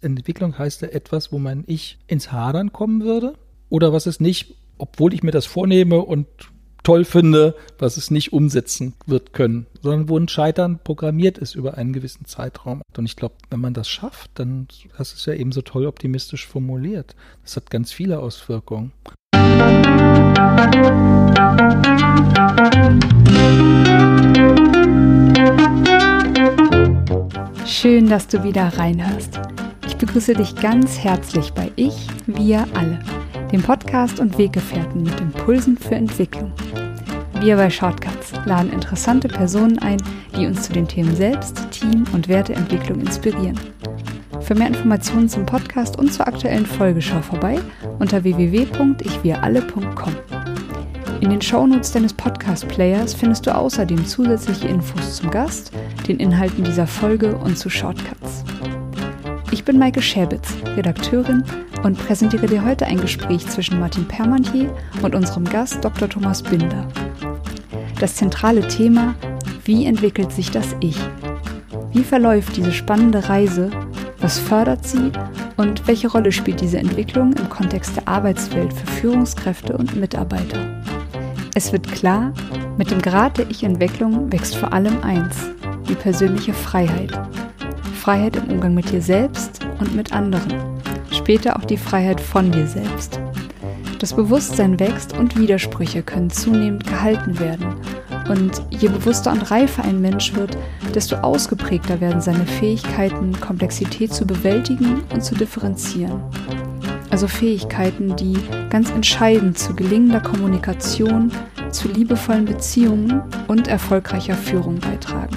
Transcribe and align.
Entwicklung 0.00 0.56
heißt 0.56 0.82
ja 0.82 0.88
etwas, 0.88 1.32
wo 1.32 1.38
mein 1.38 1.64
Ich 1.66 1.98
ins 2.06 2.30
Hadern 2.30 2.72
kommen 2.72 3.02
würde 3.02 3.34
oder 3.68 3.92
was 3.92 4.06
es 4.06 4.20
nicht, 4.20 4.54
obwohl 4.78 5.12
ich 5.12 5.24
mir 5.24 5.32
das 5.32 5.46
vornehme 5.46 5.98
und 5.98 6.26
toll 6.84 7.04
finde, 7.04 7.56
was 7.78 7.96
es 7.96 8.10
nicht 8.10 8.32
umsetzen 8.32 8.94
wird 9.06 9.32
können, 9.32 9.66
sondern 9.82 10.08
wo 10.08 10.16
ein 10.16 10.28
Scheitern 10.28 10.78
programmiert 10.82 11.36
ist 11.36 11.56
über 11.56 11.76
einen 11.76 11.92
gewissen 11.92 12.26
Zeitraum. 12.26 12.80
Und 12.96 13.06
ich 13.06 13.16
glaube, 13.16 13.34
wenn 13.50 13.60
man 13.60 13.74
das 13.74 13.88
schafft, 13.88 14.30
dann 14.34 14.68
das 14.96 15.12
ist 15.12 15.26
ja 15.26 15.34
eben 15.34 15.50
so 15.50 15.62
toll 15.62 15.84
optimistisch 15.86 16.46
formuliert. 16.46 17.16
Das 17.42 17.56
hat 17.56 17.68
ganz 17.68 17.92
viele 17.92 18.20
Auswirkungen. 18.20 18.92
Schön, 27.66 28.08
dass 28.08 28.28
du 28.28 28.44
wieder 28.44 28.68
reinhörst. 28.78 29.40
Ich 29.98 30.06
begrüße 30.06 30.34
dich 30.34 30.54
ganz 30.54 30.96
herzlich 31.00 31.52
bei 31.54 31.72
Ich, 31.74 32.06
wir 32.28 32.68
alle, 32.74 33.00
dem 33.50 33.60
Podcast 33.60 34.20
und 34.20 34.38
Weggefährten 34.38 35.02
mit 35.02 35.20
Impulsen 35.20 35.76
für 35.76 35.96
Entwicklung. 35.96 36.52
Wir 37.40 37.56
bei 37.56 37.68
Shortcuts 37.68 38.30
laden 38.44 38.72
interessante 38.72 39.26
Personen 39.26 39.80
ein, 39.80 40.00
die 40.36 40.46
uns 40.46 40.62
zu 40.62 40.72
den 40.72 40.86
Themen 40.86 41.16
Selbst, 41.16 41.68
Team 41.72 42.04
und 42.12 42.28
Werteentwicklung 42.28 43.00
inspirieren. 43.00 43.58
Für 44.40 44.54
mehr 44.54 44.68
Informationen 44.68 45.28
zum 45.28 45.44
Podcast 45.44 45.98
und 45.98 46.12
zur 46.12 46.28
aktuellen 46.28 46.66
Folge 46.66 47.02
schau 47.02 47.20
vorbei 47.20 47.58
unter 47.98 48.22
www.ichwiralle.com. 48.22 50.14
In 51.20 51.30
den 51.30 51.42
Shownotes 51.42 51.90
deines 51.90 52.12
Podcast-Players 52.12 53.14
findest 53.14 53.48
du 53.48 53.54
außerdem 53.56 54.06
zusätzliche 54.06 54.68
Infos 54.68 55.16
zum 55.16 55.32
Gast, 55.32 55.72
den 56.06 56.20
Inhalten 56.20 56.62
dieser 56.62 56.86
Folge 56.86 57.36
und 57.36 57.58
zu 57.58 57.68
Shortcuts. 57.68 58.44
Ich 59.50 59.64
bin 59.64 59.78
Maike 59.78 60.02
Schäbitz, 60.02 60.54
Redakteurin 60.76 61.42
und 61.82 61.98
präsentiere 61.98 62.46
dir 62.46 62.64
heute 62.64 62.84
ein 62.84 63.00
Gespräch 63.00 63.46
zwischen 63.46 63.80
Martin 63.80 64.06
Permantier 64.06 64.70
und 65.02 65.14
unserem 65.14 65.44
Gast 65.44 65.82
Dr. 65.82 66.08
Thomas 66.08 66.42
Binder. 66.42 66.86
Das 67.98 68.16
zentrale 68.16 68.66
Thema, 68.68 69.14
wie 69.64 69.86
entwickelt 69.86 70.32
sich 70.32 70.50
das 70.50 70.76
Ich? 70.80 70.98
Wie 71.92 72.04
verläuft 72.04 72.56
diese 72.58 72.72
spannende 72.72 73.28
Reise? 73.28 73.70
Was 74.20 74.38
fördert 74.38 74.86
sie? 74.86 75.12
Und 75.56 75.88
welche 75.88 76.08
Rolle 76.08 76.30
spielt 76.30 76.60
diese 76.60 76.78
Entwicklung 76.78 77.32
im 77.32 77.48
Kontext 77.48 77.96
der 77.96 78.06
Arbeitswelt 78.06 78.72
für 78.72 78.86
Führungskräfte 78.86 79.76
und 79.78 79.96
Mitarbeiter? 79.96 80.82
Es 81.54 81.72
wird 81.72 81.90
klar, 81.90 82.34
mit 82.76 82.90
dem 82.90 83.00
Grad 83.00 83.38
der 83.38 83.50
Ich-Entwicklung 83.50 84.30
wächst 84.30 84.56
vor 84.56 84.72
allem 84.72 85.02
eins, 85.02 85.36
die 85.88 85.94
persönliche 85.94 86.52
Freiheit. 86.52 87.18
Freiheit 88.08 88.36
im 88.36 88.52
Umgang 88.52 88.72
mit 88.72 88.90
dir 88.90 89.02
selbst 89.02 89.60
und 89.80 89.94
mit 89.94 90.14
anderen. 90.14 90.80
Später 91.12 91.56
auch 91.56 91.66
die 91.66 91.76
Freiheit 91.76 92.22
von 92.22 92.50
dir 92.50 92.66
selbst. 92.66 93.20
Das 93.98 94.14
Bewusstsein 94.14 94.80
wächst 94.80 95.14
und 95.18 95.36
Widersprüche 95.36 96.02
können 96.02 96.30
zunehmend 96.30 96.86
gehalten 96.86 97.38
werden. 97.38 97.66
Und 98.30 98.62
je 98.70 98.88
bewusster 98.88 99.30
und 99.30 99.50
reifer 99.50 99.84
ein 99.84 100.00
Mensch 100.00 100.34
wird, 100.34 100.56
desto 100.94 101.16
ausgeprägter 101.16 102.00
werden 102.00 102.22
seine 102.22 102.46
Fähigkeiten, 102.46 103.38
Komplexität 103.40 104.14
zu 104.14 104.26
bewältigen 104.26 105.02
und 105.12 105.22
zu 105.22 105.34
differenzieren. 105.34 106.22
Also 107.10 107.28
Fähigkeiten, 107.28 108.16
die 108.16 108.38
ganz 108.70 108.90
entscheidend 108.90 109.58
zu 109.58 109.76
gelingender 109.76 110.20
Kommunikation, 110.20 111.30
zu 111.70 111.88
liebevollen 111.88 112.46
Beziehungen 112.46 113.20
und 113.48 113.68
erfolgreicher 113.68 114.34
Führung 114.34 114.78
beitragen. 114.78 115.36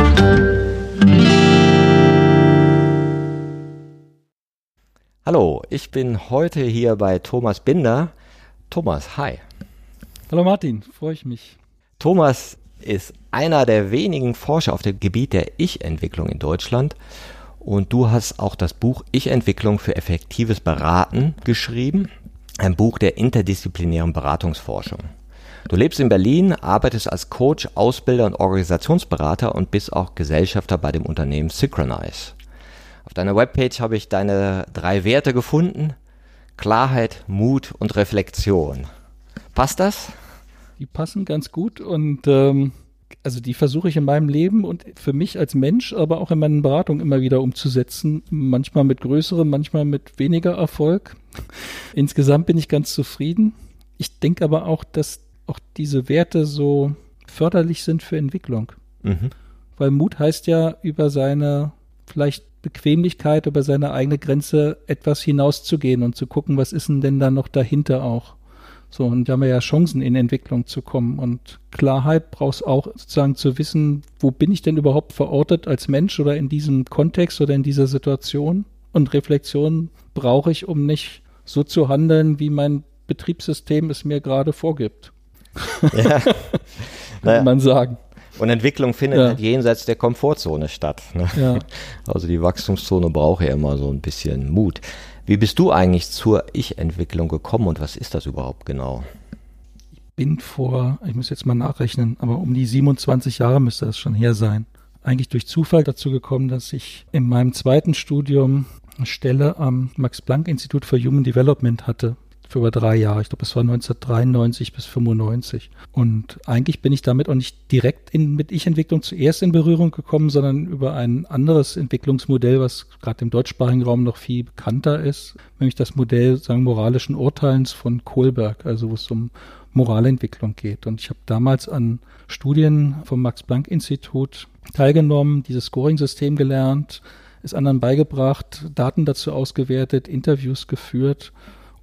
Hallo, 5.23 5.61
ich 5.69 5.91
bin 5.91 6.31
heute 6.31 6.63
hier 6.63 6.95
bei 6.95 7.19
Thomas 7.19 7.59
Binder. 7.59 8.09
Thomas, 8.71 9.17
hi. 9.17 9.37
Hallo 10.31 10.43
Martin, 10.43 10.81
freue 10.81 11.13
ich 11.13 11.25
mich. 11.25 11.57
Thomas 11.99 12.57
ist 12.79 13.13
einer 13.29 13.67
der 13.67 13.91
wenigen 13.91 14.33
Forscher 14.33 14.73
auf 14.73 14.81
dem 14.81 14.99
Gebiet 14.99 15.33
der 15.33 15.51
Ich-Entwicklung 15.57 16.27
in 16.27 16.39
Deutschland 16.39 16.95
und 17.59 17.93
du 17.93 18.09
hast 18.09 18.39
auch 18.39 18.55
das 18.55 18.73
Buch 18.73 19.03
Ich-Entwicklung 19.11 19.77
für 19.77 19.95
effektives 19.95 20.59
Beraten 20.59 21.35
geschrieben, 21.43 22.09
ein 22.57 22.75
Buch 22.75 22.97
der 22.97 23.17
interdisziplinären 23.17 24.13
Beratungsforschung. 24.13 25.01
Du 25.69 25.75
lebst 25.75 25.99
in 25.99 26.09
Berlin, 26.09 26.53
arbeitest 26.53 27.11
als 27.11 27.29
Coach, 27.29 27.69
Ausbilder 27.75 28.25
und 28.25 28.39
Organisationsberater 28.39 29.53
und 29.53 29.69
bist 29.69 29.93
auch 29.93 30.15
Gesellschafter 30.15 30.79
bei 30.79 30.91
dem 30.91 31.05
Unternehmen 31.05 31.51
Synchronize. 31.51 32.33
Auf 33.11 33.15
deiner 33.15 33.35
Webpage 33.35 33.81
habe 33.81 33.97
ich 33.97 34.07
deine 34.07 34.65
drei 34.71 35.03
Werte 35.03 35.33
gefunden. 35.33 35.95
Klarheit, 36.55 37.25
Mut 37.27 37.73
und 37.77 37.97
Reflexion. 37.97 38.87
Passt 39.53 39.81
das? 39.81 40.13
Die 40.79 40.85
passen 40.85 41.25
ganz 41.25 41.51
gut 41.51 41.81
und 41.81 42.21
ähm, 42.27 42.71
also 43.21 43.41
die 43.41 43.53
versuche 43.53 43.89
ich 43.89 43.97
in 43.97 44.05
meinem 44.05 44.29
Leben 44.29 44.63
und 44.63 44.85
für 44.95 45.11
mich 45.11 45.37
als 45.37 45.55
Mensch, 45.55 45.91
aber 45.91 46.21
auch 46.21 46.31
in 46.31 46.39
meinen 46.39 46.61
Beratungen 46.61 47.01
immer 47.01 47.19
wieder 47.19 47.41
umzusetzen. 47.41 48.23
Manchmal 48.29 48.85
mit 48.85 49.01
größerem, 49.01 49.49
manchmal 49.49 49.83
mit 49.83 50.17
weniger 50.17 50.53
Erfolg. 50.53 51.17
Insgesamt 51.93 52.45
bin 52.45 52.57
ich 52.57 52.69
ganz 52.69 52.93
zufrieden. 52.93 53.53
Ich 53.97 54.19
denke 54.21 54.45
aber 54.45 54.67
auch, 54.67 54.85
dass 54.85 55.19
auch 55.47 55.59
diese 55.75 56.07
Werte 56.07 56.45
so 56.45 56.95
förderlich 57.27 57.83
sind 57.83 58.03
für 58.03 58.15
Entwicklung. 58.15 58.71
Mhm. 59.03 59.31
Weil 59.75 59.91
Mut 59.91 60.17
heißt 60.17 60.47
ja, 60.47 60.77
über 60.81 61.09
seine 61.09 61.73
vielleicht 62.05 62.50
Bequemlichkeit, 62.61 63.45
über 63.45 63.63
seine 63.63 63.91
eigene 63.91 64.17
Grenze 64.17 64.77
etwas 64.87 65.21
hinauszugehen 65.21 66.03
und 66.03 66.15
zu 66.15 66.27
gucken, 66.27 66.57
was 66.57 66.73
ist 66.73 66.89
denn 66.89 67.19
da 67.19 67.31
noch 67.31 67.47
dahinter 67.47 68.03
auch. 68.03 68.35
So, 68.89 69.05
und 69.05 69.29
da 69.29 69.33
haben 69.33 69.41
wir 69.41 69.47
ja 69.47 69.59
Chancen 69.59 70.01
in 70.01 70.15
Entwicklung 70.15 70.65
zu 70.65 70.81
kommen. 70.81 71.17
Und 71.17 71.59
Klarheit 71.71 72.29
brauchst 72.29 72.67
auch 72.67 72.87
sozusagen 72.87 73.35
zu 73.35 73.57
wissen, 73.57 74.03
wo 74.19 74.31
bin 74.31 74.51
ich 74.51 74.61
denn 74.61 74.75
überhaupt 74.75 75.13
verortet 75.13 75.65
als 75.65 75.87
Mensch 75.87 76.19
oder 76.19 76.35
in 76.35 76.49
diesem 76.49 76.83
Kontext 76.83 77.39
oder 77.39 77.53
in 77.53 77.63
dieser 77.63 77.87
Situation. 77.87 78.65
Und 78.91 79.13
Reflexion 79.13 79.89
brauche 80.13 80.51
ich, 80.51 80.67
um 80.67 80.85
nicht 80.85 81.21
so 81.45 81.63
zu 81.63 81.87
handeln, 81.87 82.39
wie 82.39 82.49
mein 82.49 82.83
Betriebssystem 83.07 83.89
es 83.89 84.03
mir 84.03 84.19
gerade 84.19 84.51
vorgibt. 84.51 85.13
Ja. 85.93 86.19
Kann 86.19 86.33
naja. 87.23 87.43
man 87.43 87.59
sagen. 87.59 87.97
Und 88.39 88.49
Entwicklung 88.49 88.93
findet 88.93 89.19
ja. 89.19 89.27
halt 89.27 89.39
jenseits 89.39 89.85
der 89.85 89.95
Komfortzone 89.95 90.69
statt. 90.69 91.01
Ne? 91.13 91.29
Ja. 91.35 91.59
Also 92.07 92.27
die 92.27 92.41
Wachstumszone 92.41 93.09
braucht 93.09 93.43
ja 93.43 93.53
immer 93.53 93.77
so 93.77 93.89
ein 93.89 94.01
bisschen 94.01 94.49
Mut. 94.51 94.81
Wie 95.25 95.37
bist 95.37 95.59
du 95.59 95.71
eigentlich 95.71 96.09
zur 96.09 96.45
Ich-Entwicklung 96.53 97.27
gekommen 97.27 97.67
und 97.67 97.79
was 97.79 97.95
ist 97.95 98.13
das 98.13 98.25
überhaupt 98.25 98.65
genau? 98.65 99.03
Ich 99.91 100.01
bin 100.15 100.39
vor, 100.39 100.99
ich 101.05 101.15
muss 101.15 101.29
jetzt 101.29 101.45
mal 101.45 101.55
nachrechnen, 101.55 102.17
aber 102.19 102.37
um 102.37 102.53
die 102.53 102.65
27 102.65 103.39
Jahre 103.39 103.61
müsste 103.61 103.85
das 103.85 103.97
schon 103.97 104.13
her 104.13 104.33
sein. 104.33 104.65
Eigentlich 105.03 105.29
durch 105.29 105.47
Zufall 105.47 105.83
dazu 105.83 106.11
gekommen, 106.11 106.47
dass 106.47 106.73
ich 106.73 107.05
in 107.11 107.27
meinem 107.27 107.53
zweiten 107.53 107.93
Studium 107.93 108.65
eine 108.97 109.05
Stelle 109.05 109.57
am 109.57 109.91
Max-Planck-Institut 109.95 110.85
für 110.85 110.99
Human 110.99 111.23
Development 111.23 111.87
hatte 111.87 112.17
für 112.51 112.59
über 112.59 112.71
drei 112.71 112.95
Jahre. 112.95 113.21
Ich 113.21 113.29
glaube, 113.29 113.43
es 113.43 113.55
war 113.55 113.61
1993 113.61 114.73
bis 114.73 114.85
95. 114.85 115.71
Und 115.93 116.37
eigentlich 116.45 116.81
bin 116.81 116.91
ich 116.91 117.01
damit 117.01 117.29
auch 117.29 117.33
nicht 117.33 117.71
direkt 117.71 118.09
in, 118.09 118.35
mit 118.35 118.51
Ich-Entwicklung 118.51 119.01
zuerst 119.01 119.41
in 119.41 119.53
Berührung 119.53 119.91
gekommen, 119.91 120.29
sondern 120.29 120.65
über 120.65 120.93
ein 120.93 121.25
anderes 121.25 121.77
Entwicklungsmodell, 121.77 122.59
was 122.59 122.87
gerade 123.01 123.23
im 123.23 123.29
deutschsprachigen 123.29 123.83
Raum 123.83 124.03
noch 124.03 124.17
viel 124.17 124.43
bekannter 124.43 124.99
ist, 124.99 125.35
nämlich 125.59 125.75
das 125.75 125.95
Modell 125.95 126.37
sagen 126.37 126.63
moralischen 126.63 127.15
Urteilens 127.15 127.71
von 127.71 128.03
Kohlberg, 128.03 128.65
also 128.65 128.89
wo 128.89 128.95
es 128.95 129.09
um 129.09 129.31
Moralentwicklung 129.71 130.55
geht. 130.55 130.85
Und 130.85 130.99
ich 130.99 131.09
habe 131.09 131.19
damals 131.25 131.69
an 131.69 131.99
Studien 132.27 132.95
vom 133.05 133.21
Max-Planck-Institut 133.21 134.47
teilgenommen, 134.73 135.43
dieses 135.43 135.65
Scoring-System 135.65 136.35
gelernt, 136.35 137.01
es 137.43 137.53
anderen 137.53 137.79
beigebracht, 137.79 138.65
Daten 138.75 139.05
dazu 139.05 139.31
ausgewertet, 139.31 140.09
Interviews 140.09 140.67
geführt 140.67 141.31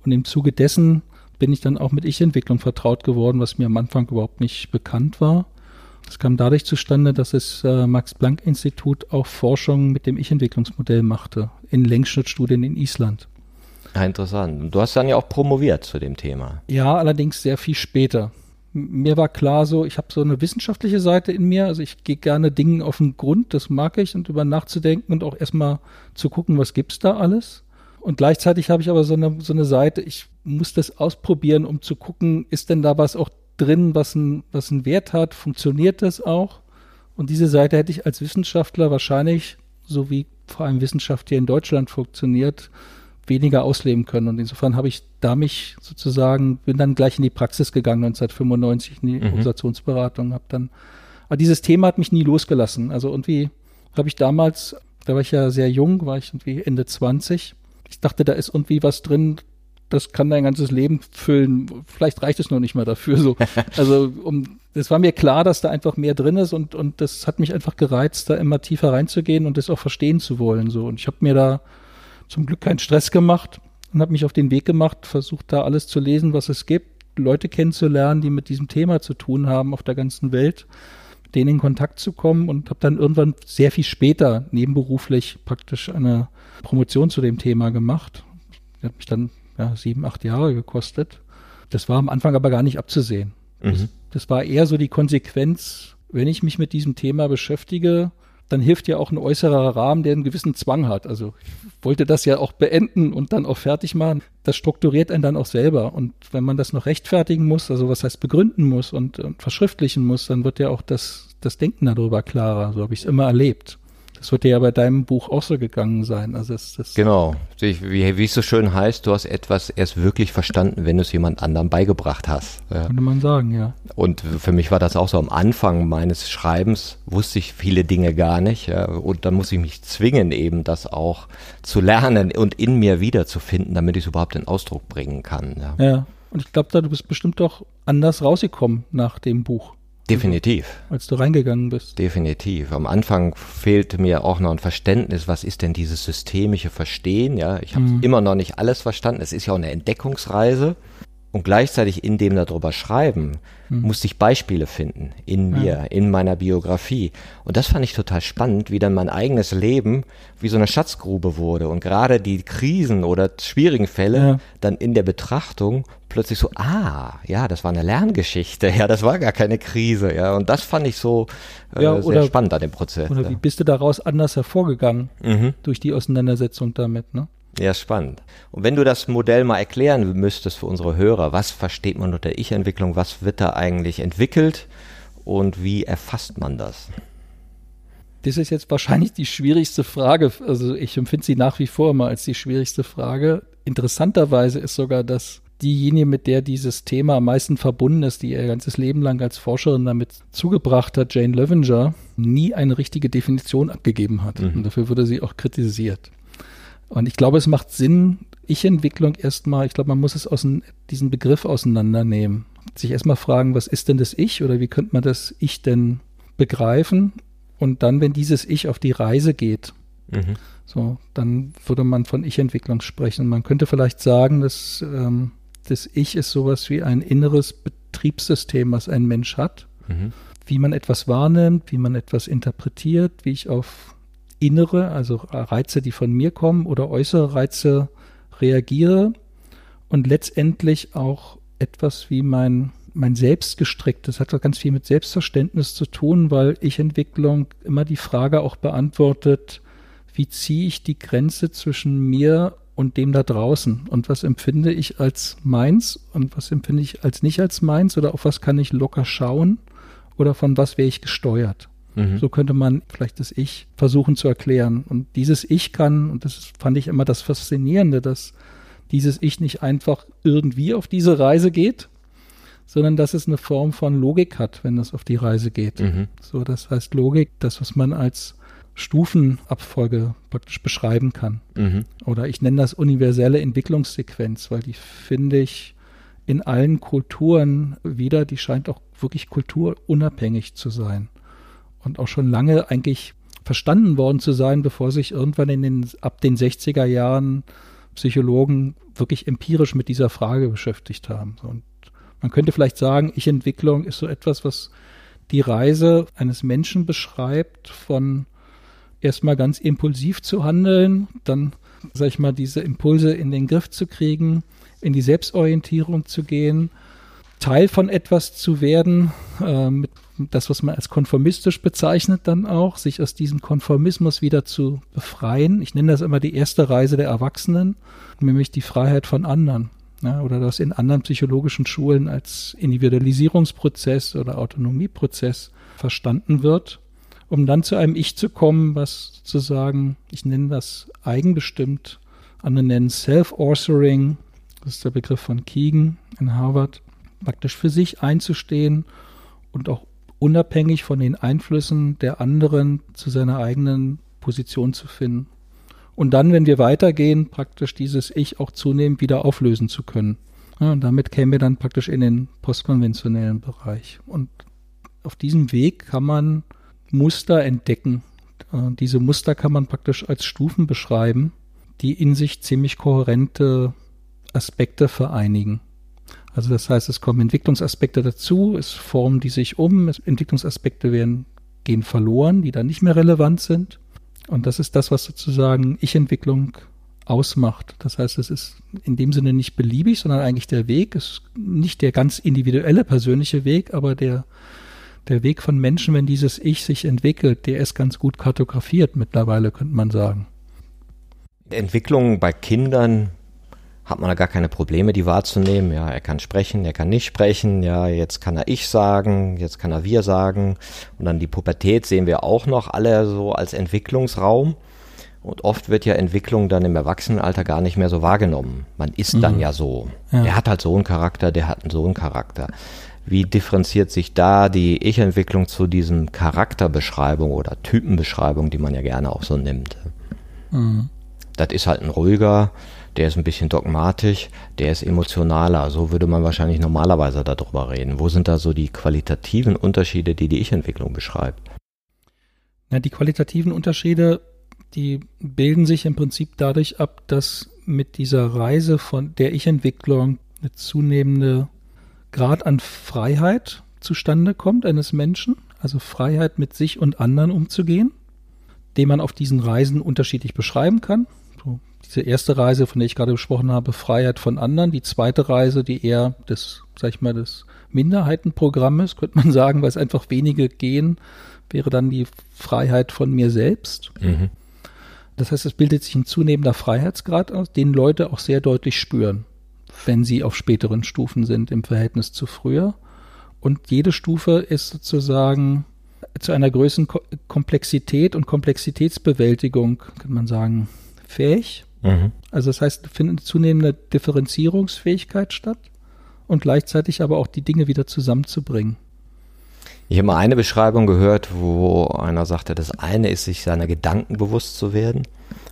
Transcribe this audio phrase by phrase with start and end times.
[0.09, 1.03] und im Zuge dessen
[1.39, 5.21] bin ich dann auch mit Ich-Entwicklung vertraut geworden, was mir am Anfang überhaupt nicht bekannt
[5.21, 5.45] war.
[6.09, 11.85] Es kam dadurch zustande, dass das äh, Max-Planck-Institut auch Forschung mit dem Ich-Entwicklungsmodell machte, in
[11.85, 13.29] Längsschnittstudien in Island.
[13.95, 14.75] Ja, interessant.
[14.75, 16.63] Du hast dann ja auch promoviert zu dem Thema.
[16.67, 18.33] Ja, allerdings sehr viel später.
[18.73, 22.17] Mir war klar so, ich habe so eine wissenschaftliche Seite in mir, also ich gehe
[22.17, 25.81] gerne Dingen auf den Grund, das mag ich und über nachzudenken und auch erstmal
[26.15, 27.63] zu gucken, was gibt's da alles.
[28.09, 31.83] Und gleichzeitig habe ich aber so eine, so eine Seite, ich muss das ausprobieren, um
[31.83, 33.29] zu gucken, ist denn da was auch
[33.59, 36.61] drin, was ein, was einen Wert hat, funktioniert das auch?
[37.17, 41.45] Und diese Seite hätte ich als Wissenschaftler wahrscheinlich, so wie vor allem Wissenschaft hier in
[41.45, 42.71] Deutschland funktioniert,
[43.27, 44.29] weniger ausleben können.
[44.29, 49.03] Und insofern habe ich da mich sozusagen, bin dann gleich in die Praxis gegangen, 1995
[49.03, 49.25] in die mhm.
[49.25, 50.71] Organisationsberatung, habe dann,
[51.27, 52.91] aber dieses Thema hat mich nie losgelassen.
[52.91, 53.51] Also irgendwie
[53.95, 57.55] habe ich damals, da war ich ja sehr jung, war ich irgendwie Ende 20.
[57.89, 59.37] Ich dachte, da ist irgendwie was drin,
[59.89, 61.85] das kann dein ganzes Leben füllen.
[61.87, 63.17] Vielleicht reicht es noch nicht mal dafür.
[63.17, 63.37] So,
[63.77, 67.27] also um, das war mir klar, dass da einfach mehr drin ist und und das
[67.27, 70.71] hat mich einfach gereizt, da immer tiefer reinzugehen und das auch verstehen zu wollen.
[70.71, 71.61] So und ich habe mir da
[72.29, 73.61] zum Glück keinen Stress gemacht
[73.93, 77.19] und habe mich auf den Weg gemacht, versucht da alles zu lesen, was es gibt,
[77.19, 80.67] Leute kennenzulernen, die mit diesem Thema zu tun haben auf der ganzen Welt,
[81.35, 86.29] denen in Kontakt zu kommen und habe dann irgendwann sehr viel später nebenberuflich praktisch eine
[86.63, 88.25] Promotion zu dem Thema gemacht.
[88.81, 91.21] Die hat mich dann ja, sieben, acht Jahre gekostet.
[91.71, 93.33] Das war am Anfang aber gar nicht abzusehen.
[93.61, 93.71] Mhm.
[93.73, 98.11] Das, das war eher so die Konsequenz, wenn ich mich mit diesem Thema beschäftige,
[98.49, 101.07] dann hilft ja auch ein äußerer Rahmen, der einen gewissen Zwang hat.
[101.07, 104.23] Also ich wollte das ja auch beenden und dann auch fertig machen.
[104.43, 105.93] Das strukturiert einen dann auch selber.
[105.95, 110.05] Und wenn man das noch rechtfertigen muss, also was heißt begründen muss und, und verschriftlichen
[110.05, 112.73] muss, dann wird ja auch das, das Denken darüber klarer.
[112.73, 113.79] So habe ich es immer erlebt.
[114.19, 116.35] Das wird dir ja bei deinem Buch auch so gegangen sein.
[116.35, 120.33] Also es, das genau, wie, wie es so schön heißt, du hast etwas erst wirklich
[120.33, 122.63] verstanden, wenn du es jemand anderem beigebracht hast.
[122.71, 122.87] Ja.
[122.87, 123.75] Könnte man sagen, ja.
[123.95, 128.15] Und für mich war das auch so am Anfang meines Schreibens, wusste ich viele Dinge
[128.15, 128.69] gar nicht.
[128.69, 128.87] Ja.
[128.87, 131.29] Und dann muss ich mich zwingen, eben das auch
[131.63, 135.57] zu lernen und in mir wiederzufinden, damit ich es überhaupt in Ausdruck bringen kann.
[135.59, 136.07] Ja, ja.
[136.31, 139.75] und ich glaube, da du bist bestimmt doch anders rausgekommen nach dem Buch.
[140.11, 140.67] Definitiv.
[140.89, 141.99] Als du reingegangen bist.
[141.99, 142.73] Definitiv.
[142.73, 147.37] Am Anfang fehlte mir auch noch ein Verständnis, was ist denn dieses systemische Verstehen?
[147.37, 148.03] Ja, ich habe mhm.
[148.03, 149.21] immer noch nicht alles verstanden.
[149.21, 150.77] Es ist ja auch eine Entdeckungsreise
[151.39, 153.39] und gleichzeitig in dem darüber schreiben,
[153.69, 153.83] hm.
[153.83, 155.85] musste ich Beispiele finden in mir, ja.
[155.85, 157.13] in meiner Biografie.
[157.45, 160.03] Und das fand ich total spannend, wie dann mein eigenes Leben
[160.41, 164.39] wie so eine Schatzgrube wurde und gerade die Krisen oder schwierigen Fälle ja.
[164.61, 169.21] dann in der Betrachtung plötzlich so, ah, ja, das war eine Lerngeschichte, ja, das war
[169.21, 171.29] gar keine Krise, ja, und das fand ich so
[171.77, 173.11] äh, ja, oder, sehr spannend an dem Prozess.
[173.13, 175.55] Oder wie bist du daraus anders hervorgegangen mhm.
[175.63, 177.29] durch die Auseinandersetzung damit, ne?
[177.59, 178.23] Ja, spannend.
[178.51, 182.39] Und wenn du das Modell mal erklären müsstest für unsere Hörer, was versteht man unter
[182.39, 184.67] Ich-Entwicklung, was wird da eigentlich entwickelt
[185.25, 186.89] und wie erfasst man das?
[188.23, 190.33] Das ist jetzt wahrscheinlich die schwierigste Frage.
[190.47, 193.43] Also ich empfinde sie nach wie vor immer als die schwierigste Frage.
[193.65, 198.47] Interessanterweise ist sogar das diejenige, mit der dieses Thema am meisten verbunden ist, die ihr
[198.47, 204.25] ganzes Leben lang als Forscherin damit zugebracht hat, Jane Levenger, nie eine richtige Definition abgegeben
[204.25, 204.41] hat.
[204.41, 204.57] Mhm.
[204.57, 206.11] Und dafür wurde sie auch kritisiert.
[206.89, 210.47] Und ich glaube, es macht Sinn, Ich-Entwicklung erstmal, ich glaube, man muss es aus
[210.91, 212.47] diesem Begriff auseinandernehmen.
[212.75, 216.01] Sich erstmal fragen, was ist denn das Ich oder wie könnte man das Ich denn
[216.37, 217.13] begreifen?
[217.59, 219.75] Und dann, wenn dieses Ich auf die Reise geht,
[220.09, 220.35] mhm.
[220.65, 223.27] so, dann würde man von Ich-Entwicklung sprechen.
[223.27, 225.33] Man könnte vielleicht sagen, dass ähm,
[225.69, 229.67] das Ich ist sowas wie ein inneres Betriebssystem, was ein Mensch hat.
[229.89, 230.13] Mhm.
[230.47, 233.95] Wie man etwas wahrnimmt, wie man etwas interpretiert, wie ich auf
[234.41, 237.89] innere, also Reize, die von mir kommen oder äußere Reize
[238.41, 239.13] reagiere
[239.89, 244.09] und letztendlich auch etwas wie mein, mein Selbst gestrickt.
[244.09, 249.61] Das hat ganz viel mit Selbstverständnis zu tun, weil Ich-Entwicklung immer die Frage auch beantwortet,
[250.15, 255.01] wie ziehe ich die Grenze zwischen mir und dem da draußen und was empfinde ich
[255.01, 258.73] als meins und was empfinde ich als nicht als meins oder auf was kann ich
[258.73, 259.59] locker schauen
[260.17, 261.69] oder von was wäre ich gesteuert.
[261.99, 262.19] Mhm.
[262.19, 264.85] So könnte man vielleicht das Ich versuchen zu erklären.
[264.89, 268.33] Und dieses Ich kann, und das fand ich immer das Faszinierende, dass
[268.91, 271.89] dieses Ich nicht einfach irgendwie auf diese Reise geht,
[272.67, 275.81] sondern dass es eine Form von Logik hat, wenn es auf die Reise geht.
[275.81, 276.09] Mhm.
[276.21, 278.37] So, das heißt Logik, das, was man als
[278.75, 281.41] Stufenabfolge praktisch beschreiben kann.
[281.57, 281.85] Mhm.
[282.05, 285.75] Oder ich nenne das universelle Entwicklungssequenz, weil die finde ich
[286.27, 291.09] in allen Kulturen wieder, die scheint auch wirklich kulturunabhängig zu sein
[291.89, 293.15] und auch schon lange eigentlich
[293.45, 297.45] verstanden worden zu sein, bevor sich irgendwann in den, ab den 60er Jahren
[297.95, 301.37] Psychologen wirklich empirisch mit dieser Frage beschäftigt haben.
[301.43, 301.63] Und
[302.21, 304.71] man könnte vielleicht sagen, Ich-Entwicklung ist so etwas, was
[305.31, 308.27] die Reise eines Menschen beschreibt, von
[309.01, 311.53] erstmal ganz impulsiv zu handeln, dann
[311.95, 314.43] sag ich mal, diese Impulse in den Griff zu kriegen,
[314.81, 316.71] in die Selbstorientierung zu gehen,
[317.41, 319.91] Teil von etwas zu werden, äh, mit
[320.31, 325.63] das, was man als konformistisch bezeichnet, dann auch, sich aus diesem Konformismus wieder zu befreien.
[325.63, 327.77] Ich nenne das immer die erste Reise der Erwachsenen,
[328.21, 329.71] nämlich die Freiheit von anderen.
[330.03, 336.79] Ja, oder das in anderen psychologischen Schulen als Individualisierungsprozess oder Autonomieprozess verstanden wird,
[337.29, 341.99] um dann zu einem Ich zu kommen, was sozusagen, ich nenne das eigenbestimmt,
[342.43, 344.19] andere nennen Self-Authoring,
[344.63, 346.81] das ist der Begriff von Keegan in Harvard,
[347.25, 348.85] praktisch für sich einzustehen
[349.51, 349.88] und auch
[350.19, 355.27] unabhängig von den Einflüssen der anderen zu seiner eigenen Position zu finden.
[355.95, 360.17] Und dann, wenn wir weitergehen, praktisch dieses Ich auch zunehmend wieder auflösen zu können.
[360.61, 364.01] Ja, und damit kämen wir dann praktisch in den postkonventionellen Bereich.
[364.07, 364.29] Und
[365.03, 366.43] auf diesem Weg kann man
[366.91, 368.03] Muster entdecken.
[368.53, 371.33] Äh, diese Muster kann man praktisch als Stufen beschreiben,
[371.81, 373.73] die in sich ziemlich kohärente
[374.33, 375.61] Aspekte vereinigen.
[376.35, 381.27] Also das heißt, es kommen Entwicklungsaspekte dazu, es formen die sich um, Entwicklungsaspekte werden,
[381.65, 383.79] gehen verloren, die dann nicht mehr relevant sind.
[384.29, 386.57] Und das ist das, was sozusagen Ich-Entwicklung
[387.07, 387.75] ausmacht.
[387.79, 391.81] Das heißt, es ist in dem Sinne nicht beliebig, sondern eigentlich der Weg, ist nicht
[391.81, 394.25] der ganz individuelle persönliche Weg, aber der,
[395.09, 399.51] der Weg von Menschen, wenn dieses Ich sich entwickelt, der ist ganz gut kartografiert mittlerweile,
[399.51, 400.27] könnte man sagen.
[401.51, 403.11] Entwicklung bei Kindern
[403.89, 405.73] hat man da gar keine Probleme, die wahrzunehmen.
[405.73, 407.63] Ja, er kann sprechen, er kann nicht sprechen.
[407.63, 410.57] Ja, jetzt kann er ich sagen, jetzt kann er wir sagen.
[410.99, 414.57] Und dann die Pubertät sehen wir auch noch alle so als Entwicklungsraum.
[415.23, 418.67] Und oft wird ja Entwicklung dann im Erwachsenenalter gar nicht mehr so wahrgenommen.
[418.77, 419.21] Man ist mhm.
[419.23, 419.89] dann ja so.
[420.13, 420.25] Ja.
[420.25, 422.49] Er hat halt so einen Charakter, der hat so einen Charakter.
[423.07, 429.11] Wie differenziert sich da die Ich-Entwicklung zu diesem Charakterbeschreibung oder Typenbeschreibung, die man ja gerne
[429.11, 429.79] auch so nimmt?
[430.51, 430.91] Mhm.
[431.37, 432.51] Das ist halt ein ruhiger,
[432.97, 434.29] der ist ein bisschen dogmatisch,
[434.59, 435.71] der ist emotionaler.
[435.71, 438.01] So würde man wahrscheinlich normalerweise darüber reden.
[438.01, 441.51] Wo sind da so die qualitativen Unterschiede, die die Ich-Entwicklung beschreibt?
[442.71, 444.21] Na, die qualitativen Unterschiede,
[444.75, 450.53] die bilden sich im Prinzip dadurch ab, dass mit dieser Reise von der Ich-Entwicklung eine
[450.53, 451.49] zunehmende
[452.13, 457.93] Grad an Freiheit zustande kommt eines Menschen, also Freiheit mit sich und anderen umzugehen,
[458.77, 461.07] den man auf diesen Reisen unterschiedlich beschreiben kann
[461.89, 464.71] diese erste Reise, von der ich gerade gesprochen habe, Freiheit von anderen.
[464.71, 469.71] Die zweite Reise, die eher des, sag ich mal, des Minderheitenprogrammes, könnte man sagen, weil
[469.71, 470.99] es einfach wenige gehen,
[471.51, 473.91] wäre dann die Freiheit von mir selbst.
[474.01, 474.29] Mhm.
[475.17, 479.25] Das heißt, es bildet sich ein zunehmender Freiheitsgrad aus, den Leute auch sehr deutlich spüren,
[479.87, 482.75] wenn sie auf späteren Stufen sind im Verhältnis zu früher.
[483.41, 485.65] Und jede Stufe ist sozusagen
[486.21, 486.87] zu einer größeren
[487.29, 490.69] Komplexität und Komplexitätsbewältigung, kann man sagen,
[491.07, 491.65] fähig.
[491.83, 492.13] Mhm.
[492.31, 495.59] Also das heißt, findet zunehmende Differenzierungsfähigkeit statt
[496.27, 498.77] und gleichzeitig aber auch die Dinge wieder zusammenzubringen.
[499.89, 504.19] Ich habe mal eine Beschreibung gehört, wo einer sagte, das eine ist, sich seiner Gedanken
[504.19, 505.05] bewusst zu werden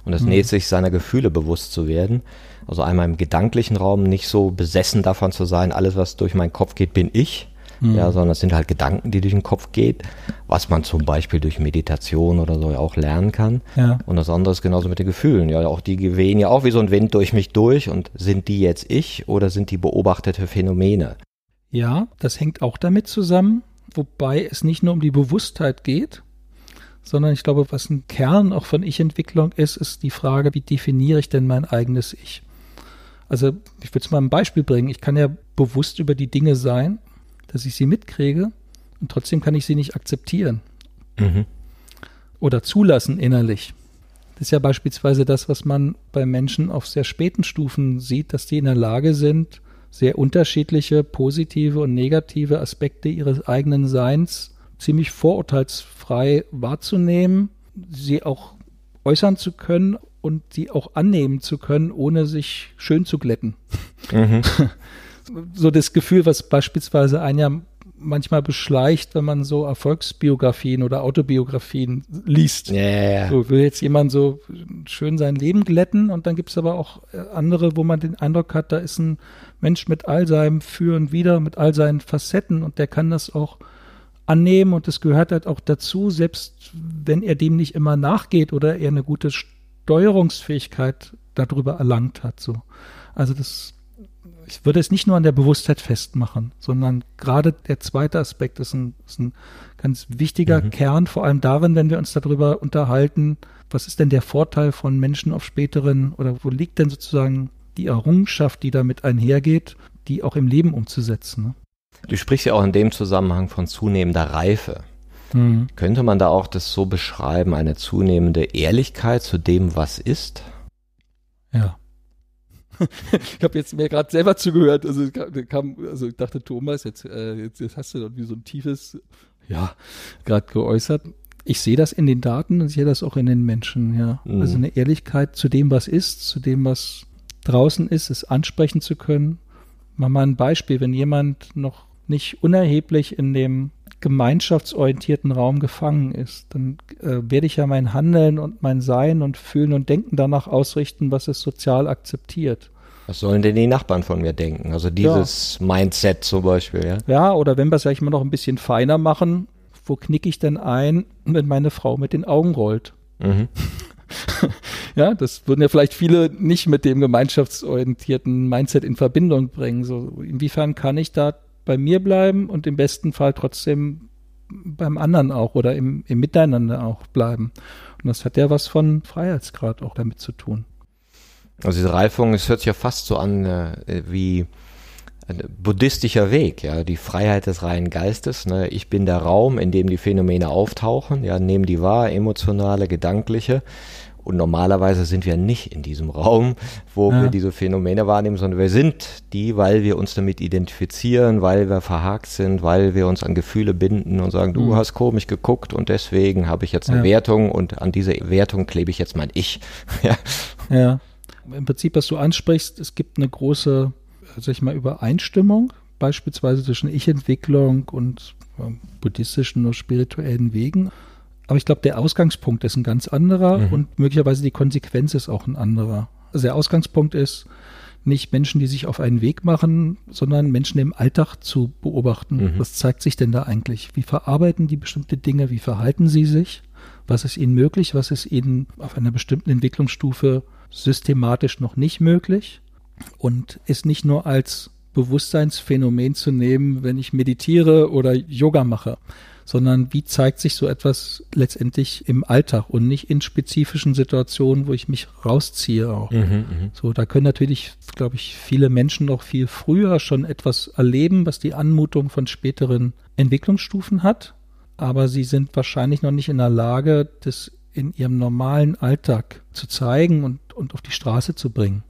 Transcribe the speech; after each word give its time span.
und 0.04 0.12
das 0.12 0.23
mhm. 0.23 0.28
nächste 0.28 0.59
ist, 0.59 0.68
seiner 0.68 0.90
Gefühle 0.90 1.30
bewusst 1.30 1.73
zu 1.73 1.88
werden. 1.88 2.23
Also 2.66 2.83
einmal 2.83 3.06
im 3.06 3.16
gedanklichen 3.16 3.76
Raum 3.76 4.02
nicht 4.02 4.28
so 4.28 4.50
besessen 4.50 5.02
davon 5.02 5.33
zu 5.33 5.45
sein, 5.47 5.73
alles, 5.73 5.97
was 5.97 6.16
durch 6.16 6.35
meinen 6.35 6.52
Kopf 6.52 6.75
geht, 6.75 6.92
bin 6.92 7.11
ich, 7.12 7.49
Mhm. 7.80 7.95
Ja, 7.95 8.11
sondern 8.12 8.30
es 8.30 8.40
sind 8.40 8.52
halt 8.52 8.68
Gedanken, 8.68 9.11
die 9.11 9.21
durch 9.21 9.35
den 9.35 9.42
Kopf 9.42 9.73
geht, 9.73 10.02
was 10.47 10.68
man 10.68 10.85
zum 10.85 11.04
Beispiel 11.04 11.40
durch 11.40 11.59
Meditation 11.59 12.38
oder 12.38 12.59
so 12.59 12.71
ja 12.71 12.78
auch 12.78 12.97
lernen 12.97 13.33
kann. 13.33 13.61
Ja. 13.76 13.99
Und 14.06 14.16
das 14.16 14.30
andere 14.30 14.52
ist 14.52 14.62
genauso 14.62 14.88
mit 14.88 14.99
den 14.99 15.06
Gefühlen. 15.06 15.49
Ja, 15.49 15.66
auch 15.66 15.80
die 15.80 16.16
wehen 16.16 16.38
ja 16.38 16.49
auch 16.49 16.64
wie 16.64 16.71
so 16.71 16.80
ein 16.80 16.90
Wind 16.90 17.14
durch 17.14 17.33
mich 17.33 17.50
durch 17.50 17.88
und 17.88 18.11
sind 18.14 18.49
die 18.49 18.61
jetzt 18.61 18.90
ich 18.90 19.28
oder 19.28 19.50
sind 19.50 19.71
die 19.71 19.78
beobachtete 19.78 20.47
Phänomene? 20.47 21.16
Ja, 21.71 22.09
das 22.18 22.40
hängt 22.40 22.62
auch 22.62 22.78
damit 22.78 23.06
zusammen, 23.06 23.62
wobei 23.95 24.45
es 24.45 24.64
nicht 24.64 24.83
nur 24.83 24.95
um 24.95 25.00
die 25.00 25.11
Bewusstheit 25.11 25.85
geht, 25.85 26.23
sondern 27.02 27.33
ich 27.33 27.42
glaube, 27.42 27.66
was 27.71 27.90
ein 27.90 28.04
Kern 28.09 28.52
auch 28.52 28.64
von 28.64 28.83
Ich-Entwicklung 28.83 29.52
ist, 29.56 29.76
ist 29.76 30.02
die 30.02 30.11
Frage, 30.11 30.54
wie 30.54 30.61
definiere 30.61 31.21
ich 31.21 31.28
denn 31.28 31.47
mein 31.47 31.64
eigenes 31.64 32.12
Ich? 32.14 32.42
Also 33.28 33.49
ich 33.83 33.90
würde 33.90 34.04
es 34.04 34.11
mal 34.11 34.18
ein 34.18 34.30
Beispiel 34.30 34.62
bringen. 34.62 34.88
Ich 34.88 35.00
kann 35.00 35.16
ja 35.16 35.28
bewusst 35.56 35.99
über 35.99 36.14
die 36.14 36.30
Dinge 36.30 36.56
sein 36.56 36.99
dass 37.49 37.67
ich 37.67 37.75
sie 37.75 37.87
mitkriege 37.87 38.50
und 39.00 39.11
trotzdem 39.11 39.41
kann 39.41 39.55
ich 39.55 39.67
sie 39.67 39.75
nicht 39.75 39.95
akzeptieren 39.95 40.61
mhm. 41.19 41.47
oder 42.41 42.62
zulassen 42.62 43.19
innerlich. 43.19 43.75
Das 44.35 44.49
ist 44.49 44.50
ja 44.50 44.59
beispielsweise 44.59 45.25
das, 45.25 45.49
was 45.49 45.65
man 45.65 45.97
bei 46.12 46.26
Menschen 46.26 46.71
auf 46.71 46.87
sehr 46.87 47.05
späten 47.05 47.43
Stufen 47.43 48.00
sieht, 48.00 48.35
dass 48.35 48.47
die 48.47 48.59
in 48.59 48.67
der 48.67 48.75
Lage 48.75 49.15
sind, 49.15 49.62
sehr 49.91 50.19
unterschiedliche 50.19 51.03
positive 51.05 51.81
und 51.81 51.95
negative 51.95 52.61
Aspekte 52.61 53.09
ihres 53.09 53.47
eigenen 53.49 53.88
Seins 53.88 54.55
ziemlich 54.79 55.11
vorurteilsfrei 55.11 56.45
wahrzunehmen, 56.50 57.49
sie 57.91 58.23
auch 58.23 58.55
äußern 59.05 59.38
zu 59.38 59.53
können 59.53 59.97
und 60.21 60.43
sie 60.53 60.71
auch 60.71 60.95
annehmen 60.95 61.41
zu 61.41 61.57
können, 61.57 61.91
ohne 61.91 62.26
sich 62.26 62.75
schön 62.76 63.07
zu 63.07 63.19
glätten. 63.19 63.55
Mhm. 64.12 64.43
so 65.54 65.71
das 65.71 65.92
Gefühl, 65.92 66.26
was 66.26 66.49
beispielsweise 66.49 67.21
ein 67.21 67.38
ja 67.38 67.50
manchmal 67.99 68.42
beschleicht, 68.42 69.14
wenn 69.14 69.25
man 69.25 69.45
so 69.45 69.64
Erfolgsbiografien 69.64 70.83
oder 70.83 71.02
Autobiografien 71.02 72.04
liest. 72.25 72.71
Yeah. 72.71 73.28
So 73.28 73.49
will 73.49 73.61
jetzt 73.61 73.80
jemand 73.80 74.12
so 74.12 74.40
schön 74.87 75.18
sein 75.18 75.37
Leben 75.37 75.64
glätten 75.64 76.11
und 76.11 76.26
dann 76.26 76.37
gibt 76.37 76.50
es 76.50 76.59
aber 76.59 76.75
auch 76.75 77.02
äh, 77.12 77.18
andere, 77.33 77.76
wo 77.76 77.85
man 77.85 78.00
den 78.00 78.14
Eindruck 78.16 78.54
hat, 78.54 78.73
da 78.73 78.78
ist 78.78 78.99
ein 78.99 79.18
Mensch 79.61 79.88
mit 79.88 80.06
all 80.09 80.26
seinem 80.26 80.61
Für 80.61 80.97
und 80.97 81.12
Wider, 81.12 81.40
mit 81.40 81.59
all 81.59 81.75
seinen 81.75 82.00
Facetten 82.00 82.62
und 82.62 82.78
der 82.78 82.87
kann 82.87 83.11
das 83.11 83.35
auch 83.35 83.59
annehmen 84.26 84.73
und 84.73 84.87
das 84.88 85.00
gehört 85.00 85.33
halt 85.33 85.47
auch 85.47 85.61
dazu, 85.61 86.11
selbst 86.11 86.73
wenn 86.75 87.23
er 87.23 87.37
dem 87.37 87.56
nicht 87.56 87.75
immer 87.75 87.97
nachgeht 87.97 88.52
oder 88.52 88.76
er 88.78 88.88
eine 88.88 89.04
gute 89.04 89.30
Steuerungsfähigkeit 89.30 91.16
darüber 91.35 91.75
erlangt 91.75 92.25
hat. 92.25 92.40
So. 92.40 92.62
Also 93.14 93.33
das 93.35 93.75
ich 94.47 94.65
würde 94.65 94.81
es 94.81 94.91
nicht 94.91 95.07
nur 95.07 95.17
an 95.17 95.23
der 95.23 95.33
Bewusstheit 95.33 95.81
festmachen, 95.81 96.53
sondern 96.59 97.05
gerade 97.17 97.53
der 97.53 97.81
zweite 97.81 98.19
Aspekt 98.19 98.61
ist 98.61 98.75
ein, 98.75 98.95
ist 99.07 99.19
ein 99.19 99.33
ganz 99.76 100.07
wichtiger 100.09 100.62
mhm. 100.62 100.71
Kern, 100.71 101.07
vor 101.07 101.25
allem 101.25 101.41
darin, 101.41 101.75
wenn 101.75 101.91
wir 101.91 101.99
uns 101.99 102.12
darüber 102.12 102.62
unterhalten, 102.62 103.38
Was 103.69 103.88
ist 103.88 103.99
denn 103.99 104.11
der 104.11 104.23
Vorteil 104.23 104.71
von 104.71 104.99
Menschen 105.00 105.33
auf 105.33 105.45
späteren 105.45 106.12
oder 106.12 106.37
wo 106.45 106.50
liegt 106.50 106.79
denn 106.79 106.88
sozusagen 106.88 107.50
die 107.76 107.87
Errungenschaft, 107.87 108.62
die 108.62 108.71
damit 108.71 109.05
einhergeht, 109.05 109.76
die 110.07 110.23
auch 110.23 110.37
im 110.37 110.47
Leben 110.47 110.73
umzusetzen? 110.73 111.45
Ne? 111.45 111.55
Du 112.09 112.17
sprichst 112.17 112.47
ja 112.47 112.55
auch 112.55 112.62
in 112.62 112.71
dem 112.71 112.93
Zusammenhang 112.93 113.49
von 113.49 113.67
zunehmender 113.67 114.31
Reife. 114.31 114.85
Mhm. 115.33 115.67
Könnte 115.75 116.05
man 116.05 116.21
da 116.21 116.29
auch 116.29 116.47
das 116.47 116.73
so 116.73 116.87
beschreiben, 116.87 117.55
eine 117.55 117.75
zunehmende 117.75 118.45
Ehrlichkeit 118.45 119.23
zu 119.23 119.37
dem, 119.37 119.75
was 119.75 119.99
ist? 119.99 120.45
Ja. 121.53 121.76
Ich 123.12 123.42
habe 123.42 123.59
jetzt 123.59 123.75
mir 123.75 123.88
gerade 123.88 124.11
selber 124.11 124.37
zugehört, 124.37 124.87
also, 124.87 125.09
kam, 125.49 125.76
also 125.88 126.09
ich 126.09 126.16
dachte, 126.16 126.42
Thomas, 126.42 126.85
jetzt, 126.85 127.04
äh, 127.04 127.35
jetzt, 127.35 127.61
jetzt 127.61 127.76
hast 127.76 127.95
du 127.95 127.99
irgendwie 127.99 128.25
so 128.25 128.35
ein 128.35 128.45
tiefes, 128.45 128.99
ja, 129.49 129.75
gerade 130.25 130.47
geäußert. 130.52 131.02
Ich 131.45 131.61
sehe 131.61 131.76
das 131.76 131.92
in 131.92 132.06
den 132.06 132.21
Daten 132.21 132.61
und 132.61 132.68
sehe 132.68 132.85
das 132.85 133.02
auch 133.02 133.16
in 133.16 133.26
den 133.26 133.45
Menschen, 133.45 133.99
ja. 133.99 134.21
Mhm. 134.25 134.40
Also 134.40 134.56
eine 134.56 134.76
Ehrlichkeit 134.76 135.37
zu 135.37 135.49
dem, 135.49 135.71
was 135.71 135.88
ist, 135.88 136.26
zu 136.26 136.40
dem, 136.40 136.64
was 136.64 137.06
draußen 137.45 137.88
ist, 137.88 138.11
es 138.11 138.25
ansprechen 138.25 138.80
zu 138.80 138.97
können. 138.97 139.38
Mach 139.97 140.09
mal 140.09 140.25
ein 140.26 140.37
Beispiel, 140.37 140.80
wenn 140.80 140.92
jemand 140.92 141.54
noch 141.54 141.87
nicht 142.09 142.42
unerheblich 142.42 143.18
in 143.18 143.33
dem 143.33 143.71
gemeinschaftsorientierten 144.06 145.32
Raum 145.32 145.58
gefangen 145.58 146.12
ist, 146.12 146.46
dann 146.50 146.78
äh, 147.00 147.28
werde 147.28 147.48
ich 147.48 147.56
ja 147.56 147.66
mein 147.66 147.92
Handeln 147.92 148.38
und 148.38 148.62
mein 148.62 148.80
Sein 148.80 149.20
und 149.20 149.36
Fühlen 149.36 149.72
und 149.72 149.88
Denken 149.88 150.14
danach 150.14 150.46
ausrichten, 150.46 151.10
was 151.10 151.26
es 151.26 151.40
sozial 151.40 151.88
akzeptiert. 151.88 152.70
Was 153.08 153.18
sollen 153.18 153.42
denn 153.42 153.56
die 153.56 153.66
Nachbarn 153.66 154.04
von 154.04 154.20
mir 154.20 154.32
denken? 154.32 154.72
Also 154.72 154.90
dieses 154.90 155.58
ja. 155.58 155.66
Mindset 155.66 156.22
zum 156.22 156.44
Beispiel, 156.44 156.86
ja? 156.86 156.98
Ja, 157.08 157.32
oder 157.32 157.56
wenn 157.56 157.68
wir 157.68 157.76
es 157.76 157.82
vielleicht 157.82 158.00
mal 158.00 158.12
noch 158.12 158.20
ein 158.20 158.30
bisschen 158.30 158.58
feiner 158.58 158.96
machen, 158.96 159.48
wo 159.84 159.96
knicke 159.96 160.28
ich 160.28 160.38
denn 160.38 160.56
ein, 160.56 161.04
wenn 161.25 161.48
meine 161.48 161.72
Frau 161.72 161.96
mit 161.96 162.12
den 162.12 162.25
Augen 162.25 162.54
rollt? 162.54 162.92
Mhm. 163.18 163.48
ja, 164.94 165.14
das 165.14 165.48
würden 165.48 165.62
ja 165.62 165.68
vielleicht 165.68 165.94
viele 165.94 166.30
nicht 166.32 166.68
mit 166.68 166.84
dem 166.84 167.00
gemeinschaftsorientierten 167.00 168.48
Mindset 168.48 168.84
in 168.84 168.94
Verbindung 168.94 169.48
bringen. 169.48 169.82
So, 169.82 170.22
inwiefern 170.22 170.76
kann 170.76 170.96
ich 170.96 171.10
da 171.10 171.34
bei 171.66 171.76
mir 171.76 172.02
bleiben 172.02 172.49
und 172.49 172.66
im 172.66 172.76
besten 172.76 173.12
Fall 173.12 173.35
trotzdem 173.35 174.08
beim 174.49 174.96
anderen 174.96 175.32
auch 175.32 175.54
oder 175.54 175.75
im, 175.75 176.04
im 176.06 176.20
Miteinander 176.20 176.87
auch 176.87 177.06
bleiben. 177.08 177.52
Und 178.02 178.08
das 178.08 178.25
hat 178.25 178.38
ja 178.38 178.49
was 178.49 178.66
von 178.66 179.02
Freiheitsgrad 179.02 179.82
auch 179.82 179.94
damit 179.94 180.18
zu 180.18 180.32
tun. 180.32 180.64
Also 181.64 181.78
diese 181.78 181.92
Reifung, 181.92 182.32
es 182.32 182.49
hört 182.49 182.61
sich 182.61 182.66
ja 182.66 182.75
fast 182.75 183.06
so 183.06 183.16
an 183.16 183.44
äh, 183.44 184.02
wie 184.08 184.46
ein 185.28 185.42
buddhistischer 185.58 186.30
Weg, 186.30 186.62
ja, 186.62 186.85
die 186.85 186.96
Freiheit 186.96 187.46
des 187.46 187.62
reinen 187.62 187.90
Geistes. 187.90 188.46
Ne? 188.46 188.68
Ich 188.68 188.88
bin 188.88 189.06
der 189.06 189.18
Raum, 189.18 189.58
in 189.58 189.73
dem 189.73 189.88
die 189.88 189.96
Phänomene 189.96 190.49
auftauchen, 190.49 191.25
ja, 191.25 191.40
nehmen 191.40 191.66
die 191.66 191.82
wahr, 191.82 192.12
emotionale, 192.12 192.87
gedankliche. 192.87 193.62
Und 194.26 194.37
normalerweise 194.37 195.04
sind 195.04 195.25
wir 195.25 195.37
nicht 195.37 195.73
in 195.73 195.83
diesem 195.83 196.11
Raum, 196.11 196.56
wo 196.97 197.12
ja. 197.12 197.23
wir 197.23 197.30
diese 197.30 197.52
Phänomene 197.52 198.09
wahrnehmen, 198.09 198.37
sondern 198.37 198.59
wir 198.59 198.68
sind 198.68 199.23
die, 199.33 199.56
weil 199.56 199.85
wir 199.85 199.97
uns 199.97 200.14
damit 200.14 200.40
identifizieren, 200.40 201.42
weil 201.42 201.71
wir 201.71 201.80
verhakt 201.80 202.26
sind, 202.26 202.61
weil 202.61 202.97
wir 202.97 203.06
uns 203.06 203.23
an 203.23 203.37
Gefühle 203.37 203.73
binden 203.73 204.18
und 204.18 204.33
sagen, 204.33 204.52
du 204.52 204.62
mhm. 204.62 204.75
hast 204.75 204.95
komisch 204.95 205.28
geguckt 205.28 205.73
und 205.73 205.88
deswegen 205.90 206.49
habe 206.49 206.64
ich 206.64 206.73
jetzt 206.73 206.90
eine 206.90 206.99
ja. 206.99 207.04
Wertung 207.04 207.52
und 207.52 207.80
an 207.80 207.92
diese 207.92 208.14
Wertung 208.28 208.66
klebe 208.66 208.90
ich 208.90 208.99
jetzt 208.99 209.16
mein 209.16 209.30
Ich. 209.33 209.61
ja. 210.02 210.16
ja. 210.71 211.00
Im 211.56 211.64
Prinzip, 211.64 211.95
was 211.95 212.09
du 212.09 212.16
ansprichst, 212.16 212.80
es 212.80 212.97
gibt 212.97 213.18
eine 213.18 213.28
große, 213.28 213.92
sag 214.40 214.49
ich 214.49 214.61
mal, 214.61 214.75
Übereinstimmung, 214.75 215.73
beispielsweise 216.00 216.64
zwischen 216.64 216.92
Ich-Entwicklung 216.92 217.88
und 217.92 218.35
äh, 218.59 218.73
buddhistischen 219.00 219.64
oder 219.66 219.75
spirituellen 219.75 220.52
Wegen. 220.52 220.90
Aber 221.47 221.57
ich 221.57 221.65
glaube, 221.65 221.81
der 221.83 221.99
Ausgangspunkt 221.99 222.65
ist 222.65 222.76
ein 222.76 222.83
ganz 222.83 223.09
anderer 223.09 223.59
mhm. 223.59 223.73
und 223.73 223.99
möglicherweise 223.99 224.43
die 224.43 224.50
Konsequenz 224.50 225.15
ist 225.15 225.29
auch 225.29 225.47
ein 225.47 225.57
anderer. 225.57 226.09
Also 226.33 226.47
der 226.47 226.55
Ausgangspunkt 226.55 227.15
ist 227.15 227.47
nicht 228.05 228.33
Menschen, 228.33 228.61
die 228.61 228.67
sich 228.67 228.87
auf 228.87 229.00
einen 229.00 229.21
Weg 229.21 229.45
machen, 229.45 229.99
sondern 230.09 230.50
Menschen 230.50 230.79
im 230.79 230.95
Alltag 230.95 231.37
zu 231.43 231.73
beobachten. 231.83 232.37
Mhm. 232.37 232.59
Was 232.59 232.75
zeigt 232.75 233.03
sich 233.03 233.17
denn 233.17 233.33
da 233.33 233.43
eigentlich? 233.43 233.91
Wie 233.95 234.03
verarbeiten 234.03 234.69
die 234.69 234.76
bestimmte 234.76 235.17
Dinge? 235.17 235.50
Wie 235.50 235.59
verhalten 235.59 236.09
sie 236.09 236.25
sich? 236.25 236.63
Was 237.06 237.25
ist 237.25 237.37
ihnen 237.37 237.54
möglich? 237.54 237.95
Was 237.95 238.11
ist 238.11 238.26
ihnen 238.26 238.69
auf 238.78 238.97
einer 238.97 239.11
bestimmten 239.11 239.50
Entwicklungsstufe 239.50 240.45
systematisch 240.71 241.61
noch 241.61 241.76
nicht 241.76 242.00
möglich? 242.00 242.61
Und 243.19 243.61
ist 243.67 243.85
nicht 243.87 244.04
nur 244.04 244.26
als 244.26 244.71
Bewusstseinsphänomen 244.95 246.15
zu 246.15 246.32
nehmen, 246.32 246.82
wenn 246.82 246.97
ich 246.97 247.13
meditiere 247.13 247.91
oder 247.91 248.15
Yoga 248.15 248.65
mache, 248.65 248.99
sondern 249.47 249.93
wie 249.93 250.02
zeigt 250.02 250.41
sich 250.41 250.56
so 250.56 250.67
etwas 250.67 251.25
letztendlich 251.32 252.09
im 252.09 252.25
Alltag 252.25 252.69
und 252.69 252.87
nicht 252.87 253.09
in 253.09 253.21
spezifischen 253.21 253.95
Situationen, 253.95 254.67
wo 254.67 254.73
ich 254.73 254.89
mich 254.89 255.06
rausziehe 255.25 255.89
auch. 255.89 256.11
Mhm, 256.11 256.21
mhm, 256.21 256.71
so, 256.73 256.93
da 256.93 257.06
können 257.06 257.25
natürlich, 257.25 257.73
glaube 257.95 258.17
ich, 258.17 258.37
viele 258.37 258.69
Menschen 258.69 259.06
noch 259.06 259.23
viel 259.23 259.47
früher 259.47 260.00
schon 260.00 260.25
etwas 260.25 260.67
erleben, 260.67 261.26
was 261.26 261.39
die 261.39 261.54
Anmutung 261.54 262.11
von 262.11 262.26
späteren 262.26 262.93
Entwicklungsstufen 263.17 264.02
hat, 264.02 264.35
aber 264.76 265.06
sie 265.06 265.25
sind 265.25 265.54
wahrscheinlich 265.54 266.02
noch 266.02 266.11
nicht 266.11 266.28
in 266.28 266.39
der 266.39 266.50
Lage, 266.50 267.09
das 267.21 267.52
in 267.73 267.95
ihrem 267.95 268.19
normalen 268.19 268.75
Alltag 268.75 269.43
zu 269.52 269.69
zeigen 269.69 270.25
und, 270.25 270.41
und 270.54 270.75
auf 270.75 270.82
die 270.82 270.91
Straße 270.91 271.37
zu 271.37 271.50
bringen. 271.50 271.85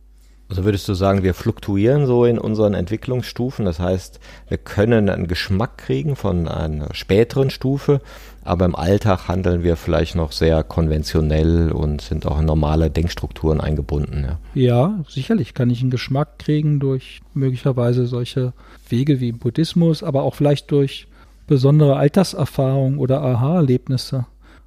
Also 0.48 0.64
würdest 0.64 0.88
du 0.88 0.94
sagen, 0.94 1.24
wir 1.24 1.35
fluktuieren 1.35 2.06
so 2.06 2.24
in 2.24 2.38
unseren 2.38 2.74
Entwicklungsstufen? 2.74 3.64
Das 3.64 3.80
heißt, 3.80 4.20
wir 4.48 4.59
können 4.59 5.11
einen 5.11 5.26
Geschmack 5.26 5.78
kriegen 5.78 6.14
von 6.14 6.46
einer 6.46 6.94
späteren 6.94 7.50
Stufe, 7.50 8.00
aber 8.44 8.64
im 8.64 8.76
Alltag 8.76 9.26
handeln 9.26 9.64
wir 9.64 9.76
vielleicht 9.76 10.14
noch 10.14 10.30
sehr 10.30 10.62
konventionell 10.62 11.72
und 11.72 12.00
sind 12.00 12.26
auch 12.26 12.38
in 12.38 12.46
normale 12.46 12.90
Denkstrukturen 12.90 13.61
eingebunden. 13.61 14.24
Ja, 14.24 14.38
ja 14.54 15.04
sicherlich 15.09 15.52
kann 15.52 15.68
ich 15.68 15.80
einen 15.80 15.90
Geschmack 15.90 16.38
kriegen 16.38 16.78
durch 16.78 17.22
möglicherweise 17.35 18.06
solche 18.06 18.52
Wege 18.88 19.20
wie 19.20 19.30
im 19.30 19.38
Buddhismus, 19.38 20.04
aber 20.04 20.22
auch 20.22 20.37
vielleicht 20.37 20.70
durch 20.70 21.09
besondere 21.48 21.96
Alterserfahrungen 21.96 22.98
oder 22.98 23.20
Aha-Erlebnisse. 23.20 24.26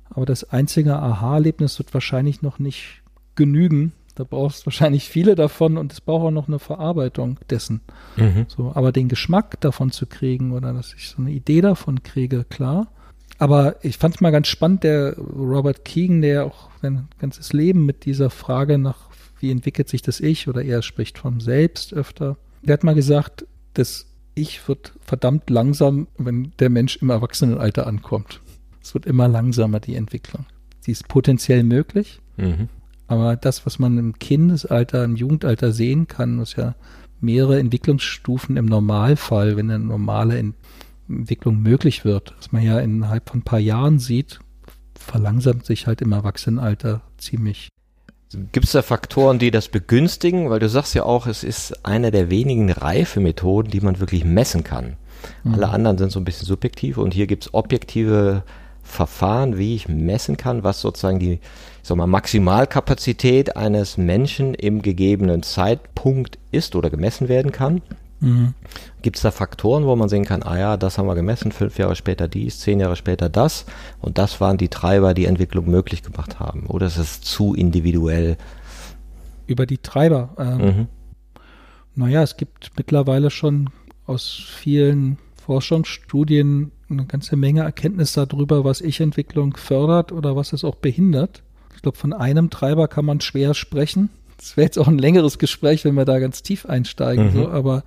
Aber 0.10 0.26
das 0.26 0.44
einzige 0.44 0.98
Aha-Erlebnis 0.98 1.80
wird 1.80 1.94
wahrscheinlich 1.94 2.42
noch 2.42 2.60
nicht 2.60 3.02
genügen, 3.36 3.94
da 4.20 4.26
brauchst 4.26 4.64
du 4.64 4.66
wahrscheinlich 4.66 5.08
viele 5.08 5.36
davon 5.36 5.78
und 5.78 5.94
es 5.94 6.02
braucht 6.02 6.26
auch 6.26 6.32
noch 6.32 6.50
eine 6.50 6.60
Verarbeitung 6.60 7.40
dessen. 7.50 7.80
Mhm. 8.18 8.48
So, 8.50 8.74
aber 8.76 8.92
den 8.92 9.08
Geschmack 9.08 9.62
davon 9.62 9.92
zu 9.92 10.08
kriegen 10.08 10.52
oder 10.52 10.74
dass 10.74 10.94
ich 10.94 11.08
so 11.08 11.22
eine 11.22 11.32
Idee 11.32 11.62
davon 11.62 12.04
kriege, 12.04 12.44
klar. 12.44 12.92
Aber 13.38 13.78
ich 13.82 13.98
fand 13.98 14.16
es 14.16 14.22
mal 14.22 14.32
ganz 14.32 14.50
spannend, 14.50 14.84
der 14.84 15.18
Robert 15.18 15.86
Keegan, 15.86 16.22
der 16.22 16.46
auch 16.46 16.70
sein 16.82 17.08
ganzes 17.18 17.54
Leben 17.54 17.86
mit 17.86 18.04
dieser 18.04 18.30
Frage 18.30 18.78
nach, 18.78 19.10
wie 19.40 19.52
entwickelt 19.52 19.88
sich 19.88 20.02
das 20.02 20.20
Ich 20.20 20.50
oder 20.50 20.64
er 20.64 20.82
spricht 20.82 21.18
vom 21.18 21.40
Selbst 21.40 21.94
öfter. 21.94 22.36
Der 22.62 22.74
hat 22.74 22.84
mal 22.84 22.96
gesagt, 22.96 23.46
das 23.74 24.08
Ich 24.36 24.68
wird 24.68 24.92
verdammt 25.00 25.50
langsam, 25.50 26.08
wenn 26.18 26.52
der 26.60 26.70
Mensch 26.70 26.98
im 26.98 27.10
Erwachsenenalter 27.10 27.88
ankommt. 27.88 28.42
Es 28.84 28.94
wird 28.94 29.06
immer 29.06 29.30
langsamer, 29.30 29.80
die 29.80 29.96
Entwicklung. 29.96 30.46
Sie 30.82 30.92
ist 30.92 31.08
potenziell 31.08 31.64
möglich, 31.64 32.20
mhm. 32.36 32.68
Aber 33.10 33.36
das, 33.36 33.66
was 33.66 33.80
man 33.80 33.98
im 33.98 34.20
Kindesalter, 34.20 35.04
im 35.04 35.16
Jugendalter 35.16 35.72
sehen 35.72 36.08
kann, 36.08 36.40
ist 36.40 36.58
ja 36.58 36.76
mehrere 37.20 37.60
Entwicklungsstufen 37.60 38.56
im 38.56 38.68
Normalfall, 38.68 39.58
wenn 39.58 39.72
eine 39.72 39.84
normale 39.84 40.54
Entwicklung 41.10 41.60
möglich 41.60 42.06
wird, 42.06 42.36
was 42.38 42.52
man 42.52 42.62
ja 42.62 42.80
innerhalb 42.80 43.28
von 43.28 43.40
ein 43.40 43.44
paar 43.44 43.60
Jahren 43.60 43.98
sieht, 43.98 44.40
verlangsamt 44.94 45.66
sich 45.66 45.88
halt 45.88 46.02
im 46.02 46.12
Erwachsenenalter 46.12 47.02
ziemlich. 47.18 47.70
Gibt 48.52 48.68
es 48.68 48.74
da 48.74 48.84
Faktoren, 48.84 49.40
die 49.40 49.50
das 49.50 49.70
begünstigen? 49.70 50.52
Weil 50.52 50.60
du 50.60 50.70
sagst 50.70 50.94
ja 50.94 51.02
auch, 51.02 51.26
es 51.26 51.44
ist 51.44 51.84
eine 51.84 52.12
der 52.12 52.30
wenigen 52.30 52.72
Reifemethoden, 52.72 53.72
die 53.72 53.82
man 53.82 54.00
wirklich 54.00 54.24
messen 54.24 54.64
kann. 54.64 54.98
Mhm. 55.44 55.56
Alle 55.56 55.70
anderen 55.70 55.98
sind 55.98 56.12
so 56.12 56.20
ein 56.20 56.26
bisschen 56.26 56.46
subjektiv 56.46 57.00
und 57.00 57.16
hier 57.16 57.26
gibt 57.26 57.46
es 57.46 57.54
objektive 57.56 58.44
Verfahren, 58.84 59.58
wie 59.58 59.76
ich 59.76 59.88
messen 59.88 60.38
kann, 60.38 60.64
was 60.64 60.80
sozusagen 60.80 61.20
die 61.20 61.40
sag 61.90 61.98
mal, 61.98 62.08
Maximalkapazität 62.08 63.58
eines 63.58 63.98
Menschen 63.98 64.54
im 64.54 64.82
gegebenen 64.82 65.44
Zeitpunkt 65.44 66.40
ist 66.52 66.76
oder 66.76 66.90
gemessen 66.90 67.28
werden 67.28 67.52
kann. 67.52 67.82
Mhm. 68.22 68.54
Gibt 69.02 69.18
es 69.18 69.24
da 69.24 69.32
Faktoren, 69.32 69.86
wo 69.86 69.96
man 69.96 70.08
sehen 70.08 70.26
kann, 70.26 70.44
ah 70.44 70.58
ja, 70.58 70.78
das 70.78 70.98
haben 70.98 71.08
wir 71.08 71.16
gemessen, 71.16 71.52
fünf 71.52 71.78
Jahre 71.78 71.96
später 71.96 72.28
dies, 72.28 72.60
zehn 72.60 72.80
Jahre 72.80 72.96
später 72.96 73.28
das 73.28 73.66
und 74.02 74.18
das 74.18 74.40
waren 74.40 74.58
die 74.58 74.68
Treiber, 74.68 75.14
die 75.14 75.26
Entwicklung 75.26 75.70
möglich 75.70 76.04
gemacht 76.04 76.40
haben? 76.40 76.68
Oder 76.68 76.88
ist 76.88 76.98
es 76.98 77.22
zu 77.22 77.56
individuell? 77.56 78.38
Über 79.48 79.66
die 79.66 79.80
Treiber. 79.80 80.30
Ähm, 80.38 80.58
mhm. 80.58 80.88
Naja, 81.96 82.22
es 82.22 82.38
gibt 82.38 82.72
mittlerweile 82.78 83.32
schon 83.32 83.72
aus 84.06 84.40
vielen 84.48 85.18
Forschungsstudien 85.44 86.72
eine 86.90 87.06
ganze 87.06 87.36
Menge 87.36 87.62
Erkenntnis 87.62 88.14
darüber, 88.14 88.64
was 88.64 88.82
Ich-Entwicklung 88.82 89.58
fördert 89.58 90.12
oder 90.12 90.36
was 90.36 90.54
es 90.54 90.64
auch 90.64 90.76
behindert. 90.76 91.42
Ich 91.80 91.82
glaube, 91.82 91.98
von 91.98 92.12
einem 92.12 92.50
Treiber 92.50 92.90
kann 92.90 93.06
man 93.06 93.22
schwer 93.22 93.54
sprechen. 93.54 94.10
Das 94.36 94.58
wäre 94.58 94.66
jetzt 94.66 94.78
auch 94.78 94.90
ein 94.90 94.98
längeres 94.98 95.40
Gespräch, 95.40 95.86
wenn 95.86 95.96
wir 95.96 96.04
da 96.04 96.20
ganz 96.20 96.44
tief 96.44 96.66
einsteigen, 96.66 97.28
mhm. 97.28 97.32
so, 97.32 97.48
aber 97.48 97.86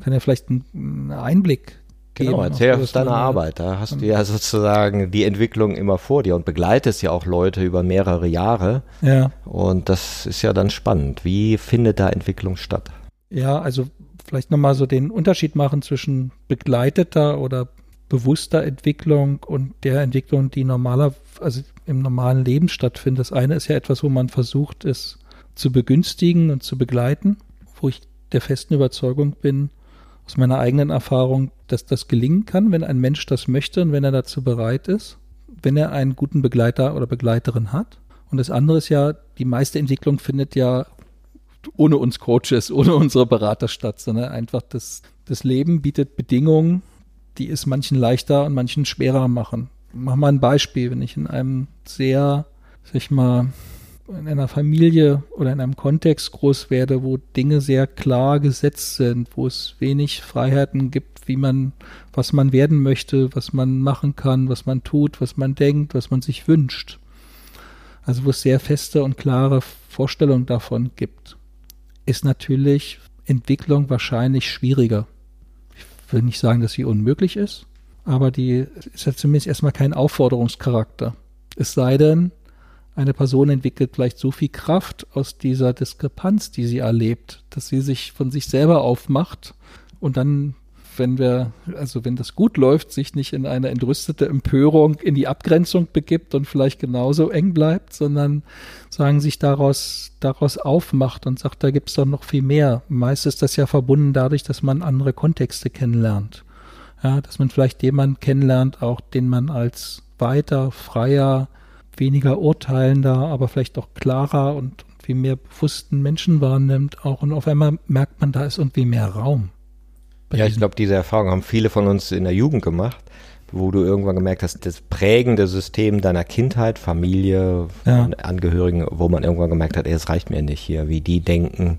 kann 0.00 0.14
ja 0.14 0.20
vielleicht 0.20 0.48
einen 0.48 1.12
Einblick 1.12 1.78
geben. 2.14 2.30
Genau, 2.30 2.42
erzähl 2.42 2.70
Also, 2.70 2.84
aus 2.84 2.92
dass 2.92 3.04
deiner 3.04 3.16
Arbeit. 3.18 3.60
Da 3.60 3.78
hast 3.78 4.00
du 4.00 4.06
ja 4.06 4.24
sozusagen 4.24 5.10
die 5.10 5.24
Entwicklung 5.24 5.76
immer 5.76 5.98
vor 5.98 6.22
dir 6.22 6.36
und 6.36 6.46
begleitest 6.46 7.02
ja 7.02 7.10
auch 7.10 7.26
Leute 7.26 7.62
über 7.62 7.82
mehrere 7.82 8.26
Jahre. 8.26 8.82
Ja, 9.02 9.30
Und 9.44 9.90
das 9.90 10.24
ist 10.24 10.40
ja 10.40 10.54
dann 10.54 10.70
spannend. 10.70 11.26
Wie 11.26 11.58
findet 11.58 12.00
da 12.00 12.08
Entwicklung 12.08 12.56
statt? 12.56 12.90
ja, 13.28 13.58
also 13.58 13.88
vielleicht 14.26 14.50
nochmal 14.50 14.74
so 14.74 14.86
den 14.86 15.10
Unterschied 15.10 15.54
machen 15.54 15.82
zwischen 15.82 16.32
begleiteter 16.48 17.38
oder 17.38 17.68
bewusster 18.08 18.62
Entwicklung 18.64 19.42
und 19.44 19.74
der 19.82 20.00
Entwicklung, 20.00 20.50
die 20.50 20.64
normaler, 20.64 21.12
also 21.40 21.60
im 21.86 22.00
normalen 22.00 22.44
Leben 22.44 22.68
stattfindet. 22.68 23.20
Das 23.20 23.32
eine 23.32 23.54
ist 23.54 23.68
ja 23.68 23.76
etwas, 23.76 24.02
wo 24.02 24.08
man 24.08 24.28
versucht, 24.28 24.84
es 24.84 25.18
zu 25.54 25.70
begünstigen 25.70 26.50
und 26.50 26.62
zu 26.62 26.78
begleiten, 26.78 27.38
wo 27.80 27.88
ich 27.88 28.00
der 28.32 28.40
festen 28.40 28.74
Überzeugung 28.74 29.32
bin, 29.40 29.70
aus 30.26 30.36
meiner 30.36 30.58
eigenen 30.58 30.90
Erfahrung, 30.90 31.50
dass 31.66 31.84
das 31.84 32.08
gelingen 32.08 32.46
kann, 32.46 32.72
wenn 32.72 32.82
ein 32.82 32.98
Mensch 32.98 33.26
das 33.26 33.46
möchte 33.46 33.82
und 33.82 33.92
wenn 33.92 34.04
er 34.04 34.12
dazu 34.12 34.42
bereit 34.42 34.88
ist, 34.88 35.18
wenn 35.62 35.76
er 35.76 35.92
einen 35.92 36.16
guten 36.16 36.42
Begleiter 36.42 36.96
oder 36.96 37.06
Begleiterin 37.06 37.72
hat. 37.72 37.98
Und 38.30 38.38
das 38.38 38.50
andere 38.50 38.78
ist 38.78 38.88
ja, 38.88 39.12
die 39.38 39.44
meiste 39.44 39.78
Entwicklung 39.78 40.18
findet 40.18 40.54
ja 40.54 40.86
ohne 41.76 41.96
uns 41.96 42.18
Coaches, 42.18 42.70
ohne 42.70 42.94
unsere 42.94 43.26
Berater 43.26 43.68
statt, 43.68 44.00
sondern 44.00 44.30
einfach 44.30 44.62
das, 44.62 45.02
das 45.26 45.44
Leben 45.44 45.82
bietet 45.82 46.16
Bedingungen, 46.16 46.82
die 47.38 47.50
es 47.50 47.66
manchen 47.66 47.98
leichter 47.98 48.44
und 48.44 48.54
manchen 48.54 48.84
schwerer 48.84 49.28
machen. 49.28 49.70
Mach 49.94 50.16
mal 50.16 50.28
ein 50.28 50.40
Beispiel, 50.40 50.90
wenn 50.90 51.02
ich 51.02 51.16
in 51.16 51.26
einem 51.26 51.68
sehr, 51.84 52.46
sag 52.82 52.94
ich 52.96 53.10
mal, 53.10 53.52
in 54.08 54.28
einer 54.28 54.48
Familie 54.48 55.22
oder 55.30 55.52
in 55.52 55.60
einem 55.60 55.76
Kontext 55.76 56.32
groß 56.32 56.68
werde, 56.68 57.02
wo 57.02 57.16
Dinge 57.16 57.60
sehr 57.60 57.86
klar 57.86 58.40
gesetzt 58.40 58.96
sind, 58.96 59.28
wo 59.34 59.46
es 59.46 59.76
wenig 59.78 60.20
Freiheiten 60.22 60.90
gibt, 60.90 61.26
wie 61.26 61.36
man, 61.36 61.72
was 62.12 62.32
man 62.32 62.52
werden 62.52 62.82
möchte, 62.82 63.34
was 63.34 63.52
man 63.52 63.78
machen 63.78 64.14
kann, 64.16 64.48
was 64.48 64.66
man 64.66 64.82
tut, 64.82 65.20
was 65.20 65.36
man 65.36 65.54
denkt, 65.54 65.94
was 65.94 66.10
man 66.10 66.20
sich 66.20 66.48
wünscht. 66.48 66.98
Also 68.02 68.24
wo 68.24 68.30
es 68.30 68.42
sehr 68.42 68.60
feste 68.60 69.02
und 69.02 69.16
klare 69.16 69.62
Vorstellungen 69.62 70.44
davon 70.44 70.90
gibt, 70.96 71.38
ist 72.04 72.24
natürlich 72.24 72.98
Entwicklung 73.24 73.88
wahrscheinlich 73.88 74.50
schwieriger. 74.50 75.06
Ich 75.76 76.12
will 76.12 76.22
nicht 76.22 76.38
sagen, 76.38 76.60
dass 76.60 76.72
sie 76.72 76.84
unmöglich 76.84 77.36
ist, 77.36 77.66
aber 78.04 78.30
die 78.30 78.66
ist 78.92 79.06
ja 79.06 79.14
zumindest 79.14 79.46
erstmal 79.46 79.72
kein 79.72 79.94
Aufforderungscharakter. 79.94 81.14
Es 81.56 81.72
sei 81.72 81.96
denn, 81.96 82.32
eine 82.96 83.14
Person 83.14 83.48
entwickelt 83.48 83.92
vielleicht 83.94 84.18
so 84.18 84.30
viel 84.30 84.48
Kraft 84.48 85.06
aus 85.14 85.38
dieser 85.38 85.72
Diskrepanz, 85.72 86.50
die 86.50 86.66
sie 86.66 86.78
erlebt, 86.78 87.42
dass 87.50 87.68
sie 87.68 87.80
sich 87.80 88.12
von 88.12 88.30
sich 88.30 88.46
selber 88.46 88.82
aufmacht 88.82 89.54
und 89.98 90.16
dann, 90.16 90.54
wenn 90.96 91.18
wir, 91.18 91.52
also 91.74 92.04
wenn 92.04 92.14
das 92.14 92.36
gut 92.36 92.56
läuft, 92.56 92.92
sich 92.92 93.16
nicht 93.16 93.32
in 93.32 93.46
eine 93.46 93.70
entrüstete 93.70 94.28
Empörung 94.28 94.94
in 94.96 95.16
die 95.16 95.26
Abgrenzung 95.26 95.88
begibt 95.92 96.36
und 96.36 96.46
vielleicht 96.46 96.78
genauso 96.78 97.30
eng 97.30 97.52
bleibt, 97.52 97.94
sondern 97.94 98.44
sagen 98.90 99.20
sich 99.20 99.40
daraus, 99.40 100.12
daraus 100.20 100.56
aufmacht 100.56 101.26
und 101.26 101.40
sagt, 101.40 101.64
da 101.64 101.72
gibt's 101.72 101.94
doch 101.94 102.04
noch 102.04 102.22
viel 102.22 102.42
mehr. 102.42 102.82
Meist 102.88 103.26
ist 103.26 103.42
das 103.42 103.56
ja 103.56 103.66
verbunden 103.66 104.12
dadurch, 104.12 104.44
dass 104.44 104.62
man 104.62 104.82
andere 104.82 105.12
Kontexte 105.12 105.68
kennenlernt. 105.68 106.44
Ja, 107.04 107.20
dass 107.20 107.38
man 107.38 107.50
vielleicht 107.50 107.82
jemanden 107.82 108.18
kennenlernt, 108.18 108.82
auch 108.82 109.02
den 109.02 109.28
man 109.28 109.50
als 109.50 110.02
weiter, 110.18 110.70
freier, 110.70 111.48
weniger 111.96 112.38
urteilender, 112.38 113.14
aber 113.14 113.46
vielleicht 113.46 113.76
auch 113.76 113.88
klarer 113.94 114.56
und 114.56 114.86
viel 115.02 115.14
mehr 115.14 115.36
bewussten 115.36 116.00
Menschen 116.00 116.40
wahrnimmt 116.40 117.04
auch 117.04 117.20
und 117.20 117.32
auf 117.32 117.46
einmal 117.46 117.78
merkt 117.86 118.22
man, 118.22 118.32
da 118.32 118.46
ist 118.46 118.56
irgendwie 118.56 118.86
mehr 118.86 119.06
Raum. 119.06 119.50
Ja, 120.32 120.46
ich 120.46 120.56
glaube, 120.56 120.74
diese 120.74 120.94
Erfahrung 120.94 121.28
haben 121.28 121.42
viele 121.42 121.68
von 121.68 121.86
uns 121.86 122.10
in 122.10 122.24
der 122.24 122.34
Jugend 122.34 122.64
gemacht, 122.64 123.03
wo 123.54 123.70
du 123.70 123.82
irgendwann 123.84 124.16
gemerkt 124.16 124.42
hast, 124.42 124.66
das 124.66 124.80
prägende 124.80 125.46
System 125.46 126.00
deiner 126.00 126.24
Kindheit, 126.24 126.78
Familie, 126.78 127.68
Ja. 127.84 128.08
Angehörigen, 128.22 128.86
wo 128.90 129.08
man 129.08 129.22
irgendwann 129.22 129.50
gemerkt 129.50 129.76
hat, 129.76 129.86
ey, 129.86 129.92
es 129.92 130.08
reicht 130.08 130.30
mir 130.30 130.42
nicht 130.42 130.60
hier, 130.60 130.88
wie 130.88 131.00
die 131.00 131.20
denken, 131.20 131.78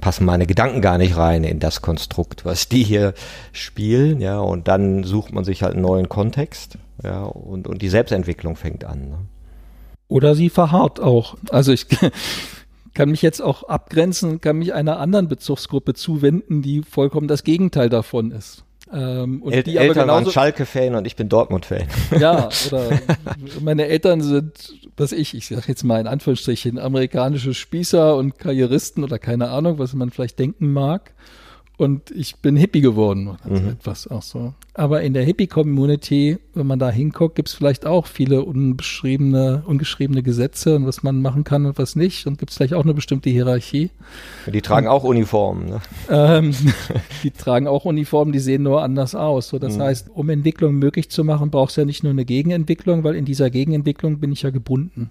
passen 0.00 0.24
meine 0.24 0.46
Gedanken 0.46 0.80
gar 0.80 0.98
nicht 0.98 1.16
rein 1.16 1.44
in 1.44 1.60
das 1.60 1.80
Konstrukt, 1.80 2.44
was 2.44 2.68
die 2.68 2.82
hier 2.82 3.14
spielen, 3.52 4.20
ja, 4.20 4.40
und 4.40 4.66
dann 4.68 5.04
sucht 5.04 5.32
man 5.32 5.44
sich 5.44 5.62
halt 5.62 5.74
einen 5.74 5.82
neuen 5.82 6.08
Kontext, 6.08 6.76
ja, 7.02 7.22
und, 7.22 7.68
und 7.68 7.82
die 7.82 7.88
Selbstentwicklung 7.88 8.56
fängt 8.56 8.84
an. 8.84 9.08
Ne? 9.08 9.18
Oder 10.08 10.34
sie 10.34 10.50
verharrt 10.50 11.00
auch. 11.00 11.36
Also 11.50 11.72
ich 11.72 11.86
kann 12.94 13.10
mich 13.10 13.22
jetzt 13.22 13.40
auch 13.40 13.62
abgrenzen, 13.62 14.40
kann 14.40 14.58
mich 14.58 14.74
einer 14.74 14.98
anderen 14.98 15.28
Bezugsgruppe 15.28 15.94
zuwenden, 15.94 16.62
die 16.62 16.82
vollkommen 16.82 17.28
das 17.28 17.44
Gegenteil 17.44 17.88
davon 17.88 18.32
ist. 18.32 18.64
Ähm, 18.92 19.42
und 19.42 19.52
El 19.52 19.58
Eltern 19.66 20.08
waren 20.08 20.18
genauso, 20.18 20.30
Schalke-Fan 20.30 20.94
und 20.94 21.06
ich 21.06 21.16
bin 21.16 21.28
Dortmund-Fan. 21.28 21.86
ja, 22.18 22.48
oder 22.66 23.00
meine 23.60 23.86
Eltern 23.86 24.20
sind, 24.20 24.74
was 24.96 25.12
ich, 25.12 25.34
ich 25.34 25.48
sage 25.48 25.62
jetzt 25.68 25.82
mal 25.82 26.00
in 26.00 26.06
Anführungsstrichen, 26.06 26.78
amerikanische 26.78 27.54
Spießer 27.54 28.16
und 28.16 28.38
Karrieristen 28.38 29.02
oder 29.02 29.18
keine 29.18 29.48
Ahnung, 29.48 29.78
was 29.78 29.94
man 29.94 30.10
vielleicht 30.10 30.38
denken 30.38 30.72
mag. 30.72 31.12
Und 31.82 32.10
ich 32.12 32.36
bin 32.36 32.56
Hippie 32.56 32.80
geworden 32.80 33.26
oder 33.28 33.56
so 33.56 33.62
Mhm. 33.62 33.68
etwas 33.70 34.06
auch 34.06 34.22
so. 34.22 34.54
Aber 34.74 35.02
in 35.02 35.12
der 35.14 35.24
Hippie-Community, 35.24 36.38
wenn 36.54 36.66
man 36.66 36.78
da 36.78 36.90
hinguckt, 36.90 37.34
gibt 37.34 37.48
es 37.48 37.54
vielleicht 37.54 37.84
auch 37.86 38.06
viele 38.06 38.42
unbeschriebene, 38.44 39.64
ungeschriebene 39.66 40.22
Gesetze 40.22 40.76
und 40.76 40.86
was 40.86 41.02
man 41.02 41.20
machen 41.20 41.44
kann 41.44 41.66
und 41.66 41.78
was 41.78 41.96
nicht. 41.96 42.26
Und 42.26 42.38
gibt 42.38 42.50
es 42.52 42.56
vielleicht 42.56 42.74
auch 42.74 42.84
eine 42.84 42.94
bestimmte 42.94 43.30
Hierarchie. 43.30 43.90
Die 44.52 44.62
tragen 44.62 44.86
auch 44.86 45.04
Uniformen. 45.04 45.68
Ne? 45.70 45.80
Ähm, 46.08 46.54
die 47.22 47.30
tragen 47.32 47.66
auch 47.66 47.84
Uniformen, 47.84 48.32
die 48.32 48.38
sehen 48.38 48.62
nur 48.62 48.82
anders 48.82 49.14
aus. 49.14 49.48
So, 49.48 49.58
das 49.58 49.76
Mhm. 49.76 49.82
heißt, 49.82 50.10
um 50.14 50.30
Entwicklung 50.30 50.76
möglich 50.76 51.10
zu 51.10 51.24
machen, 51.24 51.50
brauchst 51.50 51.76
du 51.76 51.80
ja 51.80 51.84
nicht 51.84 52.02
nur 52.04 52.12
eine 52.12 52.24
Gegenentwicklung, 52.24 53.02
weil 53.04 53.16
in 53.16 53.24
dieser 53.24 53.50
Gegenentwicklung 53.50 54.20
bin 54.20 54.30
ich 54.32 54.42
ja 54.42 54.50
gebunden. 54.50 55.10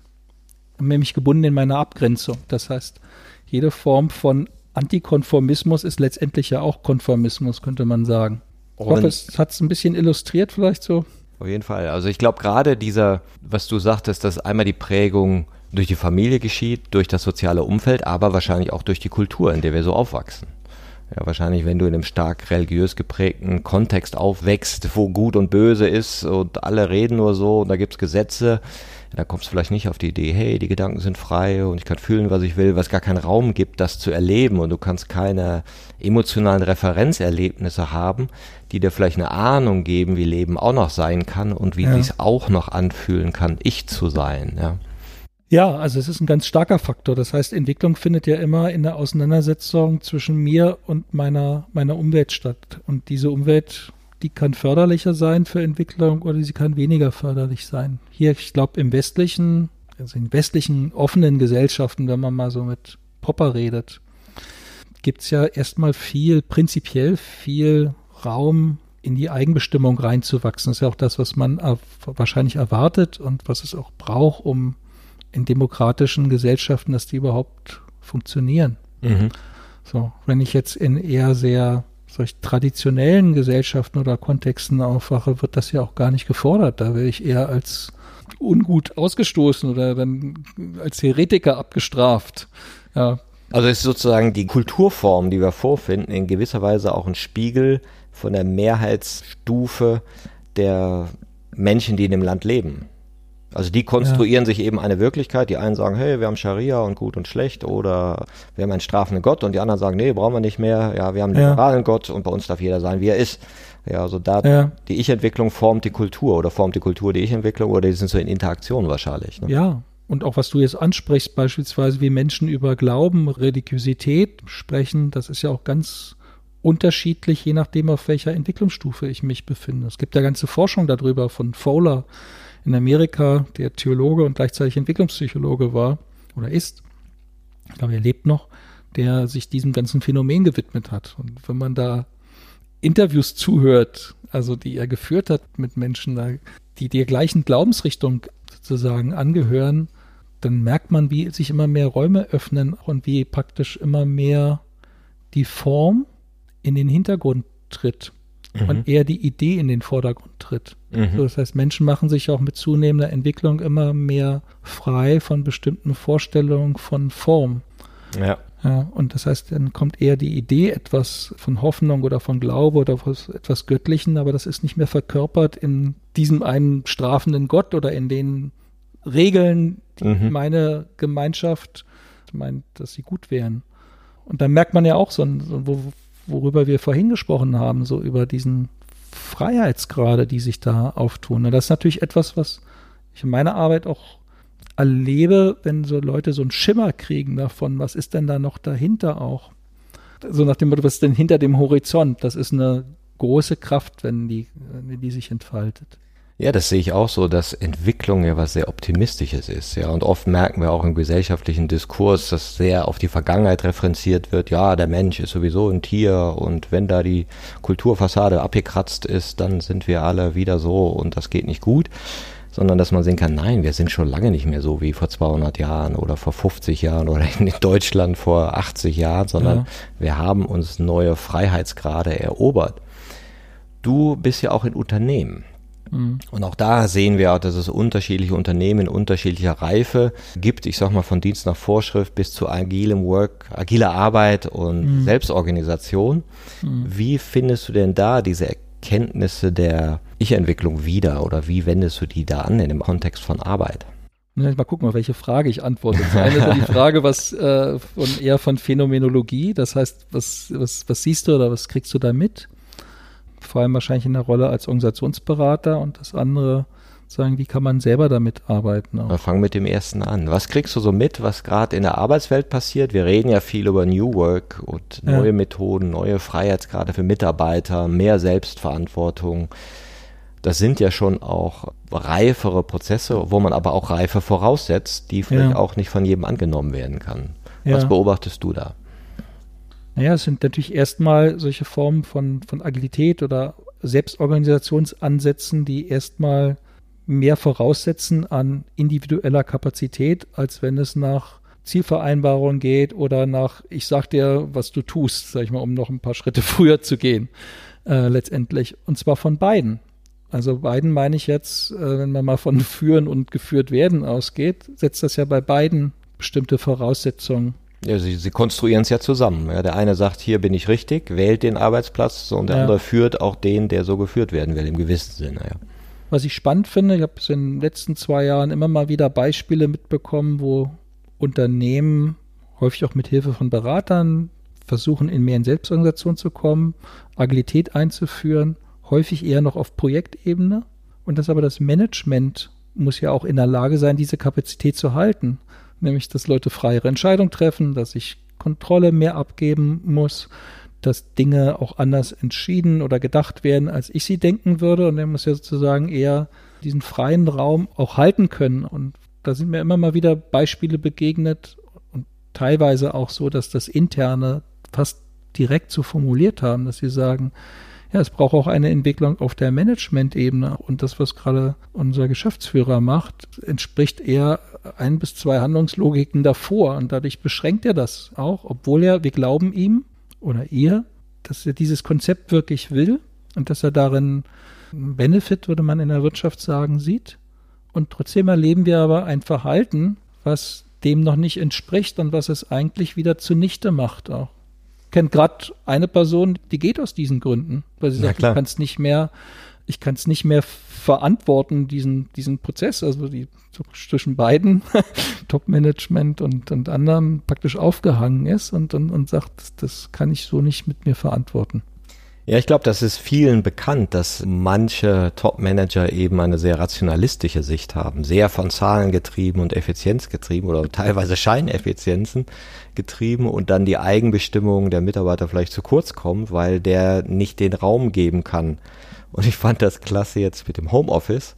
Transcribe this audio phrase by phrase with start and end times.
[0.80, 2.38] Nämlich gebunden in meiner Abgrenzung.
[2.48, 3.00] Das heißt,
[3.46, 8.42] jede Form von Antikonformismus ist letztendlich ja auch Konformismus, könnte man sagen.
[8.80, 11.06] Ich hoffe, es hat es ein bisschen illustriert vielleicht so.
[11.40, 11.88] Auf jeden Fall.
[11.90, 16.40] Also ich glaube gerade dieser, was du sagtest, dass einmal die Prägung durch die Familie
[16.40, 19.94] geschieht, durch das soziale Umfeld, aber wahrscheinlich auch durch die Kultur, in der wir so
[19.94, 20.48] aufwachsen.
[21.16, 25.88] Ja, wahrscheinlich, wenn du in einem stark religiös geprägten Kontext aufwächst, wo gut und böse
[25.88, 28.62] ist und alle reden nur so und da gibt's Gesetze,
[29.14, 31.86] da kommst du vielleicht nicht auf die Idee, hey, die Gedanken sind frei und ich
[31.86, 34.78] kann fühlen, was ich will, was gar keinen Raum gibt, das zu erleben und du
[34.78, 35.64] kannst keine
[36.00, 38.30] emotionalen Referenzerlebnisse haben,
[38.72, 41.94] die dir vielleicht eine Ahnung geben, wie Leben auch noch sein kann und wie Ja.
[41.96, 44.78] sich's auch noch anfühlen kann, ich zu sein, ja.
[45.50, 47.14] Ja, also es ist ein ganz starker Faktor.
[47.14, 52.32] Das heißt, Entwicklung findet ja immer in der Auseinandersetzung zwischen mir und meiner, meiner Umwelt
[52.32, 52.80] statt.
[52.88, 58.00] Und diese Umwelt, die kann förderlicher sein für Entwicklung oder sie kann weniger förderlich sein.
[58.10, 62.98] Hier, ich glaube, im westlichen, also in westlichen offenen Gesellschaften, wenn man mal so mit
[63.22, 64.02] Popper redet,
[65.02, 70.70] gibt's ja erstmal viel, prinzipiell viel Raum in die Eigenbestimmung reinzuwachsen.
[70.72, 71.60] Das ist ja auch das, was man
[72.06, 74.76] wahrscheinlich erwartet und was es auch braucht, um
[75.32, 78.78] in demokratischen Gesellschaften, dass die überhaupt funktionieren.
[79.84, 85.72] So, wenn ich jetzt in eher sehr solch traditionellen Gesellschaften oder Kontexten aufwache, wird das
[85.72, 86.82] ja auch gar nicht gefordert.
[86.82, 87.94] Da werde ich eher als
[88.40, 90.44] ungut ausgestoßen oder dann
[90.82, 92.48] als Heretiker abgestraft.
[92.96, 93.20] Ja,
[93.52, 98.34] Also ist sozusagen die Kulturform, die wir vorfinden, in gewisser Weise auch ein Spiegel von
[98.34, 100.02] der Mehrheitsstufe
[100.58, 101.08] der
[101.56, 102.88] Menschen, die in dem Land leben.
[103.54, 104.46] Also die konstruieren ja.
[104.46, 105.50] sich eben eine Wirklichkeit.
[105.50, 108.82] Die einen sagen, hey, wir haben Scharia und gut und schlecht oder wir haben einen
[108.82, 110.94] strafenden Gott und die anderen sagen, nee, brauchen wir nicht mehr.
[110.98, 111.50] Ja, wir haben einen ja.
[111.52, 113.42] liberalen Gott und bei uns darf jeder sein, wie er ist.
[113.86, 114.72] Ja, also da ja.
[114.88, 118.18] die Ich-Entwicklung formt die Kultur oder formt die Kultur die Ich-Entwicklung oder die sind so
[118.18, 119.42] in Interaktion wahrscheinlich.
[119.42, 119.50] Ne?
[119.50, 125.30] Ja, und auch was du jetzt ansprichst, beispielsweise wie Menschen über Glauben, Religiosität sprechen, das
[125.30, 126.16] ist ja auch ganz
[126.62, 129.88] unterschiedlich, je nachdem, auf welcher Entwicklungsstufe ich mich befinde.
[129.88, 132.06] Es gibt ja ganze Forschung darüber von Fowler,
[132.66, 136.00] in Amerika, der Theologe und gleichzeitig Entwicklungspsychologe war
[136.36, 136.84] oder ist,
[137.70, 138.48] ich glaube, er lebt noch,
[138.96, 141.16] der sich diesem ganzen Phänomen gewidmet hat.
[141.18, 142.06] Und wenn man da
[142.82, 146.40] Interviews zuhört, also die er geführt hat mit Menschen,
[146.78, 149.88] die der gleichen Glaubensrichtung sozusagen angehören,
[150.42, 154.62] dann merkt man, wie sich immer mehr Räume öffnen und wie praktisch immer mehr
[155.34, 156.06] die Form
[156.64, 158.12] in den Hintergrund tritt
[158.54, 158.70] mhm.
[158.70, 160.76] und eher die Idee in den Vordergrund tritt.
[160.92, 161.18] Mhm.
[161.18, 165.96] So, das heißt, Menschen machen sich auch mit zunehmender Entwicklung immer mehr frei von bestimmten
[165.96, 167.62] Vorstellungen von Form.
[168.20, 168.38] Ja.
[168.64, 168.90] ja.
[168.92, 172.94] Und das heißt, dann kommt eher die Idee etwas von Hoffnung oder von Glaube oder
[173.34, 178.10] etwas Göttlichen, aber das ist nicht mehr verkörpert in diesem einen strafenden Gott oder in
[178.10, 178.52] den
[179.06, 180.32] Regeln, die mhm.
[180.32, 181.86] meine Gemeinschaft
[182.34, 183.64] meint, dass sie gut wären.
[184.26, 185.92] Und dann merkt man ja auch so, so wo,
[186.28, 188.70] worüber wir vorhin gesprochen haben, so über diesen
[189.12, 191.46] Freiheitsgrade, die sich da auftun.
[191.46, 192.62] Und das ist natürlich etwas, was
[193.14, 194.20] ich in meiner Arbeit auch
[194.78, 199.22] erlebe, wenn so Leute so einen Schimmer kriegen davon, was ist denn da noch dahinter
[199.22, 199.52] auch?
[200.30, 202.24] So nach dem Motto, was ist denn hinter dem Horizont?
[202.24, 202.86] Das ist eine
[203.18, 205.98] große Kraft, wenn die, wenn die sich entfaltet.
[206.42, 209.76] Ja, das sehe ich auch so, dass Entwicklung ja was sehr Optimistisches ist.
[209.76, 214.32] Ja, und oft merken wir auch im gesellschaftlichen Diskurs, dass sehr auf die Vergangenheit referenziert
[214.32, 214.50] wird.
[214.50, 217.28] Ja, der Mensch ist sowieso ein Tier und wenn da die
[217.62, 221.92] Kulturfassade abgekratzt ist, dann sind wir alle wieder so und das geht nicht gut.
[222.50, 225.10] Sondern dass man sehen kann, nein, wir sind schon lange nicht mehr so wie vor
[225.10, 229.66] 200 Jahren oder vor 50 Jahren oder in Deutschland vor 80 Jahren, sondern ja.
[230.00, 232.82] wir haben uns neue Freiheitsgrade erobert.
[233.84, 235.44] Du bist ja auch in Unternehmen.
[235.92, 236.20] Mhm.
[236.32, 240.66] Und auch da sehen wir, dass es unterschiedliche Unternehmen unterschiedlicher Reife gibt.
[240.66, 245.04] Ich sag mal von Dienst nach Vorschrift bis zu agilem Work, agiler Arbeit und mhm.
[245.04, 246.24] Selbstorganisation.
[246.62, 246.86] Mhm.
[246.88, 252.26] Wie findest du denn da diese Erkenntnisse der Ich-Entwicklung wieder oder wie wendest du die
[252.26, 253.86] da an in dem Kontext von Arbeit?
[254.34, 256.00] Mal gucken, auf welche Frage ich antworte.
[256.00, 260.86] Das eine ist die Frage, was äh, von, eher von Phänomenologie, das heißt, was, was,
[260.88, 262.48] was siehst du oder was kriegst du da mit?
[263.44, 266.66] Vor allem wahrscheinlich in der Rolle als Organisationsberater und das andere
[267.12, 269.00] sagen, wie kann man selber damit arbeiten?
[269.00, 269.10] Auch.
[269.10, 270.30] Wir fangen mit dem ersten an.
[270.30, 272.94] Was kriegst du so mit, was gerade in der Arbeitswelt passiert?
[272.94, 275.32] Wir reden ja viel über New Work und neue ja.
[275.34, 279.50] Methoden, neue Freiheitsgrade für Mitarbeiter, mehr Selbstverantwortung.
[280.42, 285.52] Das sind ja schon auch reifere Prozesse, wo man aber auch Reife voraussetzt, die vielleicht
[285.52, 285.58] ja.
[285.58, 287.36] auch nicht von jedem angenommen werden kann.
[287.64, 287.90] Was ja.
[287.90, 288.74] beobachtest du da?
[289.96, 296.58] Naja, es sind natürlich erstmal solche Formen von, von Agilität oder Selbstorganisationsansätzen, die erstmal
[297.06, 304.08] mehr voraussetzen an individueller Kapazität, als wenn es nach Zielvereinbarung geht oder nach, ich sag
[304.08, 307.30] dir, was du tust, sag ich mal, um noch ein paar Schritte früher zu gehen,
[307.86, 308.78] äh, letztendlich.
[308.86, 309.80] Und zwar von beiden.
[310.30, 314.70] Also beiden meine ich jetzt, äh, wenn man mal von führen und geführt werden ausgeht,
[314.76, 319.48] setzt das ja bei beiden bestimmte Voraussetzungen ja, sie, sie konstruieren es ja zusammen.
[319.48, 322.62] Ja, der eine sagt, hier bin ich richtig, wählt den Arbeitsplatz und der ja.
[322.64, 325.42] andere führt auch den, der so geführt werden will, im gewissen Sinne.
[325.44, 325.56] Ja.
[326.12, 329.68] Was ich spannend finde, ich habe in den letzten zwei Jahren immer mal wieder Beispiele
[329.68, 330.70] mitbekommen, wo
[331.18, 332.18] Unternehmen
[332.60, 334.30] häufig auch mit Hilfe von Beratern
[334.68, 336.76] versuchen, in mehr in Selbstorganisation zu kommen,
[337.16, 338.58] Agilität einzuführen,
[338.90, 340.64] häufig eher noch auf Projektebene.
[341.04, 344.94] Und das aber das Management muss ja auch in der Lage sein, diese Kapazität zu
[344.94, 345.40] halten
[345.82, 350.30] nämlich dass Leute freiere Entscheidungen treffen, dass ich Kontrolle mehr abgeben muss,
[350.82, 354.88] dass Dinge auch anders entschieden oder gedacht werden, als ich sie denken würde.
[354.88, 356.28] Und er muss ja sozusagen eher
[356.64, 358.66] diesen freien Raum auch halten können.
[358.66, 361.58] Und da sind mir immer mal wieder Beispiele begegnet
[361.92, 364.42] und teilweise auch so, dass das Interne
[364.74, 365.04] fast
[365.38, 367.32] direkt so formuliert haben, dass sie sagen,
[367.94, 370.58] ja, es braucht auch eine Entwicklung auf der Management-Ebene.
[370.58, 374.40] Und das, was gerade unser Geschäftsführer macht, entspricht eher
[374.78, 376.78] ein bis zwei Handlungslogiken davor.
[376.78, 379.84] Und dadurch beschränkt er das auch, obwohl er, wir glauben ihm
[380.22, 380.86] oder ihr,
[381.24, 383.02] dass er dieses Konzept wirklich will
[383.36, 384.24] und dass er darin
[384.72, 387.18] einen Benefit, würde man in der Wirtschaft sagen, sieht.
[387.74, 392.52] Und trotzdem erleben wir aber ein Verhalten, was dem noch nicht entspricht und was es
[392.52, 394.30] eigentlich wieder zunichte macht auch
[394.92, 398.80] kennt gerade eine Person, die geht aus diesen Gründen, weil sie sagt, du kannst nicht
[398.80, 399.10] mehr
[399.72, 403.28] ich kann es nicht mehr verantworten, diesen, diesen Prozess, also die
[403.74, 404.62] zwischen beiden
[405.28, 410.42] Top-Management und, und anderen praktisch aufgehangen ist und, und, und sagt, das kann ich so
[410.42, 411.64] nicht mit mir verantworten.
[412.28, 417.74] Ja, ich glaube, das ist vielen bekannt, dass manche Top-Manager eben eine sehr rationalistische Sicht
[417.74, 422.28] haben, sehr von Zahlen getrieben und Effizienz getrieben oder teilweise Scheineffizienzen
[422.76, 427.54] getrieben und dann die Eigenbestimmung der Mitarbeiter vielleicht zu kurz kommt, weil der nicht den
[427.54, 428.60] Raum geben kann.
[429.12, 431.36] Und ich fand das klasse jetzt mit dem Homeoffice,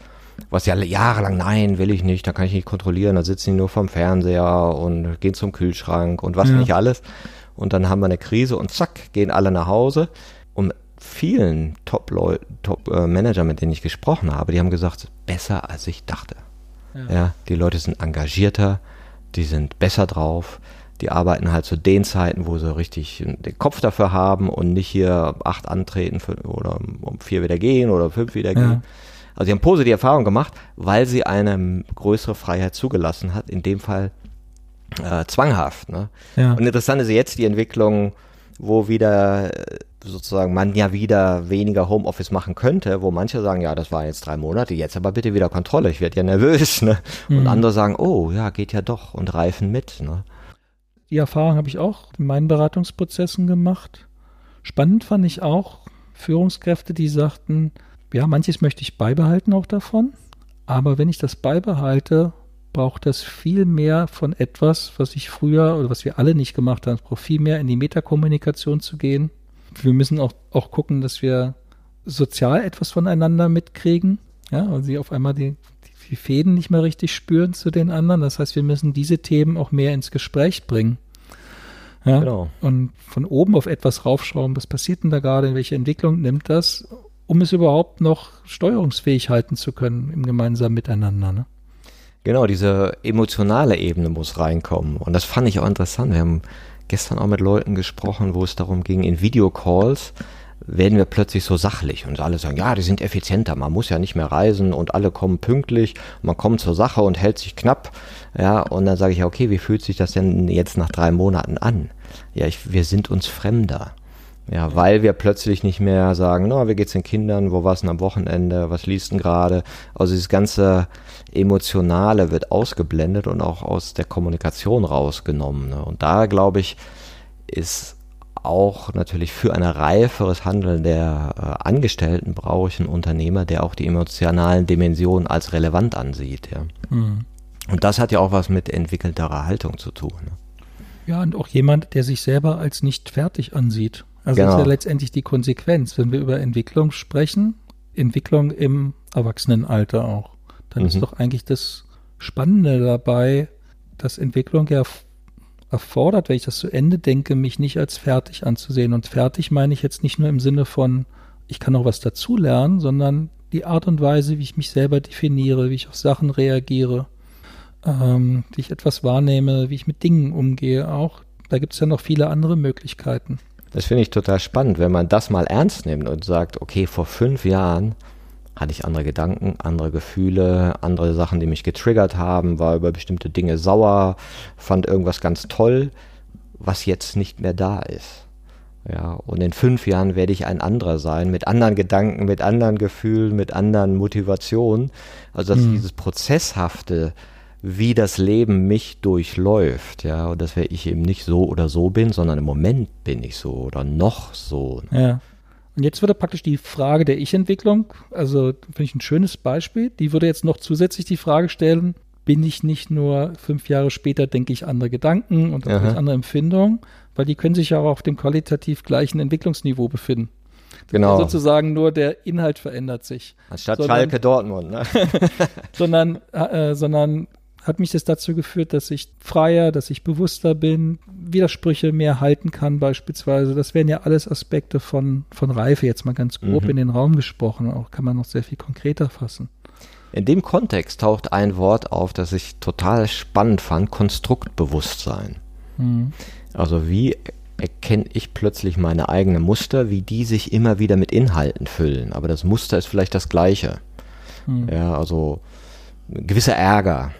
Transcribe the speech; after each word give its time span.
was 0.49 0.65
ja 0.65 0.75
jahrelang, 0.75 1.37
nein, 1.37 1.77
will 1.77 1.91
ich 1.91 2.03
nicht, 2.03 2.27
da 2.27 2.33
kann 2.33 2.45
ich 2.45 2.53
nicht 2.53 2.65
kontrollieren, 2.65 3.15
da 3.15 3.23
sitzen 3.23 3.51
die 3.51 3.57
nur 3.57 3.69
vom 3.69 3.87
Fernseher 3.87 4.75
und 4.75 5.21
gehen 5.21 5.33
zum 5.33 5.53
Kühlschrank 5.53 6.21
und 6.21 6.35
was 6.35 6.49
ja. 6.49 6.55
nicht 6.57 6.73
alles. 6.73 7.01
Und 7.55 7.71
dann 7.71 7.87
haben 7.87 8.01
wir 8.01 8.07
eine 8.07 8.17
Krise 8.17 8.57
und 8.57 8.71
zack, 8.71 9.13
gehen 9.13 9.31
alle 9.31 9.49
nach 9.49 9.67
Hause 9.67 10.09
und 10.53 10.73
vielen 10.97 11.75
Top-Manager, 11.85 12.39
Top, 12.63 12.87
äh, 12.87 13.43
mit 13.43 13.61
denen 13.61 13.71
ich 13.71 13.81
gesprochen 13.81 14.33
habe, 14.33 14.51
die 14.51 14.59
haben 14.59 14.69
gesagt, 14.69 15.09
besser 15.25 15.69
als 15.69 15.87
ich 15.87 16.05
dachte. 16.05 16.35
Ja. 16.93 17.13
ja, 17.13 17.33
die 17.47 17.55
Leute 17.55 17.79
sind 17.79 18.01
engagierter, 18.01 18.79
die 19.35 19.43
sind 19.43 19.79
besser 19.79 20.05
drauf, 20.05 20.59
die 21.01 21.11
arbeiten 21.11 21.51
halt 21.51 21.65
zu 21.65 21.75
den 21.75 22.03
Zeiten, 22.03 22.45
wo 22.45 22.57
sie 22.59 22.73
richtig 22.75 23.23
den 23.25 23.57
Kopf 23.57 23.81
dafür 23.81 24.11
haben 24.11 24.47
und 24.47 24.73
nicht 24.73 24.87
hier 24.87 25.35
acht 25.43 25.67
antreten 25.67 26.19
für, 26.19 26.35
oder 26.43 26.77
um 27.01 27.19
vier 27.19 27.43
wieder 27.43 27.57
gehen 27.57 27.89
oder 27.89 28.09
fünf 28.09 28.35
wieder 28.35 28.53
gehen. 28.53 28.71
Ja. 28.71 28.81
Also 29.35 29.47
sie 29.47 29.51
haben 29.51 29.59
positive 29.59 29.93
Erfahrungen 29.93 30.25
gemacht, 30.25 30.53
weil 30.75 31.05
sie 31.05 31.25
eine 31.25 31.83
größere 31.95 32.35
Freiheit 32.35 32.75
zugelassen 32.75 33.33
hat, 33.33 33.49
in 33.49 33.63
dem 33.63 33.79
Fall 33.79 34.11
äh, 35.03 35.25
zwanghaft. 35.25 35.89
Ne? 35.89 36.09
Ja. 36.35 36.53
Und 36.53 36.65
interessant 36.65 37.01
ist 37.01 37.09
jetzt 37.09 37.39
die 37.39 37.45
Entwicklung, 37.45 38.13
wo 38.59 38.87
wieder 38.87 39.49
sozusagen 40.03 40.53
man 40.53 40.75
ja 40.75 40.91
wieder 40.91 41.49
weniger 41.49 41.89
Homeoffice 41.89 42.31
machen 42.31 42.55
könnte, 42.55 43.01
wo 43.01 43.11
manche 43.11 43.41
sagen, 43.41 43.61
ja, 43.61 43.75
das 43.75 43.91
waren 43.91 44.05
jetzt 44.05 44.25
drei 44.25 44.37
Monate, 44.37 44.73
jetzt 44.73 44.97
aber 44.97 45.11
bitte 45.11 45.33
wieder 45.33 45.49
Kontrolle, 45.49 45.89
ich 45.89 46.01
werde 46.01 46.17
ja 46.17 46.23
nervös, 46.23 46.81
ne? 46.81 46.99
Und 47.29 47.41
mhm. 47.41 47.47
andere 47.47 47.71
sagen, 47.71 47.95
oh, 47.95 48.31
ja, 48.31 48.49
geht 48.49 48.73
ja 48.73 48.81
doch 48.81 49.13
und 49.13 49.33
reifen 49.33 49.71
mit, 49.71 50.01
ne? 50.01 50.23
Die 51.09 51.17
Erfahrung 51.17 51.55
habe 51.55 51.67
ich 51.67 51.77
auch 51.77 52.11
in 52.17 52.25
meinen 52.25 52.47
Beratungsprozessen 52.47 53.47
gemacht. 53.47 54.07
Spannend 54.63 55.03
fand 55.03 55.25
ich 55.25 55.41
auch 55.41 55.79
Führungskräfte, 56.13 56.93
die 56.93 57.07
sagten, 57.07 57.71
ja, 58.13 58.27
manches 58.27 58.61
möchte 58.61 58.81
ich 58.81 58.97
beibehalten 58.97 59.53
auch 59.53 59.65
davon, 59.65 60.13
aber 60.65 60.97
wenn 60.97 61.09
ich 61.09 61.17
das 61.17 61.35
beibehalte, 61.35 62.33
braucht 62.71 63.05
das 63.05 63.21
viel 63.21 63.65
mehr 63.65 64.07
von 64.07 64.33
etwas, 64.33 64.93
was 64.97 65.15
ich 65.15 65.29
früher 65.29 65.77
oder 65.77 65.89
was 65.89 66.05
wir 66.05 66.17
alle 66.17 66.33
nicht 66.33 66.55
gemacht 66.55 66.87
haben. 66.87 66.95
Es 66.95 67.01
braucht 67.01 67.21
viel 67.21 67.39
mehr 67.39 67.59
in 67.59 67.67
die 67.67 67.75
Metakommunikation 67.75 68.79
zu 68.79 68.97
gehen, 68.97 69.29
wir 69.81 69.93
müssen 69.93 70.19
auch, 70.19 70.33
auch 70.51 70.71
gucken, 70.71 71.01
dass 71.01 71.21
wir 71.21 71.55
sozial 72.05 72.63
etwas 72.63 72.91
voneinander 72.91 73.49
mitkriegen. 73.49 74.19
Ja, 74.51 74.63
und 74.63 74.83
sie 74.83 74.97
auf 74.97 75.11
einmal 75.11 75.33
die, 75.33 75.55
die 76.09 76.15
Fäden 76.15 76.53
nicht 76.53 76.69
mehr 76.69 76.83
richtig 76.83 77.15
spüren 77.15 77.53
zu 77.53 77.71
den 77.71 77.89
anderen. 77.89 78.21
Das 78.21 78.39
heißt, 78.39 78.55
wir 78.55 78.63
müssen 78.63 78.93
diese 78.93 79.19
Themen 79.19 79.57
auch 79.57 79.71
mehr 79.71 79.93
ins 79.93 80.11
Gespräch 80.11 80.67
bringen. 80.67 80.97
Ja, 82.05 82.19
genau. 82.19 82.49
Und 82.61 82.91
von 82.97 83.25
oben 83.25 83.55
auf 83.55 83.65
etwas 83.65 84.05
raufschrauben, 84.05 84.55
was 84.57 84.67
passiert 84.67 85.03
denn 85.03 85.09
da 85.09 85.19
gerade, 85.19 85.47
in 85.47 85.55
welche 85.55 85.75
Entwicklung 85.75 86.19
nimmt 86.21 86.49
das, 86.49 86.87
um 87.25 87.41
es 87.41 87.53
überhaupt 87.53 88.01
noch 88.01 88.31
steuerungsfähig 88.45 89.29
halten 89.29 89.55
zu 89.55 89.71
können 89.71 90.11
im 90.13 90.23
gemeinsamen 90.23 90.75
Miteinander. 90.75 91.31
Ne? 91.31 91.45
Genau, 92.25 92.45
diese 92.45 92.97
emotionale 93.03 93.77
Ebene 93.77 94.09
muss 94.09 94.37
reinkommen. 94.37 94.97
Und 94.97 95.13
das 95.13 95.23
fand 95.23 95.47
ich 95.47 95.59
auch 95.59 95.67
interessant. 95.67 96.11
Wir 96.13 96.19
haben 96.19 96.41
gestern 96.87 97.19
auch 97.19 97.27
mit 97.27 97.41
Leuten 97.41 97.75
gesprochen, 97.75 98.35
wo 98.35 98.43
es 98.43 98.55
darum 98.55 98.83
ging, 98.83 99.03
in 99.03 99.21
Videocalls 99.21 100.13
werden 100.65 100.97
wir 100.97 101.05
plötzlich 101.05 101.43
so 101.43 101.57
sachlich 101.57 102.05
und 102.05 102.19
alle 102.19 102.39
sagen, 102.39 102.57
ja, 102.57 102.73
die 102.75 102.81
sind 102.81 103.01
effizienter, 103.01 103.55
man 103.55 103.73
muss 103.73 103.89
ja 103.89 103.99
nicht 103.99 104.15
mehr 104.15 104.31
reisen 104.31 104.73
und 104.73 104.95
alle 104.95 105.11
kommen 105.11 105.39
pünktlich, 105.39 105.95
man 106.21 106.37
kommt 106.37 106.61
zur 106.61 106.75
Sache 106.75 107.01
und 107.01 107.19
hält 107.19 107.37
sich 107.37 107.55
knapp, 107.55 107.91
ja, 108.37 108.61
und 108.61 108.85
dann 108.85 108.97
sage 108.97 109.13
ich, 109.13 109.23
okay, 109.23 109.49
wie 109.49 109.57
fühlt 109.57 109.83
sich 109.83 109.97
das 109.97 110.13
denn 110.13 110.47
jetzt 110.47 110.77
nach 110.77 110.89
drei 110.89 111.11
Monaten 111.11 111.57
an? 111.57 111.89
Ja, 112.33 112.47
ich, 112.47 112.71
wir 112.71 112.85
sind 112.85 113.09
uns 113.09 113.27
fremder. 113.27 113.93
Ja, 114.51 114.75
weil 114.75 115.03
wir 115.03 115.13
plötzlich 115.13 115.63
nicht 115.63 115.79
mehr 115.79 116.15
sagen, 116.15 116.47
na, 116.49 116.67
wie 116.67 116.75
geht's 116.75 116.91
den 116.91 117.03
Kindern, 117.03 117.51
wo 117.51 117.63
war's 117.63 117.81
denn 117.81 117.89
am 117.89 118.01
Wochenende, 118.01 118.69
was 118.69 118.85
liest 118.85 119.11
denn 119.11 119.17
gerade? 119.17 119.63
Also 119.95 120.13
dieses 120.13 120.27
ganze 120.27 120.87
Emotionale 121.31 122.29
wird 122.29 122.51
ausgeblendet 122.51 123.25
und 123.27 123.41
auch 123.41 123.63
aus 123.63 123.93
der 123.93 124.05
Kommunikation 124.05 124.83
rausgenommen. 124.83 125.69
Ne? 125.69 125.83
Und 125.83 126.03
da, 126.03 126.25
glaube 126.25 126.59
ich, 126.59 126.75
ist 127.47 127.95
auch 128.35 128.93
natürlich 128.93 129.31
für 129.31 129.53
ein 129.53 129.63
reiferes 129.63 130.43
Handeln 130.43 130.83
der 130.83 131.33
äh, 131.37 131.67
Angestellten 131.69 132.33
brauche 132.33 132.67
ich 132.67 132.79
einen 132.79 132.89
Unternehmer, 132.89 133.45
der 133.45 133.63
auch 133.63 133.73
die 133.73 133.87
emotionalen 133.87 134.65
Dimensionen 134.65 135.27
als 135.27 135.53
relevant 135.53 135.95
ansieht. 135.95 136.49
Ja. 136.51 136.65
Mhm. 136.89 137.21
Und 137.71 137.83
das 137.85 137.99
hat 137.99 138.11
ja 138.11 138.19
auch 138.19 138.33
was 138.33 138.49
mit 138.49 138.69
entwickelterer 138.69 139.45
Haltung 139.45 139.77
zu 139.77 139.91
tun. 139.91 140.11
Ne? 140.25 140.31
Ja, 141.05 141.21
und 141.21 141.35
auch 141.35 141.47
jemand, 141.47 141.93
der 141.93 142.03
sich 142.03 142.21
selber 142.21 142.57
als 142.57 142.83
nicht 142.83 143.09
fertig 143.09 143.55
ansieht. 143.55 144.05
Also 144.23 144.37
genau. 144.37 144.51
das 144.51 144.59
ist 144.59 144.65
ja 144.65 144.69
letztendlich 144.69 145.11
die 145.11 145.21
Konsequenz, 145.21 145.97
wenn 145.97 146.11
wir 146.11 146.19
über 146.19 146.39
Entwicklung 146.39 146.91
sprechen, 146.91 147.55
Entwicklung 147.93 148.51
im 148.51 148.93
Erwachsenenalter 149.13 150.05
auch. 150.05 150.31
Dann 150.69 150.83
mhm. 150.83 150.89
ist 150.89 151.01
doch 151.01 151.13
eigentlich 151.13 151.45
das 151.45 151.85
Spannende 152.17 152.79
dabei, 152.79 153.49
dass 153.97 154.17
Entwicklung 154.17 154.67
ja 154.67 154.83
erfordert, 155.69 156.29
wenn 156.29 156.35
ich 156.35 156.45
das 156.45 156.57
zu 156.57 156.71
Ende 156.71 156.99
denke, 156.99 157.35
mich 157.35 157.59
nicht 157.59 157.77
als 157.77 157.97
fertig 157.97 158.45
anzusehen. 158.45 158.93
Und 158.93 159.07
fertig 159.07 159.51
meine 159.51 159.73
ich 159.73 159.81
jetzt 159.81 160.03
nicht 160.03 160.19
nur 160.19 160.29
im 160.29 160.39
Sinne 160.39 160.65
von, 160.65 161.05
ich 161.47 161.59
kann 161.59 161.73
noch 161.73 161.85
was 161.85 161.99
dazulernen, 161.99 162.79
sondern 162.79 163.29
die 163.51 163.65
Art 163.65 163.87
und 163.87 163.99
Weise, 163.99 164.37
wie 164.37 164.43
ich 164.43 164.57
mich 164.57 164.69
selber 164.69 165.01
definiere, 165.01 165.69
wie 165.69 165.75
ich 165.75 165.87
auf 165.87 165.95
Sachen 165.95 166.29
reagiere, 166.29 167.07
ähm, 167.85 168.43
wie 168.55 168.61
ich 168.61 168.71
etwas 168.71 169.03
wahrnehme, 169.03 169.69
wie 169.69 169.75
ich 169.75 169.87
mit 169.87 170.03
Dingen 170.03 170.31
umgehe 170.31 170.91
auch. 170.91 171.21
Da 171.49 171.59
gibt 171.59 171.73
es 171.73 171.79
ja 171.79 171.87
noch 171.87 171.99
viele 171.99 172.29
andere 172.29 172.55
Möglichkeiten. 172.55 173.39
Das 173.73 173.85
finde 173.85 174.03
ich 174.03 174.11
total 174.11 174.39
spannend, 174.39 174.77
wenn 174.77 174.91
man 174.91 175.09
das 175.09 175.29
mal 175.29 175.45
ernst 175.45 175.85
nimmt 175.85 176.07
und 176.07 176.23
sagt, 176.23 176.61
okay, 176.61 176.85
vor 176.85 177.05
fünf 177.05 177.43
Jahren 177.43 177.95
hatte 178.55 178.71
ich 178.71 178.85
andere 178.85 179.03
Gedanken, 179.03 179.55
andere 179.57 179.89
Gefühle, 179.89 180.75
andere 180.81 181.15
Sachen, 181.15 181.39
die 181.39 181.47
mich 181.47 181.63
getriggert 181.63 182.15
haben, 182.15 182.59
war 182.59 182.75
über 182.75 182.91
bestimmte 182.91 183.31
Dinge 183.31 183.57
sauer, 183.57 184.15
fand 184.57 184.85
irgendwas 184.85 185.21
ganz 185.21 185.47
toll, 185.47 185.89
was 186.59 186.85
jetzt 186.85 187.15
nicht 187.15 187.41
mehr 187.41 187.53
da 187.53 187.79
ist. 187.79 188.25
Ja, 188.87 189.13
und 189.13 189.41
in 189.41 189.53
fünf 189.53 189.87
Jahren 189.87 190.15
werde 190.15 190.33
ich 190.33 190.45
ein 190.45 190.61
anderer 190.61 190.99
sein, 190.99 191.31
mit 191.31 191.47
anderen 191.47 191.73
Gedanken, 191.73 192.25
mit 192.25 192.41
anderen 192.41 192.77
Gefühlen, 192.77 193.35
mit 193.35 193.53
anderen 193.53 193.95
Motivationen. 193.95 194.91
Also 195.33 195.55
dass 195.55 195.63
mhm. 195.63 195.71
dieses 195.71 195.93
Prozesshafte, 195.93 197.13
wie 197.65 197.93
das 197.93 198.17
Leben 198.17 198.67
mich 198.67 198.99
durchläuft, 198.99 200.03
ja, 200.03 200.27
und 200.27 200.41
dass 200.41 200.57
ich 200.57 200.85
eben 200.85 201.01
nicht 201.01 201.23
so 201.23 201.45
oder 201.45 201.69
so 201.69 201.89
bin, 201.89 202.11
sondern 202.11 202.37
im 202.37 202.43
Moment 202.43 202.89
bin 203.05 203.23
ich 203.23 203.37
so 203.37 203.53
oder 203.53 203.85
noch 203.85 204.33
so. 204.33 204.83
Ja. 204.91 205.21
Und 205.77 205.83
jetzt 205.83 206.01
würde 206.01 206.13
praktisch 206.13 206.43
die 206.43 206.57
Frage 206.57 207.05
der 207.05 207.17
Ich-Entwicklung, 207.17 207.93
also 208.11 208.51
finde 208.63 208.83
ich 208.83 208.95
ein 208.95 209.01
schönes 209.01 209.37
Beispiel, 209.37 209.91
die 209.91 210.11
würde 210.11 210.25
jetzt 210.25 210.43
noch 210.43 210.57
zusätzlich 210.57 211.05
die 211.05 211.15
Frage 211.15 211.47
stellen, 211.47 211.95
bin 212.25 212.43
ich 212.43 212.63
nicht 212.63 212.91
nur 212.91 213.31
fünf 213.37 213.69
Jahre 213.69 213.91
später, 213.91 214.27
denke 214.27 214.51
ich 214.51 214.67
andere 214.67 214.89
Gedanken 214.89 215.53
und 215.53 215.65
andere 215.65 216.15
Empfindungen, 216.15 216.79
weil 217.15 217.25
die 217.25 217.35
können 217.35 217.55
sich 217.55 217.69
ja 217.69 217.79
auch 217.79 217.89
auf 217.89 218.01
dem 218.01 218.17
qualitativ 218.17 218.83
gleichen 218.83 219.21
Entwicklungsniveau 219.21 219.87
befinden. 219.87 220.29
Genau. 220.91 221.17
Sozusagen 221.17 221.71
nur 221.71 221.93
der 221.93 222.27
Inhalt 222.27 222.59
verändert 222.59 223.05
sich. 223.05 223.35
Anstatt 223.49 223.77
sondern, 223.77 223.97
Schalke 223.97 224.19
Dortmund, 224.19 224.69
ne? 224.69 224.83
sondern, 225.71 226.19
äh, 226.33 226.75
sondern 226.75 227.27
hat 227.63 227.79
mich 227.79 227.91
das 227.91 228.03
dazu 228.03 228.35
geführt, 228.35 228.73
dass 228.73 228.91
ich 228.91 229.09
freier, 229.19 229.71
dass 229.71 229.89
ich 229.89 230.03
bewusster 230.03 230.53
bin, 230.53 230.99
Widersprüche 231.07 231.91
mehr 231.91 232.19
halten 232.19 232.51
kann 232.51 232.79
beispielsweise. 232.79 233.55
Das 233.55 233.73
wären 233.73 233.87
ja 233.87 234.01
alles 234.01 234.27
Aspekte 234.27 234.79
von, 234.79 235.25
von 235.31 235.49
Reife, 235.49 235.85
jetzt 235.85 236.05
mal 236.05 236.13
ganz 236.13 236.41
grob 236.41 236.65
mhm. 236.65 236.69
in 236.71 236.75
den 236.75 236.89
Raum 236.89 237.15
gesprochen. 237.15 237.71
Auch 237.71 237.89
kann 237.89 238.05
man 238.05 238.17
noch 238.17 238.25
sehr 238.25 238.43
viel 238.43 238.57
konkreter 238.57 239.09
fassen. 239.09 239.49
In 240.11 240.25
dem 240.25 240.41
Kontext 240.41 241.01
taucht 241.01 241.33
ein 241.33 241.57
Wort 241.57 241.91
auf, 241.91 242.13
das 242.13 242.33
ich 242.33 242.57
total 242.57 243.07
spannend 243.07 243.61
fand, 243.61 243.89
Konstruktbewusstsein. 243.89 245.37
Mhm. 245.77 246.11
Also 246.53 246.87
wie 246.87 247.17
erkenne 247.57 248.05
ich 248.11 248.33
plötzlich 248.33 248.77
meine 248.77 249.09
eigenen 249.09 249.41
Muster, 249.41 249.89
wie 249.89 250.01
die 250.01 250.25
sich 250.25 250.51
immer 250.51 250.79
wieder 250.79 250.97
mit 250.97 251.11
Inhalten 251.11 251.65
füllen. 251.65 252.11
Aber 252.11 252.27
das 252.27 252.43
Muster 252.43 252.77
ist 252.77 252.87
vielleicht 252.87 253.15
das 253.15 253.29
gleiche. 253.29 253.79
Mhm. 254.45 254.67
Ja, 254.69 254.95
also 254.97 255.39
gewisser 256.09 256.55
Ärger, 256.55 257.11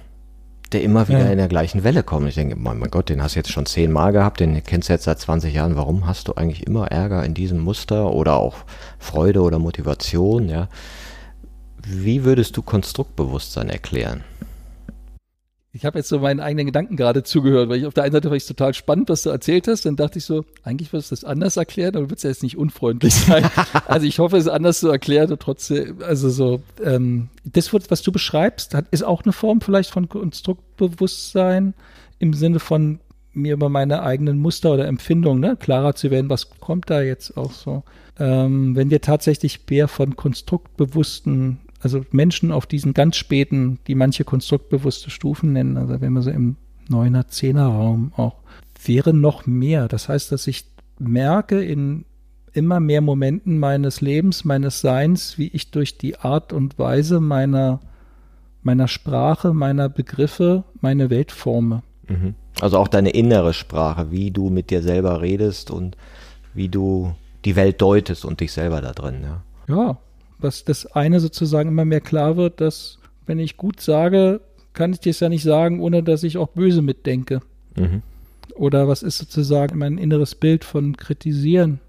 der 0.74 0.84
immer 0.84 1.07
wieder 1.07 1.26
ja. 1.26 1.32
in 1.32 1.38
der 1.38 1.47
gleichen 1.47 1.84
Welle 1.84 2.03
kommt. 2.03 2.28
Ich 2.28 2.36
denke, 2.36 2.55
mein, 2.55 2.80
Gott, 2.89 3.09
den 3.09 3.21
hast 3.21 3.36
du 3.36 3.39
jetzt 3.39 3.51
schon 3.51 3.65
zehnmal 3.65 4.11
gehabt, 4.11 4.39
den 4.39 4.61
kennst 4.63 4.89
du 4.89 4.93
jetzt 4.93 5.05
seit 5.05 5.19
20 5.19 5.53
Jahren. 5.53 5.76
Warum 5.76 6.07
hast 6.07 6.28
du 6.28 6.34
eigentlich 6.34 6.65
immer 6.67 6.88
Ärger 6.88 7.24
in 7.24 7.34
diesem 7.34 7.59
Muster 7.59 8.11
oder 8.11 8.38
auch 8.38 8.55
Freude 8.99 9.41
oder 9.41 9.59
Motivation? 9.59 10.49
Ja, 10.49 10.67
wie 11.86 12.24
würdest 12.24 12.57
du 12.57 12.61
Konstruktbewusstsein 12.61 13.69
erklären? 13.69 14.24
Ich 15.76 15.86
habe 15.86 15.97
jetzt 15.97 16.09
so 16.09 16.19
meinen 16.19 16.39
eigenen 16.39 16.67
Gedanken 16.67 16.97
gerade 16.97 17.24
zugehört, 17.24 17.67
weil 17.67 17.80
ich 17.80 17.88
auf 17.88 17.95
der 17.95 18.03
einen 18.03 18.11
Seite 18.13 18.30
fand 18.30 18.39
ich 18.39 18.47
total 18.47 18.76
spannend, 18.76 19.09
was 19.09 19.24
du 19.24 19.32
erzählt 19.32 19.67
hast. 19.67 19.88
Dann 19.88 19.95
dachte 19.95 20.19
ich 20.19 20.26
so, 20.26 20.45
eigentlich 20.61 20.93
würdest 20.93 21.09
du 21.09 21.15
das 21.15 21.24
anders 21.24 21.57
erklären, 21.57 21.95
aber 21.95 22.05
du 22.05 22.11
würdest 22.11 22.24
ja 22.24 22.30
jetzt 22.30 22.43
nicht 22.43 22.57
unfreundlich 22.57 23.15
sein. 23.15 23.49
also 23.88 24.05
ich 24.05 24.19
hoffe, 24.19 24.38
es 24.38 24.45
ist 24.45 24.51
anders 24.51 24.82
zu 24.82 24.89
erklären 24.89 25.32
und 25.32 25.41
trotzdem, 25.41 25.97
also 26.03 26.30
so, 26.30 26.61
ähm, 26.84 27.30
das, 27.43 27.74
was 27.74 28.03
du 28.03 28.11
beschreibst, 28.11 28.78
ist 28.91 29.03
auch 29.03 29.24
eine 29.24 29.34
Form 29.34 29.61
vielleicht 29.61 29.89
von 29.89 30.07
Konstruktbewusstsein 30.09 31.74
im 32.19 32.34
Sinne 32.36 32.59
von 32.59 32.99
mir 33.34 33.53
über 33.53 33.69
meine 33.69 34.03
eigenen 34.03 34.38
Muster 34.38 34.74
oder 34.74 34.86
Empfindungen 34.88 35.39
ne, 35.39 35.57
klarer 35.59 35.95
zu 35.95 36.11
werden, 36.11 36.30
was 36.30 36.51
kommt 36.59 36.91
da 36.91 37.01
jetzt 37.01 37.36
auch 37.36 37.51
so. 37.51 37.82
Ähm, 38.19 38.76
wenn 38.76 38.91
wir 38.91 39.01
tatsächlich 39.01 39.61
mehr 39.67 39.88
von 39.88 40.15
konstruktbewussten 40.15 41.57
also 41.84 42.05
Menschen 42.11 42.51
auf 42.51 42.65
diesen 42.65 42.93
ganz 42.93 43.17
späten, 43.17 43.79
die 43.88 43.95
manche 43.95 44.23
konstruktbewusste 44.23 45.09
Stufen 45.09 45.53
nennen, 45.53 45.77
also 45.77 45.99
wenn 46.01 46.13
man 46.13 46.23
so 46.23 46.31
im 46.31 46.55
neuner 46.89 47.27
Zehner 47.27 47.67
Raum 47.67 48.13
auch, 48.15 48.36
wäre 48.86 49.13
noch 49.13 49.45
mehr. 49.45 49.88
Das 49.88 50.09
heißt, 50.09 50.31
dass 50.31 50.47
ich 50.47 50.65
merke 50.99 51.63
in 51.63 52.05
immer 52.53 52.79
mehr 52.79 53.01
Momenten 53.01 53.57
meines 53.57 54.01
Lebens, 54.01 54.45
meines 54.45 54.81
Seins, 54.81 55.38
wie 55.38 55.47
ich 55.47 55.71
durch 55.71 55.97
die 55.97 56.17
Art 56.17 56.53
und 56.53 56.77
Weise 56.77 57.19
meiner, 57.19 57.79
meiner 58.61 58.88
Sprache, 58.88 59.53
meiner 59.53 59.89
Begriffe, 59.89 60.63
meine 60.79 61.09
Welt 61.09 61.31
forme. 61.31 61.81
Mhm. 62.07 62.36
Also 62.61 62.77
auch 62.77 62.88
deine 62.88 63.09
innere 63.09 63.53
Sprache, 63.53 64.11
wie 64.11 64.29
du 64.29 64.49
mit 64.49 64.69
dir 64.69 64.84
selber 64.84 65.21
redest 65.21 65.71
und 65.71 65.97
wie 66.53 66.69
du 66.69 67.15
die 67.45 67.55
Welt 67.55 67.81
deutest 67.81 68.23
und 68.23 68.39
dich 68.39 68.51
selber 68.51 68.81
da 68.81 68.91
drin, 68.91 69.23
ja. 69.23 69.41
Ja, 69.67 69.97
was 70.43 70.63
das 70.63 70.85
eine 70.85 71.19
sozusagen 71.19 71.69
immer 71.69 71.85
mehr 71.85 72.01
klar 72.01 72.37
wird, 72.37 72.61
dass 72.61 72.99
wenn 73.25 73.39
ich 73.39 73.57
gut 73.57 73.79
sage, 73.79 74.41
kann 74.73 74.93
ich 74.93 74.99
dir 74.99 75.11
es 75.11 75.19
ja 75.19 75.29
nicht 75.29 75.43
sagen, 75.43 75.79
ohne 75.79 76.03
dass 76.03 76.23
ich 76.23 76.37
auch 76.37 76.49
böse 76.49 76.81
mitdenke. 76.81 77.41
Mhm. 77.75 78.01
Oder 78.55 78.87
was 78.87 79.03
ist 79.03 79.17
sozusagen 79.17 79.77
mein 79.79 79.97
inneres 79.97 80.35
Bild 80.35 80.63
von 80.63 80.97
kritisieren? 80.97 81.79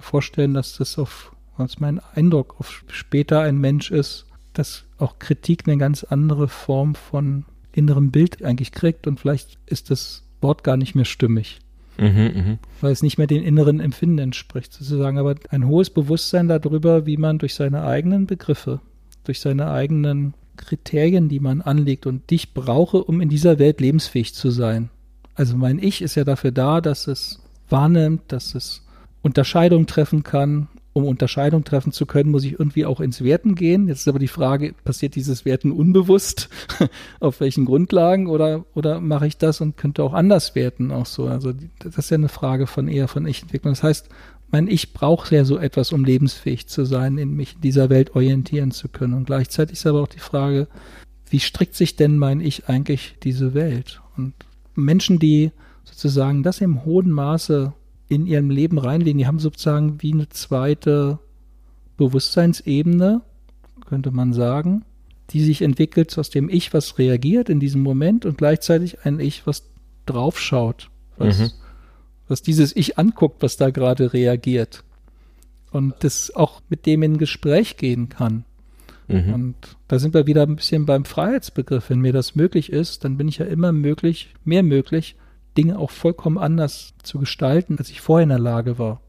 Vorstellen, 0.00 0.54
dass 0.54 0.78
das 0.78 0.98
auf, 0.98 1.32
was 1.56 1.80
mein 1.80 2.00
Eindruck 2.14 2.56
auf 2.58 2.84
später 2.88 3.40
ein 3.40 3.58
Mensch 3.58 3.90
ist, 3.90 4.26
dass 4.52 4.84
auch 4.98 5.18
Kritik 5.18 5.66
eine 5.66 5.76
ganz 5.76 6.04
andere 6.04 6.48
Form 6.48 6.94
von 6.94 7.44
innerem 7.72 8.10
Bild 8.10 8.42
eigentlich 8.42 8.72
kriegt 8.72 9.06
und 9.06 9.20
vielleicht 9.20 9.58
ist 9.66 9.90
das 9.90 10.24
Wort 10.40 10.64
gar 10.64 10.76
nicht 10.76 10.94
mehr 10.94 11.04
stimmig. 11.04 11.60
Mhm, 11.98 12.32
mh. 12.34 12.58
Weil 12.80 12.92
es 12.92 13.02
nicht 13.02 13.18
mehr 13.18 13.26
den 13.26 13.42
inneren 13.42 13.80
Empfinden 13.80 14.18
entspricht, 14.18 14.72
sozusagen. 14.72 15.18
Aber 15.18 15.34
ein 15.50 15.66
hohes 15.66 15.90
Bewusstsein 15.90 16.48
darüber, 16.48 17.06
wie 17.06 17.16
man 17.16 17.38
durch 17.38 17.54
seine 17.54 17.84
eigenen 17.84 18.26
Begriffe, 18.26 18.80
durch 19.24 19.40
seine 19.40 19.70
eigenen 19.70 20.34
Kriterien, 20.56 21.28
die 21.28 21.40
man 21.40 21.60
anlegt 21.62 22.06
und 22.06 22.30
dich 22.30 22.54
brauche, 22.54 23.02
um 23.02 23.20
in 23.20 23.28
dieser 23.28 23.58
Welt 23.58 23.80
lebensfähig 23.80 24.34
zu 24.34 24.50
sein. 24.50 24.90
Also 25.34 25.56
mein 25.56 25.78
Ich 25.78 26.02
ist 26.02 26.14
ja 26.14 26.24
dafür 26.24 26.50
da, 26.50 26.80
dass 26.80 27.06
es 27.06 27.40
wahrnimmt, 27.68 28.22
dass 28.28 28.54
es 28.54 28.84
Unterscheidungen 29.22 29.86
treffen 29.86 30.22
kann, 30.22 30.68
um 30.92 31.04
Unterscheidung 31.04 31.64
treffen 31.64 31.92
zu 31.92 32.06
können, 32.06 32.30
muss 32.30 32.44
ich 32.44 32.52
irgendwie 32.52 32.84
auch 32.84 33.00
ins 33.00 33.22
Werten 33.22 33.54
gehen. 33.54 33.88
Jetzt 33.88 34.00
ist 34.00 34.08
aber 34.08 34.18
die 34.18 34.28
Frage, 34.28 34.74
passiert 34.84 35.14
dieses 35.14 35.44
Werten 35.44 35.70
unbewusst? 35.70 36.48
Auf 37.20 37.40
welchen 37.40 37.64
Grundlagen? 37.64 38.26
Oder, 38.26 38.64
oder 38.74 39.00
mache 39.00 39.26
ich 39.26 39.38
das 39.38 39.60
und 39.60 39.76
könnte 39.76 40.02
auch 40.02 40.14
anders 40.14 40.54
werten? 40.54 40.90
Auch 40.90 41.06
so. 41.06 41.26
Also, 41.26 41.52
das 41.78 41.98
ist 41.98 42.10
ja 42.10 42.16
eine 42.16 42.28
Frage 42.28 42.66
von 42.66 42.88
eher 42.88 43.08
von 43.08 43.26
Ich-Entwicklung. 43.26 43.72
Das 43.72 43.82
heißt, 43.82 44.08
mein 44.50 44.66
Ich 44.66 44.92
braucht 44.92 45.30
ja 45.30 45.44
so 45.44 45.58
etwas, 45.58 45.92
um 45.92 46.04
lebensfähig 46.04 46.66
zu 46.68 46.84
sein, 46.84 47.18
in 47.18 47.36
mich 47.36 47.56
in 47.56 47.60
dieser 47.60 47.90
Welt 47.90 48.14
orientieren 48.14 48.70
zu 48.70 48.88
können. 48.88 49.14
Und 49.14 49.26
gleichzeitig 49.26 49.74
ist 49.74 49.86
aber 49.86 50.02
auch 50.02 50.08
die 50.08 50.18
Frage, 50.18 50.68
wie 51.30 51.40
strickt 51.40 51.74
sich 51.74 51.96
denn 51.96 52.18
mein 52.18 52.40
Ich 52.40 52.68
eigentlich 52.68 53.16
diese 53.22 53.52
Welt? 53.54 54.00
Und 54.16 54.32
Menschen, 54.74 55.18
die 55.18 55.52
sozusagen 55.84 56.42
das 56.42 56.60
im 56.60 56.84
hohen 56.84 57.10
Maße 57.10 57.74
in 58.08 58.26
ihrem 58.26 58.50
Leben 58.50 58.78
reinlegen. 58.78 59.18
Die 59.18 59.26
haben 59.26 59.38
sozusagen 59.38 60.00
wie 60.02 60.12
eine 60.12 60.28
zweite 60.28 61.18
Bewusstseinsebene, 61.96 63.22
könnte 63.86 64.10
man 64.10 64.32
sagen, 64.32 64.84
die 65.30 65.42
sich 65.42 65.62
entwickelt, 65.62 66.16
aus 66.18 66.30
dem 66.30 66.48
Ich, 66.48 66.72
was 66.72 66.98
reagiert 66.98 67.48
in 67.48 67.60
diesem 67.60 67.82
Moment 67.82 68.24
und 68.24 68.38
gleichzeitig 68.38 69.04
ein 69.04 69.20
Ich, 69.20 69.46
was 69.46 69.64
draufschaut, 70.06 70.90
was, 71.18 71.38
mhm. 71.38 71.50
was 72.28 72.42
dieses 72.42 72.74
Ich 72.74 72.98
anguckt, 72.98 73.42
was 73.42 73.56
da 73.56 73.70
gerade 73.70 74.12
reagiert. 74.12 74.84
Und 75.70 75.94
das 76.00 76.34
auch 76.34 76.62
mit 76.70 76.86
dem 76.86 77.02
in 77.02 77.18
Gespräch 77.18 77.76
gehen 77.76 78.08
kann. 78.08 78.44
Mhm. 79.06 79.34
Und 79.34 79.54
da 79.86 79.98
sind 79.98 80.14
wir 80.14 80.26
wieder 80.26 80.42
ein 80.42 80.56
bisschen 80.56 80.86
beim 80.86 81.04
Freiheitsbegriff. 81.04 81.90
Wenn 81.90 82.00
mir 82.00 82.14
das 82.14 82.34
möglich 82.34 82.72
ist, 82.72 83.04
dann 83.04 83.18
bin 83.18 83.28
ich 83.28 83.38
ja 83.38 83.44
immer 83.44 83.72
möglich, 83.72 84.34
mehr 84.44 84.62
möglich, 84.62 85.16
Dinge 85.58 85.78
auch 85.78 85.90
vollkommen 85.90 86.38
anders 86.38 86.94
zu 87.02 87.18
gestalten, 87.18 87.76
als 87.78 87.90
ich 87.90 88.00
vorher 88.00 88.22
in 88.22 88.30
der 88.30 88.38
Lage 88.38 88.78
war. 88.78 89.02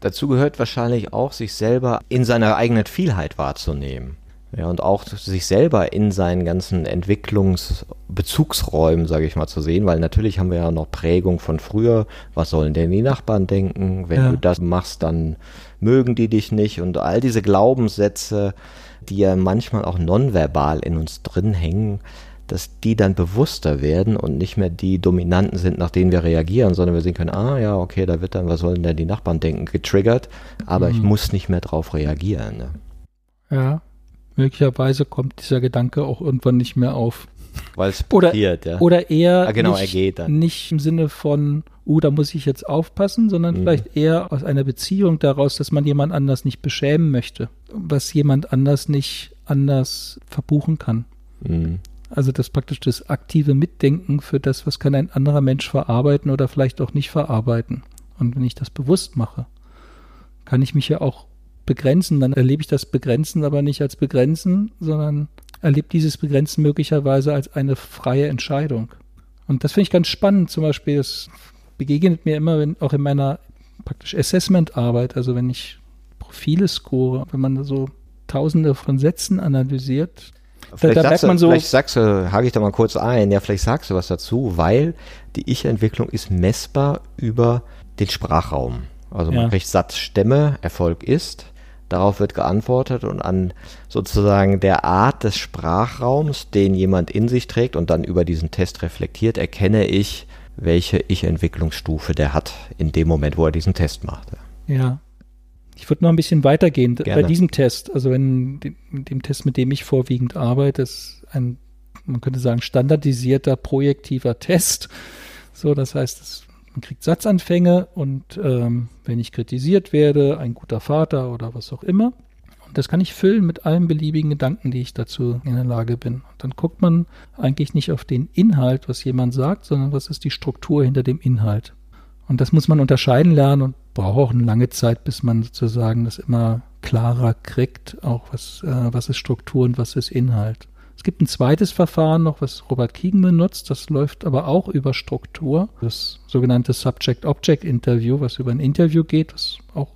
Dazu 0.00 0.26
gehört 0.28 0.58
wahrscheinlich 0.58 1.12
auch, 1.12 1.32
sich 1.32 1.52
selber 1.54 2.00
in 2.08 2.24
seiner 2.24 2.56
eigenen 2.56 2.86
Vielheit 2.86 3.36
wahrzunehmen. 3.38 4.16
Ja, 4.56 4.66
und 4.66 4.80
auch 4.80 5.04
sich 5.04 5.46
selber 5.46 5.92
in 5.92 6.12
seinen 6.12 6.44
ganzen 6.44 6.86
Entwicklungsbezugsräumen, 6.86 9.08
sage 9.08 9.26
ich 9.26 9.34
mal, 9.34 9.48
zu 9.48 9.60
sehen, 9.60 9.84
weil 9.84 9.98
natürlich 9.98 10.38
haben 10.38 10.52
wir 10.52 10.58
ja 10.58 10.70
noch 10.70 10.92
Prägung 10.92 11.40
von 11.40 11.58
früher. 11.58 12.06
Was 12.34 12.50
sollen 12.50 12.72
denn 12.72 12.92
die 12.92 13.02
Nachbarn 13.02 13.48
denken? 13.48 14.08
Wenn 14.08 14.20
ja. 14.20 14.30
du 14.30 14.38
das 14.38 14.60
machst, 14.60 15.02
dann 15.02 15.34
mögen 15.80 16.14
die 16.14 16.28
dich 16.28 16.52
nicht. 16.52 16.80
Und 16.80 16.98
all 16.98 17.20
diese 17.20 17.42
Glaubenssätze, 17.42 18.54
die 19.08 19.16
ja 19.16 19.34
manchmal 19.34 19.84
auch 19.84 19.98
nonverbal 19.98 20.78
in 20.78 20.98
uns 20.98 21.22
drin 21.22 21.52
hängen, 21.52 21.98
dass 22.46 22.78
die 22.80 22.96
dann 22.96 23.14
bewusster 23.14 23.80
werden 23.80 24.16
und 24.16 24.38
nicht 24.38 24.56
mehr 24.56 24.70
die 24.70 24.98
Dominanten 24.98 25.58
sind, 25.58 25.78
nach 25.78 25.90
denen 25.90 26.12
wir 26.12 26.24
reagieren, 26.24 26.74
sondern 26.74 26.94
wir 26.94 27.02
sehen 27.02 27.14
können, 27.14 27.30
ah 27.30 27.58
ja, 27.58 27.76
okay, 27.76 28.06
da 28.06 28.20
wird 28.20 28.34
dann, 28.34 28.48
was 28.48 28.60
sollen 28.60 28.82
denn 28.82 28.96
die 28.96 29.06
Nachbarn 29.06 29.40
denken, 29.40 29.64
getriggert, 29.64 30.28
aber 30.66 30.88
mhm. 30.88 30.94
ich 30.94 31.02
muss 31.02 31.32
nicht 31.32 31.48
mehr 31.48 31.60
drauf 31.60 31.94
reagieren. 31.94 32.58
Ne? 32.58 32.70
Ja, 33.50 33.82
möglicherweise 34.36 35.04
kommt 35.04 35.40
dieser 35.40 35.60
Gedanke 35.60 36.04
auch 36.04 36.20
irgendwann 36.20 36.56
nicht 36.56 36.76
mehr 36.76 36.94
auf. 36.94 37.28
Weil 37.76 37.90
es 37.90 38.02
passiert, 38.02 38.66
ja. 38.66 38.80
Oder 38.80 39.10
eher 39.10 39.46
ah, 39.46 39.52
genau, 39.52 39.78
nicht, 39.78 40.28
nicht, 40.28 40.72
im 40.72 40.80
Sinne 40.80 41.08
von, 41.08 41.62
uh, 41.86 42.00
da 42.00 42.10
muss 42.10 42.34
ich 42.34 42.46
jetzt 42.46 42.68
aufpassen, 42.68 43.30
sondern 43.30 43.54
mhm. 43.54 43.58
vielleicht 43.60 43.96
eher 43.96 44.32
aus 44.32 44.42
einer 44.42 44.64
Beziehung 44.64 45.20
daraus, 45.20 45.56
dass 45.56 45.70
man 45.70 45.84
jemand 45.84 46.12
anders 46.12 46.44
nicht 46.44 46.62
beschämen 46.62 47.12
möchte, 47.12 47.48
was 47.72 48.12
jemand 48.12 48.52
anders 48.52 48.88
nicht 48.88 49.34
anders 49.44 50.18
verbuchen 50.26 50.78
kann. 50.78 51.04
Mhm. 51.42 51.78
Also 52.14 52.30
das 52.30 52.48
praktisch 52.48 52.78
das 52.78 53.10
aktive 53.10 53.54
Mitdenken 53.54 54.20
für 54.20 54.38
das, 54.38 54.68
was 54.68 54.78
kann 54.78 54.94
ein 54.94 55.10
anderer 55.10 55.40
Mensch 55.40 55.68
verarbeiten 55.68 56.30
oder 56.30 56.46
vielleicht 56.46 56.80
auch 56.80 56.94
nicht 56.94 57.10
verarbeiten. 57.10 57.82
Und 58.18 58.36
wenn 58.36 58.44
ich 58.44 58.54
das 58.54 58.70
bewusst 58.70 59.16
mache, 59.16 59.46
kann 60.44 60.62
ich 60.62 60.76
mich 60.76 60.88
ja 60.88 61.00
auch 61.00 61.26
begrenzen. 61.66 62.20
Dann 62.20 62.32
erlebe 62.32 62.62
ich 62.62 62.68
das 62.68 62.86
Begrenzen 62.86 63.42
aber 63.42 63.62
nicht 63.62 63.82
als 63.82 63.96
Begrenzen, 63.96 64.70
sondern 64.78 65.26
erlebe 65.60 65.88
dieses 65.90 66.16
Begrenzen 66.16 66.62
möglicherweise 66.62 67.34
als 67.34 67.52
eine 67.52 67.74
freie 67.74 68.28
Entscheidung. 68.28 68.90
Und 69.48 69.64
das 69.64 69.72
finde 69.72 69.82
ich 69.82 69.90
ganz 69.90 70.06
spannend. 70.06 70.50
Zum 70.50 70.62
Beispiel, 70.62 70.98
es 70.98 71.28
begegnet 71.78 72.24
mir 72.26 72.36
immer, 72.36 72.60
wenn, 72.60 72.80
auch 72.80 72.92
in 72.92 73.00
meiner 73.00 73.40
praktisch 73.84 74.14
Assessment-Arbeit, 74.14 75.16
also 75.16 75.34
wenn 75.34 75.50
ich 75.50 75.78
Profile 76.20 76.68
score, 76.68 77.26
wenn 77.32 77.40
man 77.40 77.64
so 77.64 77.88
tausende 78.28 78.76
von 78.76 79.00
Sätzen 79.00 79.40
analysiert, 79.40 80.32
Vielleicht, 80.76 80.96
da, 80.98 81.02
da 81.02 81.08
sagst, 81.10 81.24
du, 81.24 81.38
so 81.38 81.48
vielleicht 81.50 81.68
sagst 81.68 81.96
du, 81.96 82.32
hake 82.32 82.46
ich 82.46 82.52
da 82.52 82.60
mal 82.60 82.72
kurz 82.72 82.96
ein, 82.96 83.30
ja, 83.30 83.40
vielleicht 83.40 83.64
sagst 83.64 83.90
du 83.90 83.94
was 83.94 84.08
dazu, 84.08 84.56
weil 84.56 84.94
die 85.36 85.50
Ich-Entwicklung 85.50 86.08
ist 86.08 86.30
messbar 86.30 87.00
über 87.16 87.62
den 88.00 88.08
Sprachraum. 88.08 88.84
Also 89.10 89.30
man 89.30 89.42
ja. 89.42 89.48
kriegt 89.48 89.66
Satzstämme, 89.66 90.56
Erfolg 90.60 91.04
ist, 91.04 91.46
darauf 91.88 92.18
wird 92.18 92.34
geantwortet 92.34 93.04
und 93.04 93.20
an 93.20 93.52
sozusagen 93.88 94.60
der 94.60 94.84
Art 94.84 95.22
des 95.22 95.36
Sprachraums, 95.36 96.50
den 96.50 96.74
jemand 96.74 97.10
in 97.10 97.28
sich 97.28 97.46
trägt 97.46 97.76
und 97.76 97.90
dann 97.90 98.02
über 98.02 98.24
diesen 98.24 98.50
Test 98.50 98.82
reflektiert, 98.82 99.38
erkenne 99.38 99.86
ich, 99.86 100.26
welche 100.56 100.98
Ich-Entwicklungsstufe 100.98 102.14
der 102.14 102.32
hat 102.32 102.52
in 102.78 102.92
dem 102.92 103.08
Moment, 103.08 103.36
wo 103.36 103.46
er 103.46 103.52
diesen 103.52 103.74
Test 103.74 104.04
macht. 104.04 104.28
Ja. 104.66 104.98
Ich 105.84 105.90
würde 105.90 106.02
noch 106.02 106.08
ein 106.08 106.16
bisschen 106.16 106.44
weitergehen 106.44 106.94
Gerne. 106.94 107.20
bei 107.20 107.28
diesem 107.28 107.50
Test. 107.50 107.94
Also 107.94 108.10
wenn 108.10 108.58
dem, 108.58 108.74
dem 108.90 109.20
Test, 109.20 109.44
mit 109.44 109.58
dem 109.58 109.70
ich 109.70 109.84
vorwiegend 109.84 110.34
arbeite, 110.34 110.80
ist 110.80 111.26
ein, 111.30 111.58
man 112.06 112.22
könnte 112.22 112.40
sagen, 112.40 112.62
standardisierter 112.62 113.56
projektiver 113.56 114.38
Test. 114.38 114.88
So, 115.52 115.74
das 115.74 115.94
heißt, 115.94 116.22
es, 116.22 116.46
man 116.72 116.80
kriegt 116.80 117.02
Satzanfänge 117.02 117.88
und 117.94 118.40
ähm, 118.42 118.88
wenn 119.04 119.20
ich 119.20 119.30
kritisiert 119.30 119.92
werde, 119.92 120.38
ein 120.38 120.54
guter 120.54 120.80
Vater 120.80 121.30
oder 121.30 121.52
was 121.52 121.70
auch 121.70 121.82
immer. 121.82 122.14
Das 122.72 122.88
kann 122.88 123.02
ich 123.02 123.12
füllen 123.12 123.44
mit 123.44 123.66
allen 123.66 123.86
beliebigen 123.86 124.30
Gedanken, 124.30 124.70
die 124.70 124.80
ich 124.80 124.94
dazu 124.94 125.42
in 125.44 125.54
der 125.54 125.64
Lage 125.64 125.98
bin. 125.98 126.22
Dann 126.38 126.52
guckt 126.52 126.80
man 126.80 127.04
eigentlich 127.36 127.74
nicht 127.74 127.92
auf 127.92 128.06
den 128.06 128.30
Inhalt, 128.32 128.88
was 128.88 129.04
jemand 129.04 129.34
sagt, 129.34 129.66
sondern 129.66 129.92
was 129.92 130.06
ist 130.06 130.24
die 130.24 130.30
Struktur 130.30 130.82
hinter 130.82 131.02
dem 131.02 131.20
Inhalt. 131.20 131.74
Und 132.26 132.40
das 132.40 132.52
muss 132.52 132.68
man 132.68 132.80
unterscheiden 132.80 133.32
lernen 133.32 133.60
und 133.60 133.74
braucht 133.94 134.18
auch 134.18 134.30
eine 134.32 134.44
lange 134.44 134.68
Zeit, 134.68 135.04
bis 135.04 135.22
man 135.22 135.42
sozusagen 135.42 136.04
das 136.04 136.18
immer 136.18 136.62
klarer 136.82 137.34
kriegt, 137.34 138.02
auch 138.04 138.24
was, 138.32 138.62
äh, 138.64 138.92
was 138.92 139.08
ist 139.08 139.16
Struktur 139.16 139.64
und 139.64 139.78
was 139.78 139.96
ist 139.96 140.10
Inhalt. 140.10 140.68
Es 140.96 141.02
gibt 141.02 141.22
ein 141.22 141.26
zweites 141.26 141.72
Verfahren 141.72 142.22
noch, 142.22 142.40
was 142.40 142.70
Robert 142.70 142.94
Keegan 142.94 143.22
benutzt, 143.22 143.70
das 143.70 143.90
läuft 143.90 144.24
aber 144.24 144.46
auch 144.46 144.68
über 144.68 144.94
Struktur. 144.94 145.68
Das 145.80 146.20
sogenannte 146.26 146.72
Subject-Object-Interview, 146.72 148.20
was 148.20 148.38
über 148.38 148.50
ein 148.50 148.60
Interview 148.60 149.04
geht, 149.04 149.32
was 149.32 149.58
auch 149.74 149.92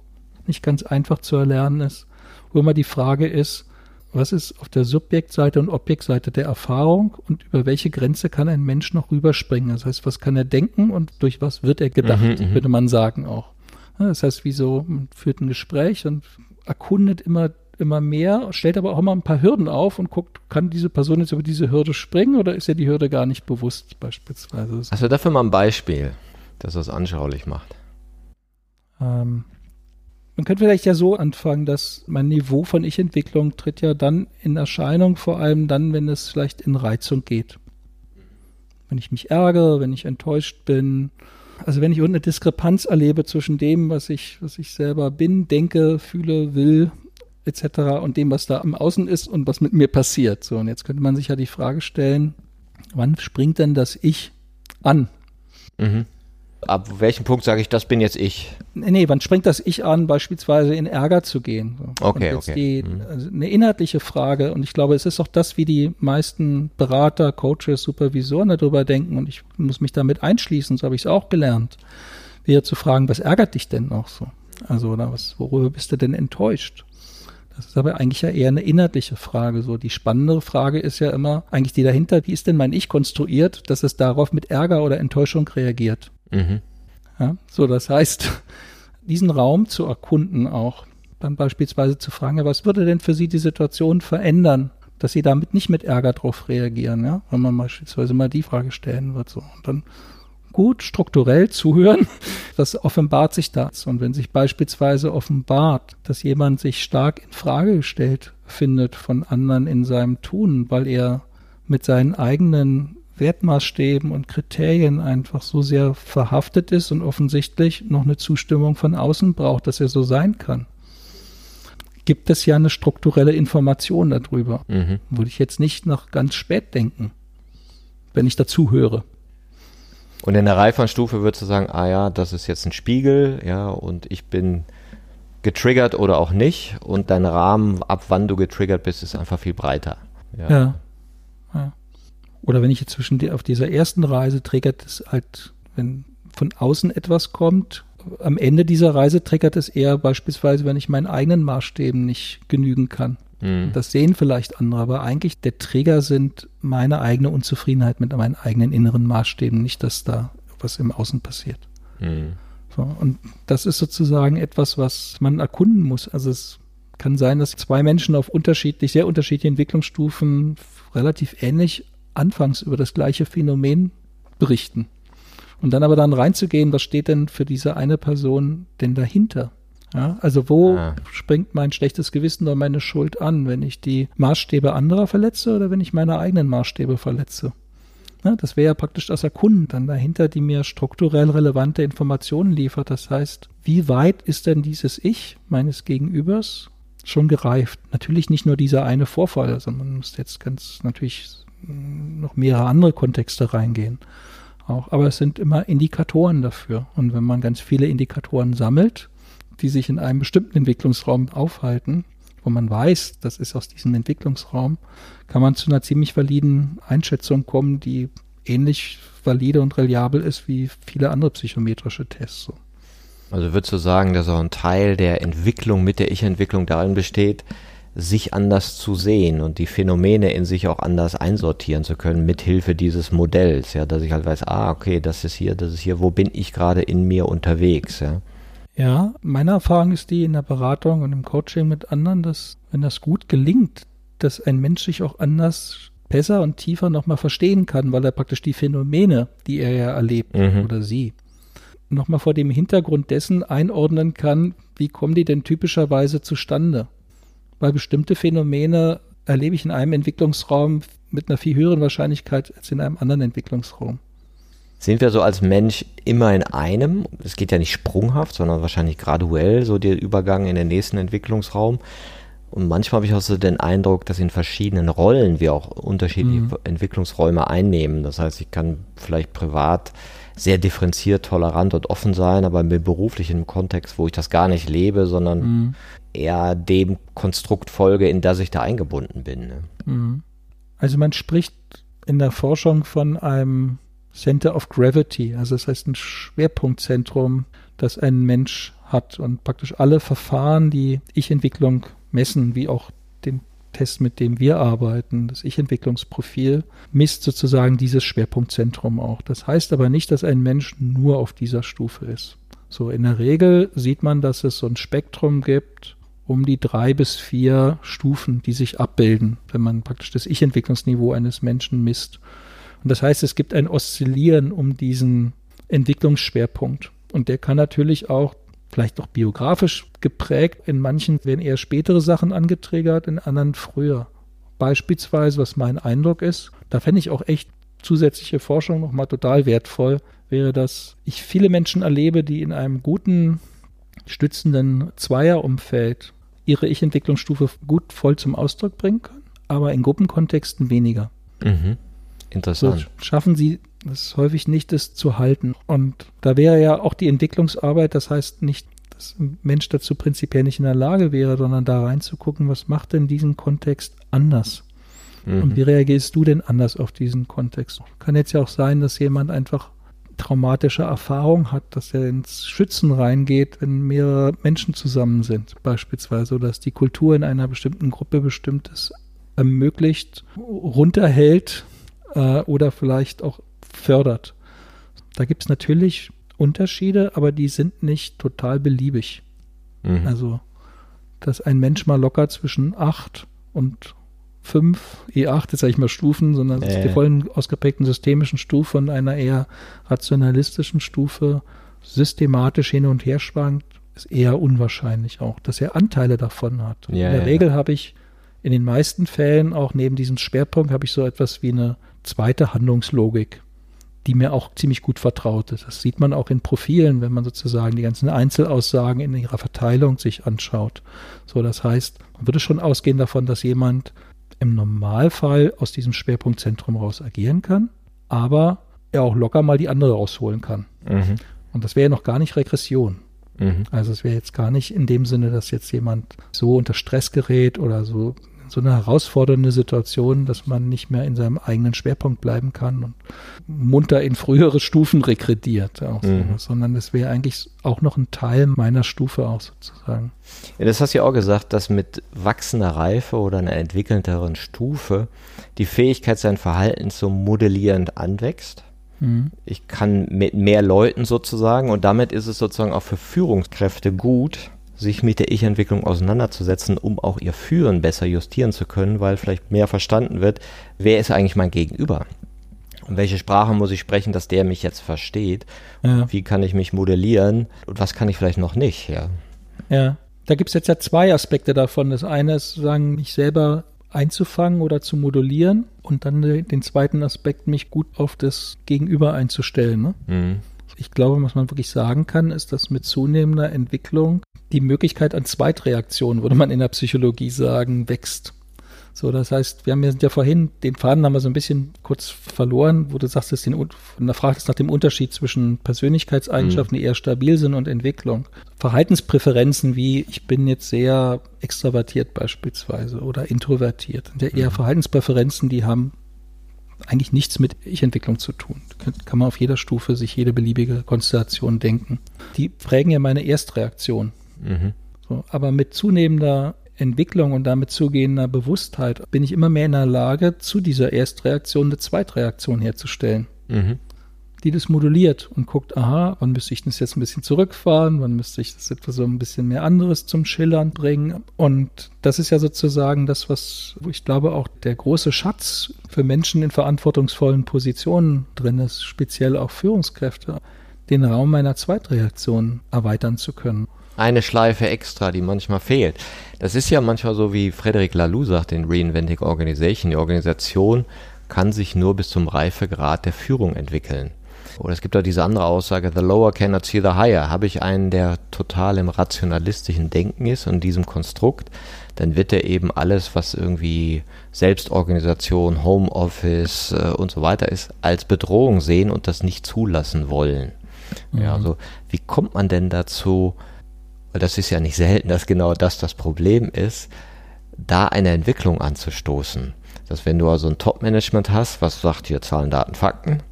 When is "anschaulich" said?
26.88-27.46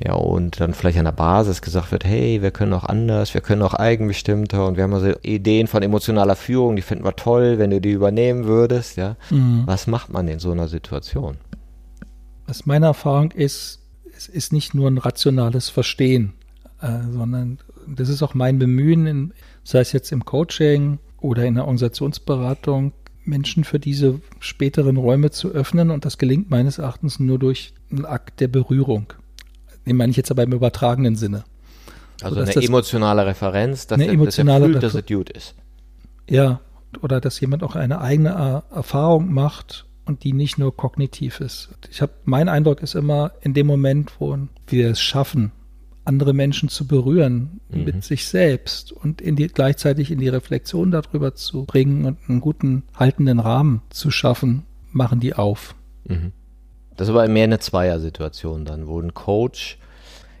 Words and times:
ja, 0.00 0.14
und 0.14 0.60
dann 0.60 0.74
vielleicht 0.74 0.98
an 0.98 1.04
der 1.04 1.12
Basis 1.12 1.62
gesagt 1.62 1.92
wird, 1.92 2.04
hey, 2.04 2.42
wir 2.42 2.50
können 2.50 2.72
auch 2.72 2.84
anders, 2.84 3.34
wir 3.34 3.40
können 3.40 3.62
auch 3.62 3.74
eigenbestimmter 3.74 4.66
und 4.66 4.76
wir 4.76 4.84
haben 4.84 4.94
also 4.94 5.12
Ideen 5.22 5.66
von 5.66 5.82
emotionaler 5.82 6.36
Führung, 6.36 6.76
die 6.76 6.82
finden 6.82 7.04
wir 7.04 7.16
toll, 7.16 7.58
wenn 7.58 7.70
du 7.70 7.80
die 7.80 7.92
übernehmen 7.92 8.44
würdest, 8.44 8.96
ja. 8.96 9.16
Mhm. 9.30 9.62
Was 9.66 9.86
macht 9.86 10.10
man 10.10 10.28
in 10.28 10.38
so 10.38 10.50
einer 10.50 10.68
Situation? 10.68 11.36
Was 12.46 12.66
meine 12.66 12.86
Erfahrung 12.86 13.30
ist, 13.32 13.80
es 14.16 14.28
ist 14.28 14.52
nicht 14.52 14.74
nur 14.74 14.90
ein 14.90 14.98
rationales 14.98 15.68
Verstehen, 15.68 16.34
äh, 16.80 16.98
sondern 17.10 17.58
das 17.86 18.08
ist 18.08 18.22
auch 18.22 18.34
mein 18.34 18.58
Bemühen, 18.58 19.06
in, 19.06 19.34
sei 19.64 19.80
es 19.80 19.92
jetzt 19.92 20.12
im 20.12 20.24
Coaching 20.24 20.98
oder 21.20 21.44
in 21.44 21.54
der 21.54 21.64
Organisationsberatung, 21.64 22.92
Menschen 23.24 23.64
für 23.64 23.78
diese 23.78 24.20
späteren 24.40 24.96
Räume 24.96 25.30
zu 25.30 25.50
öffnen. 25.50 25.90
Und 25.90 26.04
das 26.04 26.18
gelingt 26.18 26.50
meines 26.50 26.78
Erachtens 26.78 27.20
nur 27.20 27.38
durch 27.38 27.74
einen 27.90 28.04
Akt 28.04 28.40
der 28.40 28.48
Berührung. 28.48 29.12
Den 29.86 29.96
meine 29.96 30.10
ich 30.10 30.16
jetzt 30.16 30.30
aber 30.30 30.42
im 30.42 30.52
übertragenen 30.52 31.16
Sinne. 31.16 31.44
Also 32.22 32.40
eine 32.40 32.54
emotionale 32.54 33.26
Referenz, 33.26 33.86
dass, 33.86 33.96
eine 33.96 34.06
er, 34.06 34.12
emotionale 34.12 34.60
dass 34.60 34.68
er 34.68 34.72
fühlt, 34.72 34.82
dass 34.82 34.94
es 34.94 35.06
gut 35.06 35.30
ist. 35.30 35.54
Ja, 36.28 36.60
oder 37.00 37.20
dass 37.20 37.40
jemand 37.40 37.62
auch 37.62 37.74
eine 37.74 38.00
eigene 38.00 38.62
Erfahrung 38.70 39.32
macht 39.32 39.86
und 40.04 40.24
die 40.24 40.32
nicht 40.32 40.58
nur 40.58 40.76
kognitiv 40.76 41.40
ist. 41.40 41.70
Ich 41.90 42.02
habe 42.02 42.12
mein 42.24 42.48
Eindruck 42.48 42.82
ist 42.82 42.94
immer 42.94 43.32
in 43.40 43.54
dem 43.54 43.66
Moment, 43.66 44.12
wo 44.18 44.36
wir 44.66 44.90
es 44.90 45.00
schaffen, 45.00 45.52
andere 46.04 46.32
Menschen 46.32 46.68
zu 46.68 46.86
berühren 46.86 47.60
mhm. 47.68 47.84
mit 47.84 48.04
sich 48.04 48.26
selbst 48.26 48.92
und 48.92 49.20
in 49.20 49.36
die, 49.36 49.46
gleichzeitig 49.46 50.10
in 50.10 50.18
die 50.18 50.28
Reflexion 50.28 50.90
darüber 50.90 51.34
zu 51.34 51.64
bringen 51.64 52.04
und 52.04 52.18
einen 52.28 52.40
guten 52.40 52.84
haltenden 52.94 53.38
Rahmen 53.38 53.82
zu 53.90 54.10
schaffen, 54.10 54.64
machen 54.90 55.20
die 55.20 55.34
auf. 55.34 55.74
Mhm. 56.04 56.32
Das 56.96 57.08
ist 57.08 57.14
aber 57.14 57.26
mehr 57.28 57.44
eine 57.44 57.58
Zweier-Situation 57.58 58.64
dann, 58.64 58.86
wo 58.86 59.00
ein 59.00 59.14
Coach, 59.14 59.78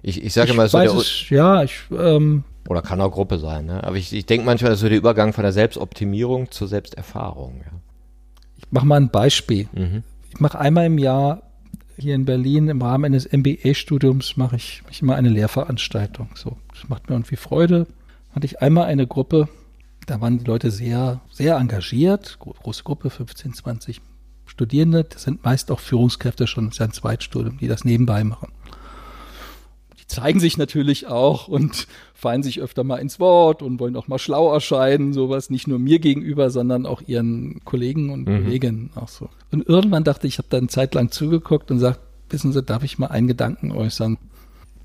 ich, 0.02 0.22
ich 0.22 0.32
sage 0.32 0.52
mal 0.54 0.68
so, 0.68 0.78
der, 0.78 0.92
es, 0.92 1.30
ja, 1.30 1.62
ich, 1.62 1.78
ähm, 1.96 2.44
oder 2.68 2.82
kann 2.82 3.00
auch 3.00 3.12
Gruppe 3.12 3.38
sein, 3.38 3.66
ne? 3.66 3.84
aber 3.84 3.96
ich, 3.96 4.12
ich 4.12 4.26
denke 4.26 4.44
manchmal, 4.44 4.70
das 4.70 4.78
ist 4.78 4.82
so 4.82 4.88
der 4.88 4.98
Übergang 4.98 5.32
von 5.32 5.42
der 5.42 5.52
Selbstoptimierung 5.52 6.50
zur 6.50 6.68
Selbsterfahrung. 6.68 7.62
Ja. 7.64 7.72
Ich 8.56 8.64
mache 8.70 8.86
mal 8.86 8.96
ein 8.96 9.10
Beispiel. 9.10 9.68
Mhm. 9.72 10.02
Ich 10.30 10.40
mache 10.40 10.58
einmal 10.58 10.86
im 10.86 10.98
Jahr 10.98 11.42
hier 11.98 12.14
in 12.14 12.24
Berlin 12.24 12.68
im 12.68 12.82
Rahmen 12.82 13.04
eines 13.04 13.30
MBA-Studiums 13.30 14.36
mache 14.36 14.56
ich, 14.56 14.82
ich 14.90 15.02
immer 15.02 15.16
eine 15.16 15.28
Lehrveranstaltung. 15.28 16.30
So, 16.34 16.56
das 16.72 16.88
macht 16.88 17.08
mir 17.08 17.16
irgendwie 17.16 17.36
Freude. 17.36 17.86
Hatte 18.34 18.46
ich 18.46 18.62
einmal 18.62 18.86
eine 18.86 19.06
Gruppe, 19.06 19.48
da 20.06 20.20
waren 20.20 20.38
die 20.38 20.44
Leute 20.44 20.70
sehr, 20.70 21.20
sehr 21.30 21.56
engagiert, 21.56 22.38
große 22.38 22.82
Gruppe, 22.82 23.10
15, 23.10 23.54
20 23.54 24.00
Studierende. 24.52 25.04
Das 25.04 25.24
sind 25.24 25.44
meist 25.44 25.70
auch 25.70 25.80
Führungskräfte 25.80 26.46
schon, 26.46 26.66
das 26.66 26.74
ist 26.74 26.78
ja 26.78 26.86
ein 26.86 26.92
Zweitstudium, 26.92 27.58
die 27.58 27.68
das 27.68 27.84
nebenbei 27.84 28.22
machen 28.24 28.52
zeigen 30.12 30.40
sich 30.40 30.58
natürlich 30.58 31.06
auch 31.08 31.48
und 31.48 31.86
fallen 32.14 32.42
sich 32.42 32.60
öfter 32.60 32.84
mal 32.84 32.98
ins 32.98 33.18
Wort 33.18 33.62
und 33.62 33.80
wollen 33.80 33.96
auch 33.96 34.08
mal 34.08 34.18
schlau 34.18 34.52
erscheinen, 34.52 35.12
sowas 35.12 35.50
nicht 35.50 35.66
nur 35.66 35.78
mir 35.78 35.98
gegenüber, 35.98 36.50
sondern 36.50 36.86
auch 36.86 37.02
ihren 37.06 37.64
Kollegen 37.64 38.10
und 38.10 38.28
mhm. 38.28 38.44
Kolleginnen 38.44 38.90
auch 38.94 39.08
so. 39.08 39.28
Und 39.50 39.66
irgendwann 39.66 40.04
dachte 40.04 40.26
ich, 40.26 40.34
ich 40.34 40.38
habe 40.38 40.48
da 40.50 40.58
eine 40.58 40.68
Zeit 40.68 40.94
lang 40.94 41.10
zugeguckt 41.10 41.70
und 41.70 41.78
sagt, 41.78 42.00
wissen 42.30 42.52
Sie, 42.52 42.62
darf 42.62 42.84
ich 42.84 42.98
mal 42.98 43.08
einen 43.08 43.26
Gedanken 43.26 43.72
äußern? 43.72 44.18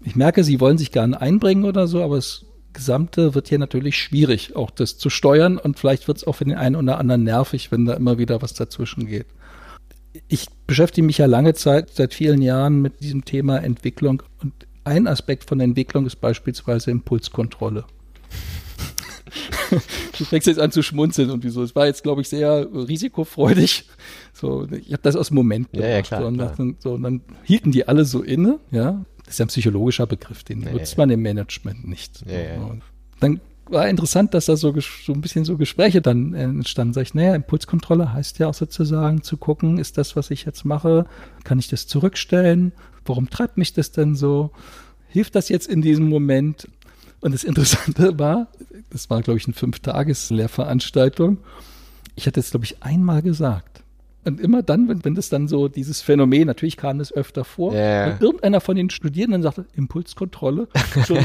Ich 0.03 0.15
merke, 0.15 0.43
Sie 0.43 0.59
wollen 0.59 0.77
sich 0.77 0.91
gerne 0.91 1.19
einbringen 1.19 1.65
oder 1.65 1.87
so, 1.87 2.01
aber 2.01 2.15
das 2.15 2.45
Gesamte 2.73 3.35
wird 3.35 3.49
hier 3.49 3.59
natürlich 3.59 3.97
schwierig, 3.97 4.55
auch 4.55 4.71
das 4.71 4.97
zu 4.97 5.09
steuern 5.09 5.57
und 5.57 5.77
vielleicht 5.77 6.07
wird 6.07 6.19
es 6.19 6.27
auch 6.27 6.33
für 6.33 6.45
den 6.45 6.55
einen 6.55 6.75
oder 6.75 6.97
anderen 6.99 7.23
nervig, 7.23 7.71
wenn 7.71 7.85
da 7.85 7.93
immer 7.93 8.17
wieder 8.17 8.41
was 8.41 8.53
dazwischen 8.53 9.07
geht. 9.07 9.27
Ich 10.27 10.47
beschäftige 10.65 11.05
mich 11.05 11.17
ja 11.17 11.25
lange 11.25 11.53
Zeit, 11.53 11.89
seit 11.93 12.13
vielen 12.13 12.41
Jahren 12.41 12.81
mit 12.81 13.01
diesem 13.01 13.25
Thema 13.25 13.57
Entwicklung 13.57 14.23
und 14.41 14.53
ein 14.83 15.07
Aspekt 15.07 15.43
von 15.43 15.59
Entwicklung 15.59 16.05
ist 16.05 16.17
beispielsweise 16.17 16.91
Impulskontrolle. 16.91 17.85
du 20.17 20.25
fängst 20.25 20.47
jetzt 20.47 20.59
an 20.59 20.71
zu 20.71 20.81
schmunzeln 20.81 21.29
und 21.29 21.43
wieso. 21.43 21.61
Es 21.61 21.75
war 21.75 21.87
jetzt, 21.87 22.03
glaube 22.03 22.21
ich, 22.21 22.29
sehr 22.29 22.67
risikofreudig. 22.73 23.85
So, 24.33 24.67
ich 24.71 24.93
habe 24.93 25.01
das 25.01 25.15
aus 25.15 25.27
dem 25.27 25.35
Moment 25.35 25.67
ja, 25.73 25.87
ja, 25.87 26.01
klar, 26.01 26.21
so, 26.21 26.27
und. 26.27 26.37
Dann, 26.37 26.75
so, 26.79 26.93
und 26.93 27.03
dann 27.03 27.21
hielten 27.43 27.71
die 27.71 27.87
alle 27.87 28.05
so 28.05 28.21
inne, 28.21 28.59
ja. 28.71 29.03
Das 29.25 29.33
ist 29.33 29.39
ja 29.39 29.45
ein 29.45 29.49
psychologischer 29.49 30.07
Begriff, 30.07 30.43
den 30.43 30.61
ja, 30.61 30.71
nutzt 30.71 30.97
man 30.97 31.09
im 31.09 31.21
Management 31.21 31.85
nicht. 31.87 32.23
Dann 33.19 33.41
war 33.69 33.87
interessant, 33.87 34.33
dass 34.33 34.45
da 34.45 34.55
so, 34.55 34.73
so 34.79 35.13
ein 35.13 35.21
bisschen 35.21 35.45
so 35.45 35.57
Gespräche 35.57 36.01
dann 36.01 36.33
entstanden. 36.33 36.93
Sag 36.93 37.03
ich, 37.03 37.13
naja, 37.13 37.35
Impulskontrolle 37.35 38.13
heißt 38.13 38.39
ja 38.39 38.47
auch 38.47 38.53
sozusagen 38.53 39.23
zu 39.23 39.37
gucken, 39.37 39.77
ist 39.77 39.97
das, 39.97 40.15
was 40.15 40.31
ich 40.31 40.45
jetzt 40.45 40.65
mache, 40.65 41.05
kann 41.43 41.59
ich 41.59 41.67
das 41.67 41.87
zurückstellen? 41.87 42.73
Warum 43.05 43.29
treibt 43.29 43.57
mich 43.57 43.73
das 43.73 43.91
denn 43.91 44.15
so? 44.15 44.51
Hilft 45.07 45.35
das 45.35 45.49
jetzt 45.49 45.67
in 45.67 45.81
diesem 45.81 46.09
Moment? 46.09 46.67
Und 47.21 47.33
das 47.33 47.43
Interessante 47.43 48.17
war, 48.19 48.47
das 48.89 49.09
war, 49.09 49.21
glaube 49.21 49.37
ich, 49.37 49.45
eine 49.45 49.53
Fünf-Tages-Lehrveranstaltung. 49.53 51.39
Ich 52.15 52.27
hatte 52.27 52.39
es, 52.39 52.51
glaube 52.51 52.65
ich, 52.65 52.83
einmal 52.83 53.21
gesagt. 53.21 53.83
Und 54.27 54.41
immer 54.41 54.61
dann, 54.61 54.89
wenn, 54.89 55.05
wenn 55.05 55.15
das 55.15 55.29
dann 55.29 55.47
so 55.47 55.69
dieses 55.69 56.01
Phänomen, 56.01 56.47
natürlich 56.47 56.75
kam 56.75 56.99
das 56.99 57.13
öfter 57.13 57.45
vor, 57.45 57.73
yeah. 57.73 58.11
und 58.11 58.21
irgendeiner 58.21 58.59
von 58.59 58.75
den 58.75 58.89
Studierenden 58.89 59.41
sagte, 59.41 59.65
Impulskontrolle. 59.75 60.67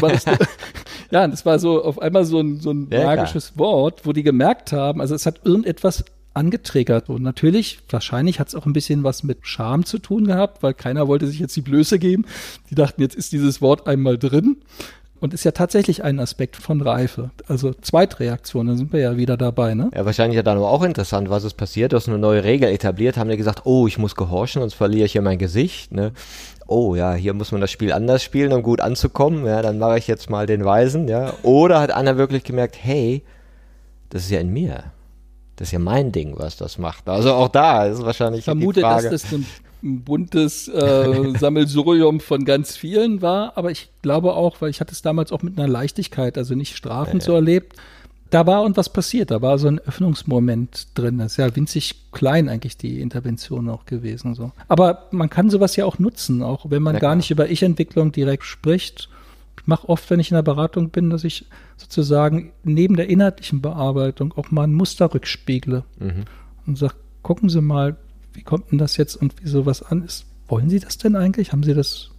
Das, 0.01 0.25
ja, 1.11 1.27
das 1.27 1.45
war 1.45 1.59
so 1.59 1.83
auf 1.85 2.01
einmal 2.01 2.25
so 2.25 2.39
ein, 2.39 2.61
so 2.61 2.71
ein 2.71 2.89
ja, 2.91 3.05
magisches 3.05 3.55
klar. 3.55 3.67
Wort, 3.67 4.07
wo 4.07 4.13
die 4.13 4.23
gemerkt 4.23 4.73
haben, 4.73 5.01
also 5.01 5.15
es 5.15 5.27
hat 5.27 5.41
irgendetwas 5.45 6.05
angetriggert. 6.35 7.09
Und 7.09 7.23
natürlich, 7.23 7.81
wahrscheinlich 7.91 8.41
hat 8.41 8.49
es 8.49 8.55
auch 8.55 8.67
ein 8.67 8.73
bisschen 8.73 9.05
was 9.05 9.23
mit 9.23 9.39
Scham 9.43 9.85
zu 9.85 9.99
tun 9.99 10.27
gehabt, 10.27 10.63
weil 10.63 10.75
keiner 10.75 11.09
wollte 11.09 11.27
sich 11.27 11.39
jetzt 11.39 11.57
die 11.57 11.61
Blöße 11.61 11.99
geben. 11.99 12.25
Die 12.71 12.75
dachten, 12.75 13.03
jetzt 13.03 13.15
ist 13.15 13.33
dieses 13.33 13.61
Wort 13.61 13.87
einmal 13.87 14.17
drin. 14.17 14.59
Und 15.23 15.33
ist 15.33 15.45
ja 15.45 15.53
tatsächlich 15.53 16.03
ein 16.03 16.19
Aspekt 16.19 16.57
von 16.57 16.81
Reife. 16.81 17.31
Also 17.47 17.73
Zweitreaktion, 17.75 18.67
da 18.67 18.75
sind 18.75 18.93
wir 18.93 18.99
ja 18.99 19.17
wieder 19.17 19.37
dabei, 19.37 19.73
ne? 19.75 19.89
Ja, 19.95 20.05
wahrscheinlich 20.05 20.35
ja 20.35 20.43
dann 20.43 20.59
auch 20.59 20.83
interessant, 20.83 21.31
was 21.31 21.45
ist 21.45 21.55
passiert. 21.55 21.93
Du 21.93 21.97
hast 21.97 22.09
eine 22.09 22.19
neue 22.19 22.43
Regel 22.43 22.69
etabliert, 22.69 23.17
haben 23.17 23.31
die 23.31 23.37
gesagt, 23.37 23.61
oh, 23.65 23.87
ich 23.87 23.99
muss 23.99 24.17
gehorchen, 24.17 24.63
sonst 24.63 24.75
verliere 24.75 25.07
ich 25.07 25.13
hier 25.13 25.23
mein 25.23 25.39
Gesicht, 25.39 25.93
ne? 25.93 26.11
Oh 26.67 26.97
ja, 26.97 27.15
hier 27.15 27.35
muss 27.35 27.53
man 27.53 27.61
das 27.61 27.71
Spiel 27.71 27.93
anders 27.93 28.25
spielen, 28.25 28.53
um 28.53 28.65
gut 28.65 28.81
anzukommen. 28.81 29.47
Ja, 29.47 29.63
dann 29.63 29.79
mache 29.79 29.97
ich 29.97 30.09
jetzt 30.09 30.29
mal 30.29 30.47
den 30.47 30.65
Weisen, 30.65 31.07
ja. 31.07 31.35
Oder 31.45 31.81
hat 31.81 31.93
einer 31.93 32.17
wirklich 32.17 32.43
gemerkt, 32.43 32.75
hey, 32.81 33.23
das 34.11 34.23
ist 34.25 34.33
ja 34.33 34.41
in 34.41 34.53
mir. 34.53 34.83
Das 35.55 35.69
ist 35.69 35.73
ja 35.73 35.79
mein 35.79 36.11
Ding, 36.11 36.35
was 36.37 36.57
das 36.57 36.79
macht. 36.79 37.09
Also 37.09 37.33
auch 37.33 37.47
da 37.49 37.87
ist 37.87 38.05
wahrscheinlich 38.05 38.41
ich 38.41 38.45
vermute, 38.47 38.81
die 38.81 38.85
Frage. 38.85 39.09
dass 39.09 39.23
das 39.23 39.41
ein 39.83 40.03
buntes 40.03 40.69
äh, 40.69 41.33
Sammelsurium 41.39 42.21
von 42.21 42.45
ganz 42.45 42.77
vielen 42.77 43.23
war, 43.23 43.57
aber 43.57 43.71
ich 43.71 43.89
glaube 44.03 44.35
auch, 44.35 44.61
weil 44.61 44.71
ich 44.71 44.81
hatte 44.81 44.93
es 44.93 45.03
damals 45.03 45.33
auch 45.33 45.43
mit 45.43 45.59
einer 45.59 45.69
Leichtigkeit, 45.69 46.39
also 46.39 46.55
nicht 46.55 46.77
strafend 46.77 47.23
ja, 47.23 47.27
so 47.27 47.35
erlebt. 47.35 47.77
Da 48.31 48.47
war 48.47 48.63
und 48.63 48.79
was 48.79 48.89
passiert, 48.89 49.31
da 49.31 49.43
war 49.43 49.59
so 49.59 49.69
ein 49.69 49.79
Öffnungsmoment 49.79 50.89
drin. 50.95 51.19
Das 51.19 51.33
ist 51.33 51.37
ja 51.37 51.55
winzig 51.55 52.13
klein 52.13 52.49
eigentlich 52.49 52.79
die 52.79 53.03
Intervention 53.03 53.69
auch 53.69 53.85
gewesen. 53.85 54.35
So. 54.35 54.53
Aber 54.69 55.09
man 55.11 55.29
kann 55.29 55.51
sowas 55.51 55.77
ja 55.77 55.85
auch 55.85 55.99
nutzen, 55.99 56.43
auch 56.43 56.71
wenn 56.71 56.83
man 56.83 56.95
ja, 56.95 57.01
gar 57.01 57.15
nicht 57.15 57.31
über 57.31 57.51
Ich-Entwicklung 57.51 58.11
direkt 58.11 58.45
spricht 58.45 59.11
ich 59.63 59.67
mache 59.69 59.89
oft, 59.89 60.11
wenn 60.11 60.19
ich 60.19 60.31
in 60.31 60.35
der 60.35 60.43
Beratung 60.43 60.91
bin, 60.91 61.11
dass 61.11 61.23
ich 61.23 61.47
sozusagen 61.77 62.53
neben 62.65 62.97
der 62.97 63.09
inhaltlichen 63.09 63.63
Bearbeitung 63.63 64.33
auch 64.33 64.51
mal 64.51 64.65
ein 64.65 64.75
Muster 64.75 65.15
rückspiegle 65.15 65.85
mhm. 66.01 66.25
und 66.67 66.79
sage, 66.79 66.95
gucken 67.23 67.49
Sie 67.49 67.61
mal, 67.61 67.97
wie 68.35 68.43
kommt 68.43 68.71
denn 68.71 68.79
das 68.79 68.97
jetzt 68.97 69.17
und 69.17 69.35
wie 69.43 69.49
sowas 69.49 69.83
an 69.83 70.03
ist. 70.03 70.27
Wollen 70.49 70.69
Sie 70.69 70.81
das 70.81 70.99
denn 70.99 71.17
eigentlich? 71.17 71.53
Haben 71.53 71.63
Sie 71.63 71.75
das, 71.75 72.11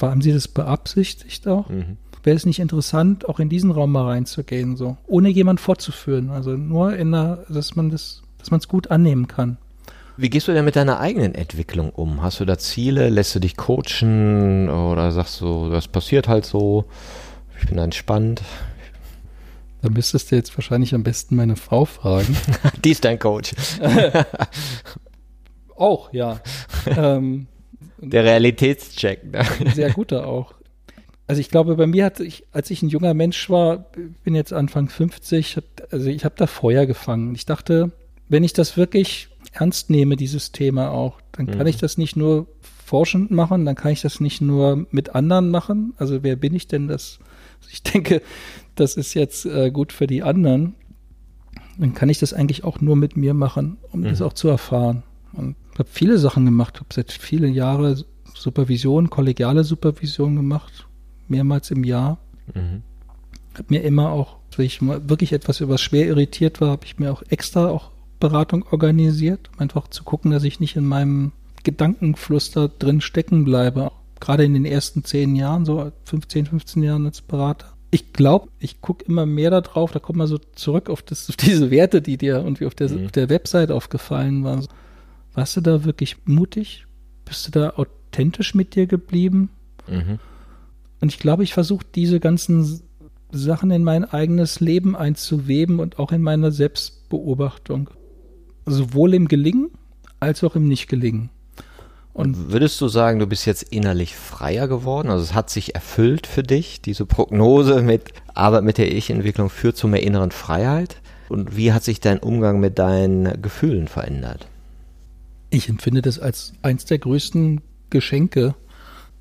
haben 0.00 0.22
Sie 0.22 0.32
das 0.32 0.48
beabsichtigt 0.48 1.46
auch? 1.48 1.68
Mhm. 1.68 1.98
Wäre 2.22 2.36
es 2.36 2.46
nicht 2.46 2.58
interessant, 2.58 3.28
auch 3.28 3.38
in 3.38 3.48
diesen 3.48 3.70
Raum 3.70 3.92
mal 3.92 4.06
reinzugehen, 4.06 4.76
so, 4.76 4.96
ohne 5.06 5.28
jemand 5.28 5.60
vorzuführen? 5.60 6.30
Also 6.30 6.50
nur 6.50 6.96
in 6.96 7.14
einer, 7.14 7.44
dass 7.48 7.76
man 7.76 7.90
das, 7.90 8.22
dass 8.38 8.50
man 8.50 8.58
es 8.58 8.66
gut 8.66 8.90
annehmen 8.90 9.28
kann. 9.28 9.58
Wie 10.16 10.30
gehst 10.30 10.48
du 10.48 10.52
denn 10.52 10.64
mit 10.64 10.76
deiner 10.76 10.98
eigenen 10.98 11.34
Entwicklung 11.34 11.90
um? 11.90 12.22
Hast 12.22 12.40
du 12.40 12.46
da 12.46 12.56
Ziele? 12.58 13.10
Lässt 13.10 13.34
du 13.34 13.38
dich 13.38 13.56
coachen? 13.56 14.70
Oder 14.70 15.12
sagst 15.12 15.40
du, 15.42 15.68
das 15.68 15.88
passiert 15.88 16.26
halt 16.26 16.46
so? 16.46 16.86
Ich 17.60 17.68
bin 17.68 17.78
entspannt. 17.78 18.42
Da 19.82 19.90
müsstest 19.90 20.32
du 20.32 20.36
jetzt 20.36 20.56
wahrscheinlich 20.56 20.94
am 20.94 21.02
besten 21.02 21.36
meine 21.36 21.54
Frau 21.54 21.84
fragen. 21.84 22.34
Die 22.84 22.90
ist 22.90 23.04
dein 23.04 23.18
Coach. 23.18 23.54
auch, 25.76 26.12
ja. 26.12 26.40
ähm, 26.86 27.46
Der 27.98 28.24
Realitätscheck. 28.24 29.30
Ne? 29.30 29.44
Sehr 29.74 29.90
guter 29.90 30.26
auch. 30.26 30.54
Also 31.26 31.40
ich 31.40 31.50
glaube, 31.50 31.74
bei 31.76 31.86
mir 31.86 32.04
hat 32.04 32.20
ich, 32.20 32.44
als 32.52 32.70
ich 32.70 32.82
ein 32.82 32.88
junger 32.88 33.14
Mensch 33.14 33.50
war, 33.50 33.86
bin 34.22 34.34
jetzt 34.34 34.52
Anfang 34.52 34.88
50, 34.88 35.58
also 35.90 36.08
ich 36.08 36.24
habe 36.24 36.36
da 36.38 36.46
Feuer 36.46 36.86
gefangen. 36.86 37.34
Ich 37.34 37.46
dachte, 37.46 37.90
wenn 38.28 38.44
ich 38.44 38.52
das 38.52 38.76
wirklich 38.76 39.28
ernst 39.52 39.90
nehme, 39.90 40.16
dieses 40.16 40.52
Thema 40.52 40.90
auch, 40.90 41.20
dann 41.32 41.46
kann 41.46 41.60
mhm. 41.60 41.66
ich 41.66 41.78
das 41.78 41.98
nicht 41.98 42.16
nur 42.16 42.46
forschend 42.84 43.32
machen, 43.32 43.64
dann 43.64 43.74
kann 43.74 43.90
ich 43.90 44.02
das 44.02 44.20
nicht 44.20 44.40
nur 44.40 44.86
mit 44.90 45.14
anderen 45.14 45.50
machen. 45.50 45.94
Also 45.96 46.22
wer 46.22 46.36
bin 46.36 46.54
ich 46.54 46.68
denn 46.68 46.88
das? 46.88 47.18
Ich 47.72 47.82
denke, 47.82 48.22
das 48.76 48.96
ist 48.96 49.14
jetzt 49.14 49.44
äh, 49.46 49.70
gut 49.72 49.92
für 49.92 50.06
die 50.06 50.22
anderen. 50.22 50.74
Dann 51.78 51.94
kann 51.94 52.10
ich 52.10 52.18
das 52.18 52.32
eigentlich 52.32 52.62
auch 52.62 52.80
nur 52.80 52.94
mit 52.94 53.16
mir 53.16 53.34
machen, 53.34 53.78
um 53.90 54.00
mhm. 54.00 54.04
das 54.04 54.22
auch 54.22 54.34
zu 54.34 54.48
erfahren. 54.48 55.02
Habe 55.78 55.88
viele 55.90 56.18
Sachen 56.18 56.44
gemacht, 56.44 56.76
habe 56.76 56.88
seit 56.92 57.12
vielen 57.12 57.52
Jahren 57.52 58.02
Supervision, 58.34 59.10
kollegiale 59.10 59.64
Supervision 59.64 60.36
gemacht, 60.36 60.86
mehrmals 61.28 61.70
im 61.70 61.84
Jahr. 61.84 62.18
Mhm. 62.54 62.82
Habe 63.54 63.66
mir 63.68 63.82
immer 63.82 64.10
auch, 64.10 64.36
wenn 64.56 64.66
ich 64.66 64.80
wirklich 64.82 65.32
etwas 65.32 65.60
über 65.60 65.78
schwer 65.78 66.06
irritiert 66.06 66.60
war, 66.60 66.70
habe 66.70 66.84
ich 66.84 66.98
mir 66.98 67.12
auch 67.12 67.22
extra 67.28 67.68
auch 67.68 67.90
Beratung 68.20 68.64
organisiert, 68.70 69.50
um 69.52 69.60
einfach 69.60 69.88
zu 69.88 70.04
gucken, 70.04 70.30
dass 70.30 70.44
ich 70.44 70.60
nicht 70.60 70.76
in 70.76 70.86
meinem 70.86 71.32
Gedankenfluss 71.64 72.50
da 72.50 72.68
drin 72.68 73.00
stecken 73.00 73.44
bleibe. 73.44 73.90
Gerade 74.20 74.44
in 74.44 74.54
den 74.54 74.64
ersten 74.64 75.04
zehn 75.04 75.36
Jahren, 75.36 75.64
so 75.64 75.90
15, 76.04 76.46
15 76.46 76.82
Jahren 76.82 77.04
als 77.04 77.20
Berater. 77.20 77.72
Ich 77.90 78.12
glaube, 78.12 78.48
ich 78.58 78.80
gucke 78.80 79.04
immer 79.04 79.26
mehr 79.26 79.50
da 79.50 79.60
drauf, 79.60 79.92
da 79.92 79.98
kommt 79.98 80.18
man 80.18 80.26
so 80.26 80.38
zurück 80.54 80.88
auf, 80.88 81.02
das, 81.02 81.28
auf 81.28 81.36
diese 81.36 81.70
Werte, 81.70 82.00
die 82.02 82.16
dir 82.16 82.36
irgendwie 82.36 82.66
auf 82.66 82.74
der, 82.74 82.90
mhm. 82.90 83.06
auf 83.06 83.12
der 83.12 83.28
Website 83.28 83.70
aufgefallen 83.70 84.44
waren. 84.44 84.66
Warst 85.36 85.54
du 85.54 85.60
da 85.60 85.84
wirklich 85.84 86.16
mutig? 86.24 86.86
Bist 87.26 87.46
du 87.46 87.50
da 87.50 87.74
authentisch 87.76 88.54
mit 88.54 88.74
dir 88.74 88.86
geblieben? 88.86 89.50
Mhm. 89.86 90.18
Und 91.00 91.12
ich 91.12 91.18
glaube, 91.18 91.44
ich 91.44 91.52
versuche 91.52 91.84
diese 91.94 92.20
ganzen 92.20 92.80
Sachen 93.30 93.70
in 93.70 93.84
mein 93.84 94.06
eigenes 94.06 94.60
Leben 94.60 94.96
einzuweben 94.96 95.78
und 95.78 95.98
auch 95.98 96.10
in 96.10 96.22
meine 96.22 96.52
Selbstbeobachtung. 96.52 97.90
Sowohl 98.64 99.12
im 99.12 99.28
Gelingen 99.28 99.70
als 100.20 100.42
auch 100.42 100.56
im 100.56 100.68
Nicht-Gelingen. 100.68 101.28
Und 102.14 102.50
würdest 102.50 102.80
du 102.80 102.88
sagen, 102.88 103.18
du 103.18 103.26
bist 103.26 103.44
jetzt 103.44 103.64
innerlich 103.64 104.16
freier 104.16 104.68
geworden? 104.68 105.10
Also 105.10 105.22
es 105.22 105.34
hat 105.34 105.50
sich 105.50 105.74
erfüllt 105.74 106.26
für 106.26 106.44
dich, 106.44 106.80
diese 106.80 107.04
Prognose 107.04 107.82
mit 107.82 108.04
Arbeit 108.32 108.64
mit 108.64 108.78
der 108.78 108.90
Ich-Entwicklung 108.90 109.50
führt 109.50 109.76
zu 109.76 109.86
mehr 109.86 110.02
inneren 110.02 110.30
Freiheit? 110.30 110.96
Und 111.28 111.58
wie 111.58 111.74
hat 111.74 111.84
sich 111.84 112.00
dein 112.00 112.20
Umgang 112.20 112.58
mit 112.58 112.78
deinen 112.78 113.42
Gefühlen 113.42 113.86
verändert? 113.86 114.48
Ich 115.50 115.68
empfinde 115.68 116.02
das 116.02 116.18
als 116.18 116.52
eins 116.62 116.84
der 116.84 116.98
größten 116.98 117.60
Geschenke, 117.90 118.54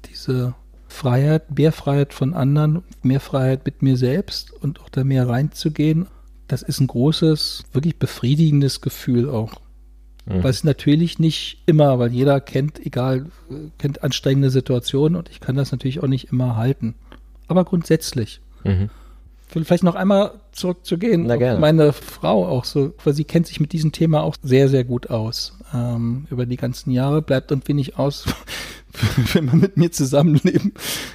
diese 0.09 0.55
Freiheit, 0.87 1.57
mehr 1.57 1.71
Freiheit 1.71 2.13
von 2.13 2.33
anderen, 2.33 2.83
mehr 3.03 3.19
Freiheit 3.19 3.65
mit 3.65 3.81
mir 3.81 3.97
selbst 3.97 4.51
und 4.51 4.79
auch 4.81 4.89
da 4.89 5.03
mehr 5.03 5.27
reinzugehen. 5.27 6.07
Das 6.47 6.61
ist 6.61 6.79
ein 6.79 6.87
großes, 6.87 7.65
wirklich 7.73 7.97
befriedigendes 7.97 8.81
Gefühl 8.81 9.29
auch. 9.29 9.61
Mhm. 10.25 10.43
Was 10.43 10.63
natürlich 10.63 11.19
nicht 11.19 11.61
immer, 11.65 11.99
weil 11.99 12.11
jeder 12.11 12.39
kennt, 12.39 12.83
egal, 12.83 13.27
kennt 13.77 14.03
anstrengende 14.03 14.49
Situationen 14.49 15.15
und 15.15 15.29
ich 15.29 15.39
kann 15.39 15.55
das 15.55 15.71
natürlich 15.71 16.01
auch 16.01 16.07
nicht 16.07 16.31
immer 16.31 16.55
halten. 16.55 16.95
Aber 17.47 17.63
grundsätzlich. 17.65 18.41
Mhm. 18.63 18.89
Vielleicht 19.47 19.83
noch 19.83 19.95
einmal 19.95 20.33
zurückzugehen, 20.51 21.27
meine 21.59 21.93
Frau 21.93 22.47
auch 22.47 22.65
so, 22.65 22.93
weil 23.03 23.13
sie 23.13 23.25
kennt 23.25 23.45
sich 23.45 23.59
mit 23.59 23.73
diesem 23.73 23.91
Thema 23.91 24.23
auch 24.23 24.35
sehr, 24.41 24.69
sehr 24.69 24.83
gut 24.83 25.11
aus. 25.11 25.57
Ähm, 25.75 26.25
über 26.29 26.45
die 26.45 26.55
ganzen 26.55 26.91
Jahre 26.91 27.21
bleibt 27.21 27.51
und 27.51 27.67
wenig 27.67 27.97
aus, 27.97 28.25
wenn 29.33 29.45
man 29.45 29.59
mit 29.59 29.77
mir 29.77 29.91
zusammenleben 29.91 30.73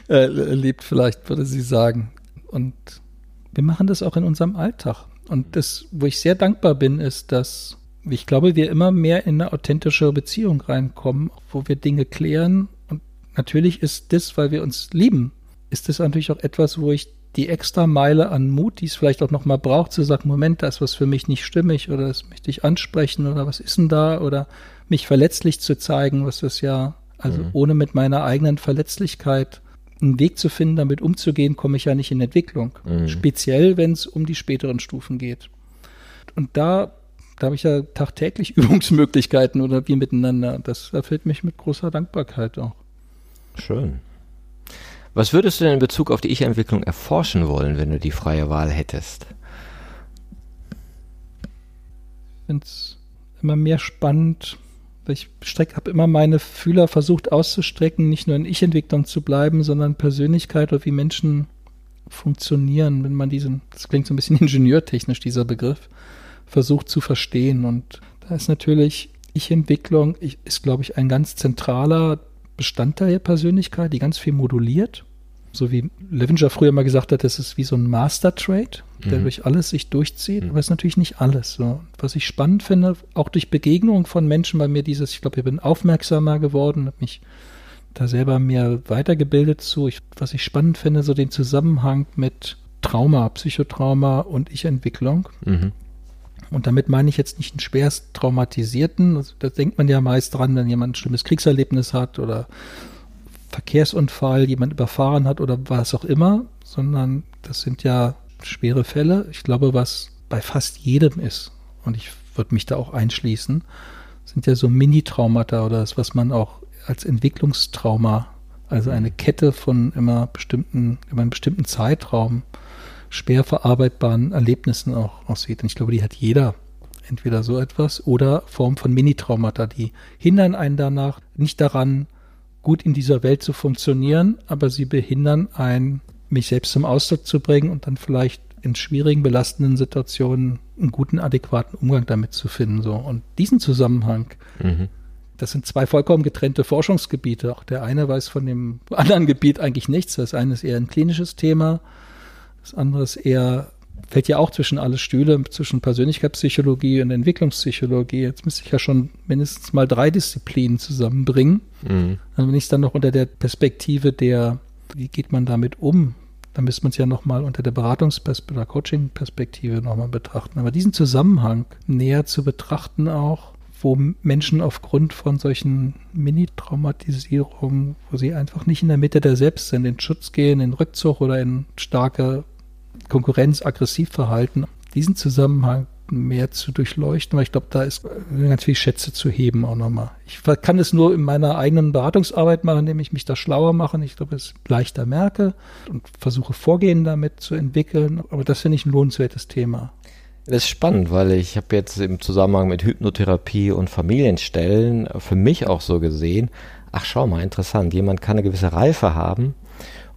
äh, 0.08 0.26
lebt, 0.26 0.84
vielleicht 0.84 1.28
würde 1.28 1.46
sie 1.46 1.62
sagen. 1.62 2.10
Und 2.48 2.74
wir 3.52 3.62
machen 3.62 3.86
das 3.86 4.02
auch 4.02 4.16
in 4.16 4.24
unserem 4.24 4.56
Alltag. 4.56 5.06
Und 5.28 5.56
das, 5.56 5.86
wo 5.92 6.06
ich 6.06 6.20
sehr 6.20 6.34
dankbar 6.34 6.74
bin, 6.74 7.00
ist, 7.00 7.32
dass 7.32 7.78
ich 8.08 8.26
glaube, 8.26 8.56
wir 8.56 8.70
immer 8.70 8.90
mehr 8.90 9.26
in 9.26 9.40
eine 9.40 9.52
authentische 9.52 10.12
Beziehung 10.12 10.60
reinkommen, 10.60 11.30
wo 11.50 11.66
wir 11.66 11.76
Dinge 11.76 12.04
klären. 12.04 12.68
Und 12.88 13.02
natürlich 13.36 13.82
ist 13.82 14.12
das, 14.12 14.36
weil 14.36 14.50
wir 14.50 14.62
uns 14.62 14.90
lieben, 14.92 15.32
ist 15.70 15.88
das 15.88 15.98
natürlich 15.98 16.30
auch 16.30 16.38
etwas, 16.38 16.80
wo 16.80 16.92
ich 16.92 17.08
die 17.36 17.48
extra 17.48 17.86
Meile 17.86 18.30
an 18.30 18.50
Mut, 18.50 18.80
die 18.80 18.86
es 18.86 18.96
vielleicht 18.96 19.22
auch 19.22 19.30
nochmal 19.30 19.58
braucht, 19.58 19.92
zu 19.92 20.02
sagen, 20.02 20.28
Moment, 20.28 20.62
da 20.62 20.68
ist 20.68 20.80
was 20.80 20.94
für 20.94 21.06
mich 21.06 21.28
nicht 21.28 21.44
stimmig 21.44 21.90
oder 21.90 22.08
das 22.08 22.28
möchte 22.28 22.50
ich 22.50 22.64
ansprechen 22.64 23.26
oder 23.26 23.46
was 23.46 23.60
ist 23.60 23.78
denn 23.78 23.88
da 23.88 24.20
oder 24.20 24.48
mich 24.88 25.06
verletzlich 25.06 25.60
zu 25.60 25.78
zeigen, 25.78 26.26
was 26.26 26.40
das 26.40 26.60
ja, 26.60 26.94
also 27.18 27.42
mhm. 27.42 27.50
ohne 27.52 27.74
mit 27.74 27.94
meiner 27.94 28.24
eigenen 28.24 28.58
Verletzlichkeit 28.58 29.60
einen 30.02 30.18
Weg 30.18 30.38
zu 30.38 30.48
finden, 30.48 30.76
damit 30.76 31.02
umzugehen, 31.02 31.56
komme 31.56 31.76
ich 31.76 31.84
ja 31.84 31.94
nicht 31.94 32.10
in 32.10 32.20
Entwicklung. 32.20 32.72
Mhm. 32.84 33.06
Speziell, 33.06 33.76
wenn 33.76 33.92
es 33.92 34.06
um 34.06 34.26
die 34.26 34.34
späteren 34.34 34.80
Stufen 34.80 35.18
geht. 35.18 35.50
Und 36.34 36.50
da 36.54 36.92
da 37.40 37.46
habe 37.46 37.54
ich 37.56 37.62
ja 37.62 37.80
tagtäglich 37.80 38.50
Übungsmöglichkeiten 38.56 39.60
oder 39.62 39.88
wie 39.88 39.96
miteinander. 39.96 40.60
Das 40.62 40.92
erfüllt 40.92 41.26
mich 41.26 41.42
mit 41.42 41.56
großer 41.56 41.90
Dankbarkeit 41.90 42.58
auch. 42.58 42.74
Schön. 43.56 44.00
Was 45.12 45.32
würdest 45.32 45.60
du 45.60 45.64
denn 45.64 45.74
in 45.74 45.78
Bezug 45.80 46.10
auf 46.10 46.20
die 46.20 46.28
Ich-Entwicklung 46.28 46.82
erforschen 46.84 47.48
wollen, 47.48 47.78
wenn 47.78 47.90
du 47.90 47.98
die 47.98 48.12
freie 48.12 48.48
Wahl 48.48 48.70
hättest? 48.70 49.26
Ich 52.40 52.46
finde 52.46 52.64
es 52.64 52.98
immer 53.42 53.56
mehr 53.56 53.78
spannend. 53.78 54.56
Ich 55.08 55.28
habe 55.74 55.90
immer 55.90 56.06
meine 56.06 56.38
Fühler 56.38 56.86
versucht 56.86 57.32
auszustrecken, 57.32 58.08
nicht 58.08 58.28
nur 58.28 58.36
in 58.36 58.44
Ich-Entwicklung 58.44 59.04
zu 59.04 59.22
bleiben, 59.22 59.64
sondern 59.64 59.96
Persönlichkeit 59.96 60.72
oder 60.72 60.84
wie 60.84 60.92
Menschen 60.92 61.48
funktionieren, 62.06 63.02
wenn 63.02 63.14
man 63.14 63.30
diesen, 63.30 63.62
das 63.70 63.88
klingt 63.88 64.06
so 64.06 64.14
ein 64.14 64.16
bisschen 64.16 64.36
ingenieurtechnisch, 64.40 65.18
dieser 65.18 65.44
Begriff, 65.44 65.88
versucht 66.46 66.88
zu 66.88 67.00
verstehen. 67.00 67.64
Und 67.64 68.00
da 68.28 68.36
ist 68.36 68.48
natürlich 68.48 69.10
Ich-Entwicklung, 69.32 70.14
ist, 70.16 70.62
glaube 70.62 70.84
ich, 70.84 70.96
ein 70.96 71.08
ganz 71.08 71.34
zentraler 71.34 72.20
Bestandteil 72.60 73.12
der 73.12 73.20
Persönlichkeit, 73.20 73.90
die 73.90 73.98
ganz 73.98 74.18
viel 74.18 74.34
moduliert. 74.34 75.06
So 75.50 75.70
wie 75.70 75.88
Levenger 76.10 76.50
früher 76.50 76.72
mal 76.72 76.84
gesagt 76.84 77.10
hat, 77.10 77.24
das 77.24 77.38
ist 77.38 77.56
wie 77.56 77.64
so 77.64 77.74
ein 77.74 77.88
Master-Trade, 77.88 78.82
der 79.02 79.18
mhm. 79.18 79.22
durch 79.22 79.46
alles 79.46 79.70
sich 79.70 79.88
durchzieht, 79.88 80.44
mhm. 80.44 80.50
aber 80.50 80.58
es 80.58 80.66
ist 80.66 80.70
natürlich 80.70 80.98
nicht 80.98 81.22
alles. 81.22 81.54
So. 81.54 81.80
Was 81.96 82.16
ich 82.16 82.26
spannend 82.26 82.62
finde, 82.62 82.96
auch 83.14 83.30
durch 83.30 83.48
Begegnungen 83.48 84.04
von 84.04 84.28
Menschen, 84.28 84.60
weil 84.60 84.68
mir 84.68 84.82
dieses, 84.82 85.14
ich 85.14 85.22
glaube, 85.22 85.38
ich 85.40 85.44
bin 85.44 85.58
aufmerksamer 85.58 86.38
geworden, 86.38 86.84
habe 86.84 86.98
mich 87.00 87.22
da 87.94 88.06
selber 88.08 88.38
mehr 88.38 88.82
weitergebildet 88.88 89.62
zu. 89.62 89.88
Ich, 89.88 90.00
was 90.18 90.34
ich 90.34 90.44
spannend 90.44 90.76
finde, 90.76 91.02
so 91.02 91.14
den 91.14 91.30
Zusammenhang 91.30 92.08
mit 92.14 92.58
Trauma, 92.82 93.30
Psychotrauma 93.30 94.20
und 94.20 94.52
Ich-Entwicklung. 94.52 95.30
Mhm. 95.46 95.72
Und 96.50 96.66
damit 96.66 96.88
meine 96.88 97.08
ich 97.08 97.16
jetzt 97.16 97.38
nicht 97.38 97.54
einen 97.54 97.60
schwerst 97.60 98.12
traumatisierten, 98.12 99.16
also 99.16 99.34
da 99.38 99.48
denkt 99.48 99.78
man 99.78 99.88
ja 99.88 100.00
meist 100.00 100.34
dran, 100.34 100.56
wenn 100.56 100.68
jemand 100.68 100.92
ein 100.92 100.94
schlimmes 100.96 101.24
Kriegserlebnis 101.24 101.94
hat 101.94 102.18
oder 102.18 102.48
Verkehrsunfall, 103.50 104.48
jemand 104.48 104.72
überfahren 104.72 105.26
hat 105.26 105.40
oder 105.40 105.58
was 105.68 105.94
auch 105.94 106.04
immer, 106.04 106.44
sondern 106.64 107.22
das 107.42 107.60
sind 107.60 107.82
ja 107.82 108.14
schwere 108.42 108.84
Fälle. 108.84 109.26
Ich 109.30 109.42
glaube, 109.42 109.74
was 109.74 110.10
bei 110.28 110.40
fast 110.40 110.78
jedem 110.78 111.20
ist, 111.20 111.52
und 111.84 111.96
ich 111.96 112.10
würde 112.34 112.54
mich 112.54 112.66
da 112.66 112.76
auch 112.76 112.92
einschließen, 112.92 113.62
sind 114.24 114.46
ja 114.46 114.54
so 114.54 114.68
Mini-Traumata 114.68 115.64
oder 115.64 115.80
das, 115.80 115.96
was 115.96 116.14
man 116.14 116.32
auch 116.32 116.60
als 116.86 117.04
Entwicklungstrauma, 117.04 118.28
also 118.68 118.90
eine 118.90 119.10
Kette 119.10 119.52
von 119.52 119.92
immer 119.94 120.28
bestimmten, 120.28 120.98
über 121.10 121.22
einen 121.22 121.30
bestimmten 121.30 121.64
Zeitraum 121.64 122.42
schwer 123.10 123.44
verarbeitbaren 123.44 124.32
Erlebnissen 124.32 124.94
auch 124.94 125.28
aussieht. 125.28 125.62
Und 125.62 125.66
ich 125.66 125.74
glaube, 125.74 125.92
die 125.92 126.02
hat 126.02 126.14
jeder 126.14 126.54
entweder 127.08 127.42
so 127.42 127.58
etwas 127.58 128.06
oder 128.06 128.44
Form 128.46 128.76
von 128.76 128.94
Mini-Traumata, 128.94 129.66
die 129.66 129.92
hindern 130.16 130.54
einen 130.54 130.76
danach 130.76 131.20
nicht 131.36 131.60
daran, 131.60 132.06
gut 132.62 132.82
in 132.82 132.94
dieser 132.94 133.22
Welt 133.22 133.42
zu 133.42 133.52
funktionieren, 133.52 134.38
aber 134.46 134.70
sie 134.70 134.84
behindern 134.84 135.48
einen, 135.54 136.00
mich 136.28 136.46
selbst 136.46 136.72
zum 136.72 136.84
Ausdruck 136.84 137.26
zu 137.26 137.40
bringen 137.40 137.70
und 137.70 137.86
dann 137.86 137.96
vielleicht 137.96 138.42
in 138.62 138.74
schwierigen, 138.74 139.22
belastenden 139.22 139.76
Situationen 139.76 140.60
einen 140.78 140.92
guten, 140.92 141.18
adäquaten 141.18 141.78
Umgang 141.78 142.06
damit 142.06 142.32
zu 142.32 142.48
finden. 142.48 142.82
So. 142.82 142.94
Und 142.94 143.22
diesen 143.38 143.58
Zusammenhang, 143.58 144.26
mhm. 144.62 144.88
das 145.38 145.52
sind 145.52 145.66
zwei 145.66 145.86
vollkommen 145.86 146.22
getrennte 146.22 146.62
Forschungsgebiete. 146.62 147.56
Auch 147.56 147.64
der 147.64 147.82
eine 147.82 148.06
weiß 148.06 148.28
von 148.28 148.44
dem 148.46 148.80
anderen 148.90 149.26
Gebiet 149.26 149.60
eigentlich 149.60 149.88
nichts. 149.88 150.16
Das 150.16 150.34
eine 150.34 150.52
ist 150.54 150.62
eher 150.62 150.76
ein 150.76 150.88
klinisches 150.88 151.36
Thema, 151.36 151.80
das 152.62 152.74
andere 152.74 153.02
ist 153.02 153.16
eher, 153.16 153.70
fällt 154.08 154.28
ja 154.28 154.38
auch 154.38 154.50
zwischen 154.50 154.78
alle 154.78 154.98
Stühle, 154.98 155.42
zwischen 155.44 155.80
Persönlichkeitspsychologie 155.80 157.02
und 157.02 157.10
Entwicklungspsychologie. 157.10 158.22
Jetzt 158.22 158.44
müsste 158.44 158.64
ich 158.64 158.72
ja 158.72 158.78
schon 158.78 159.10
mindestens 159.26 159.72
mal 159.72 159.86
drei 159.86 160.10
Disziplinen 160.10 160.78
zusammenbringen. 160.78 161.60
Mhm. 161.82 162.18
Und 162.36 162.48
wenn 162.48 162.54
ich 162.54 162.64
es 162.64 162.68
dann 162.68 162.80
noch 162.80 162.94
unter 162.94 163.10
der 163.10 163.26
Perspektive 163.26 164.12
der, 164.12 164.58
wie 164.94 165.08
geht 165.08 165.32
man 165.32 165.46
damit 165.46 165.80
um, 165.80 166.14
dann 166.54 166.64
müsste 166.64 166.82
man 166.82 166.90
es 166.90 166.96
ja 166.96 167.06
nochmal 167.06 167.44
unter 167.44 167.62
der 167.62 167.72
Beratungs- 167.72 168.20
oder 168.50 168.66
Coaching-Perspektive 168.66 169.82
nochmal 169.82 170.08
betrachten. 170.08 170.58
Aber 170.58 170.70
diesen 170.70 170.92
Zusammenhang 170.92 171.66
näher 171.86 172.26
zu 172.26 172.42
betrachten 172.42 173.08
auch, 173.08 173.52
wo 173.82 173.96
Menschen 174.22 174.60
aufgrund 174.60 175.12
von 175.12 175.38
solchen 175.38 175.94
Mini-Traumatisierungen, 176.12 177.96
wo 178.10 178.16
sie 178.16 178.34
einfach 178.34 178.66
nicht 178.66 178.82
in 178.82 178.88
der 178.88 178.98
Mitte 178.98 179.20
der 179.20 179.36
Selbst 179.36 179.68
sind, 179.68 179.84
in 179.84 179.98
Schutz 179.98 180.32
gehen, 180.32 180.60
in 180.60 180.74
Rückzug 180.74 181.20
oder 181.20 181.40
in 181.40 181.66
starke 181.76 182.44
Konkurrenz, 183.10 183.64
aggressiv 183.64 184.08
verhalten, 184.10 184.64
diesen 184.94 185.16
Zusammenhang 185.16 185.86
mehr 186.10 186.50
zu 186.50 186.72
durchleuchten, 186.72 187.36
weil 187.36 187.44
ich 187.44 187.52
glaube, 187.52 187.68
da 187.70 187.82
ist 187.82 188.04
ganz 188.30 188.64
viel 188.64 188.74
Schätze 188.74 189.12
zu 189.12 189.30
heben 189.30 189.64
auch 189.64 189.76
nochmal. 189.76 190.10
Ich 190.26 190.40
kann 190.62 190.78
es 190.78 190.92
nur 190.92 191.14
in 191.14 191.22
meiner 191.22 191.56
eigenen 191.56 191.92
Beratungsarbeit 191.92 192.64
machen, 192.64 192.80
indem 192.80 192.98
ich 192.98 193.12
mich 193.12 193.24
da 193.24 193.36
schlauer 193.36 193.72
mache. 193.72 194.02
Ich 194.04 194.16
glaube, 194.16 194.34
es 194.34 194.54
leichter 194.66 195.06
merke 195.06 195.54
und 195.88 196.02
versuche 196.18 196.52
Vorgehen 196.52 197.04
damit 197.04 197.40
zu 197.40 197.54
entwickeln. 197.54 198.22
Aber 198.30 198.44
das 198.44 198.60
finde 198.60 198.76
ich 198.76 198.86
ein 198.86 198.92
lohnenswertes 198.92 199.46
Thema. 199.46 199.92
Das 200.46 200.64
ist 200.64 200.68
spannend, 200.68 201.10
weil 201.10 201.32
ich 201.32 201.56
habe 201.56 201.76
jetzt 201.76 201.98
im 201.98 202.20
Zusammenhang 202.20 202.68
mit 202.68 202.82
Hypnotherapie 202.82 203.70
und 203.70 203.90
Familienstellen 203.90 205.08
für 205.18 205.36
mich 205.36 205.66
auch 205.68 205.80
so 205.80 206.00
gesehen, 206.00 206.50
ach 206.92 207.04
schau 207.04 207.26
mal, 207.26 207.42
interessant, 207.42 207.94
jemand 207.94 208.20
kann 208.20 208.36
eine 208.36 208.42
gewisse 208.42 208.72
Reife 208.72 209.14
haben 209.14 209.54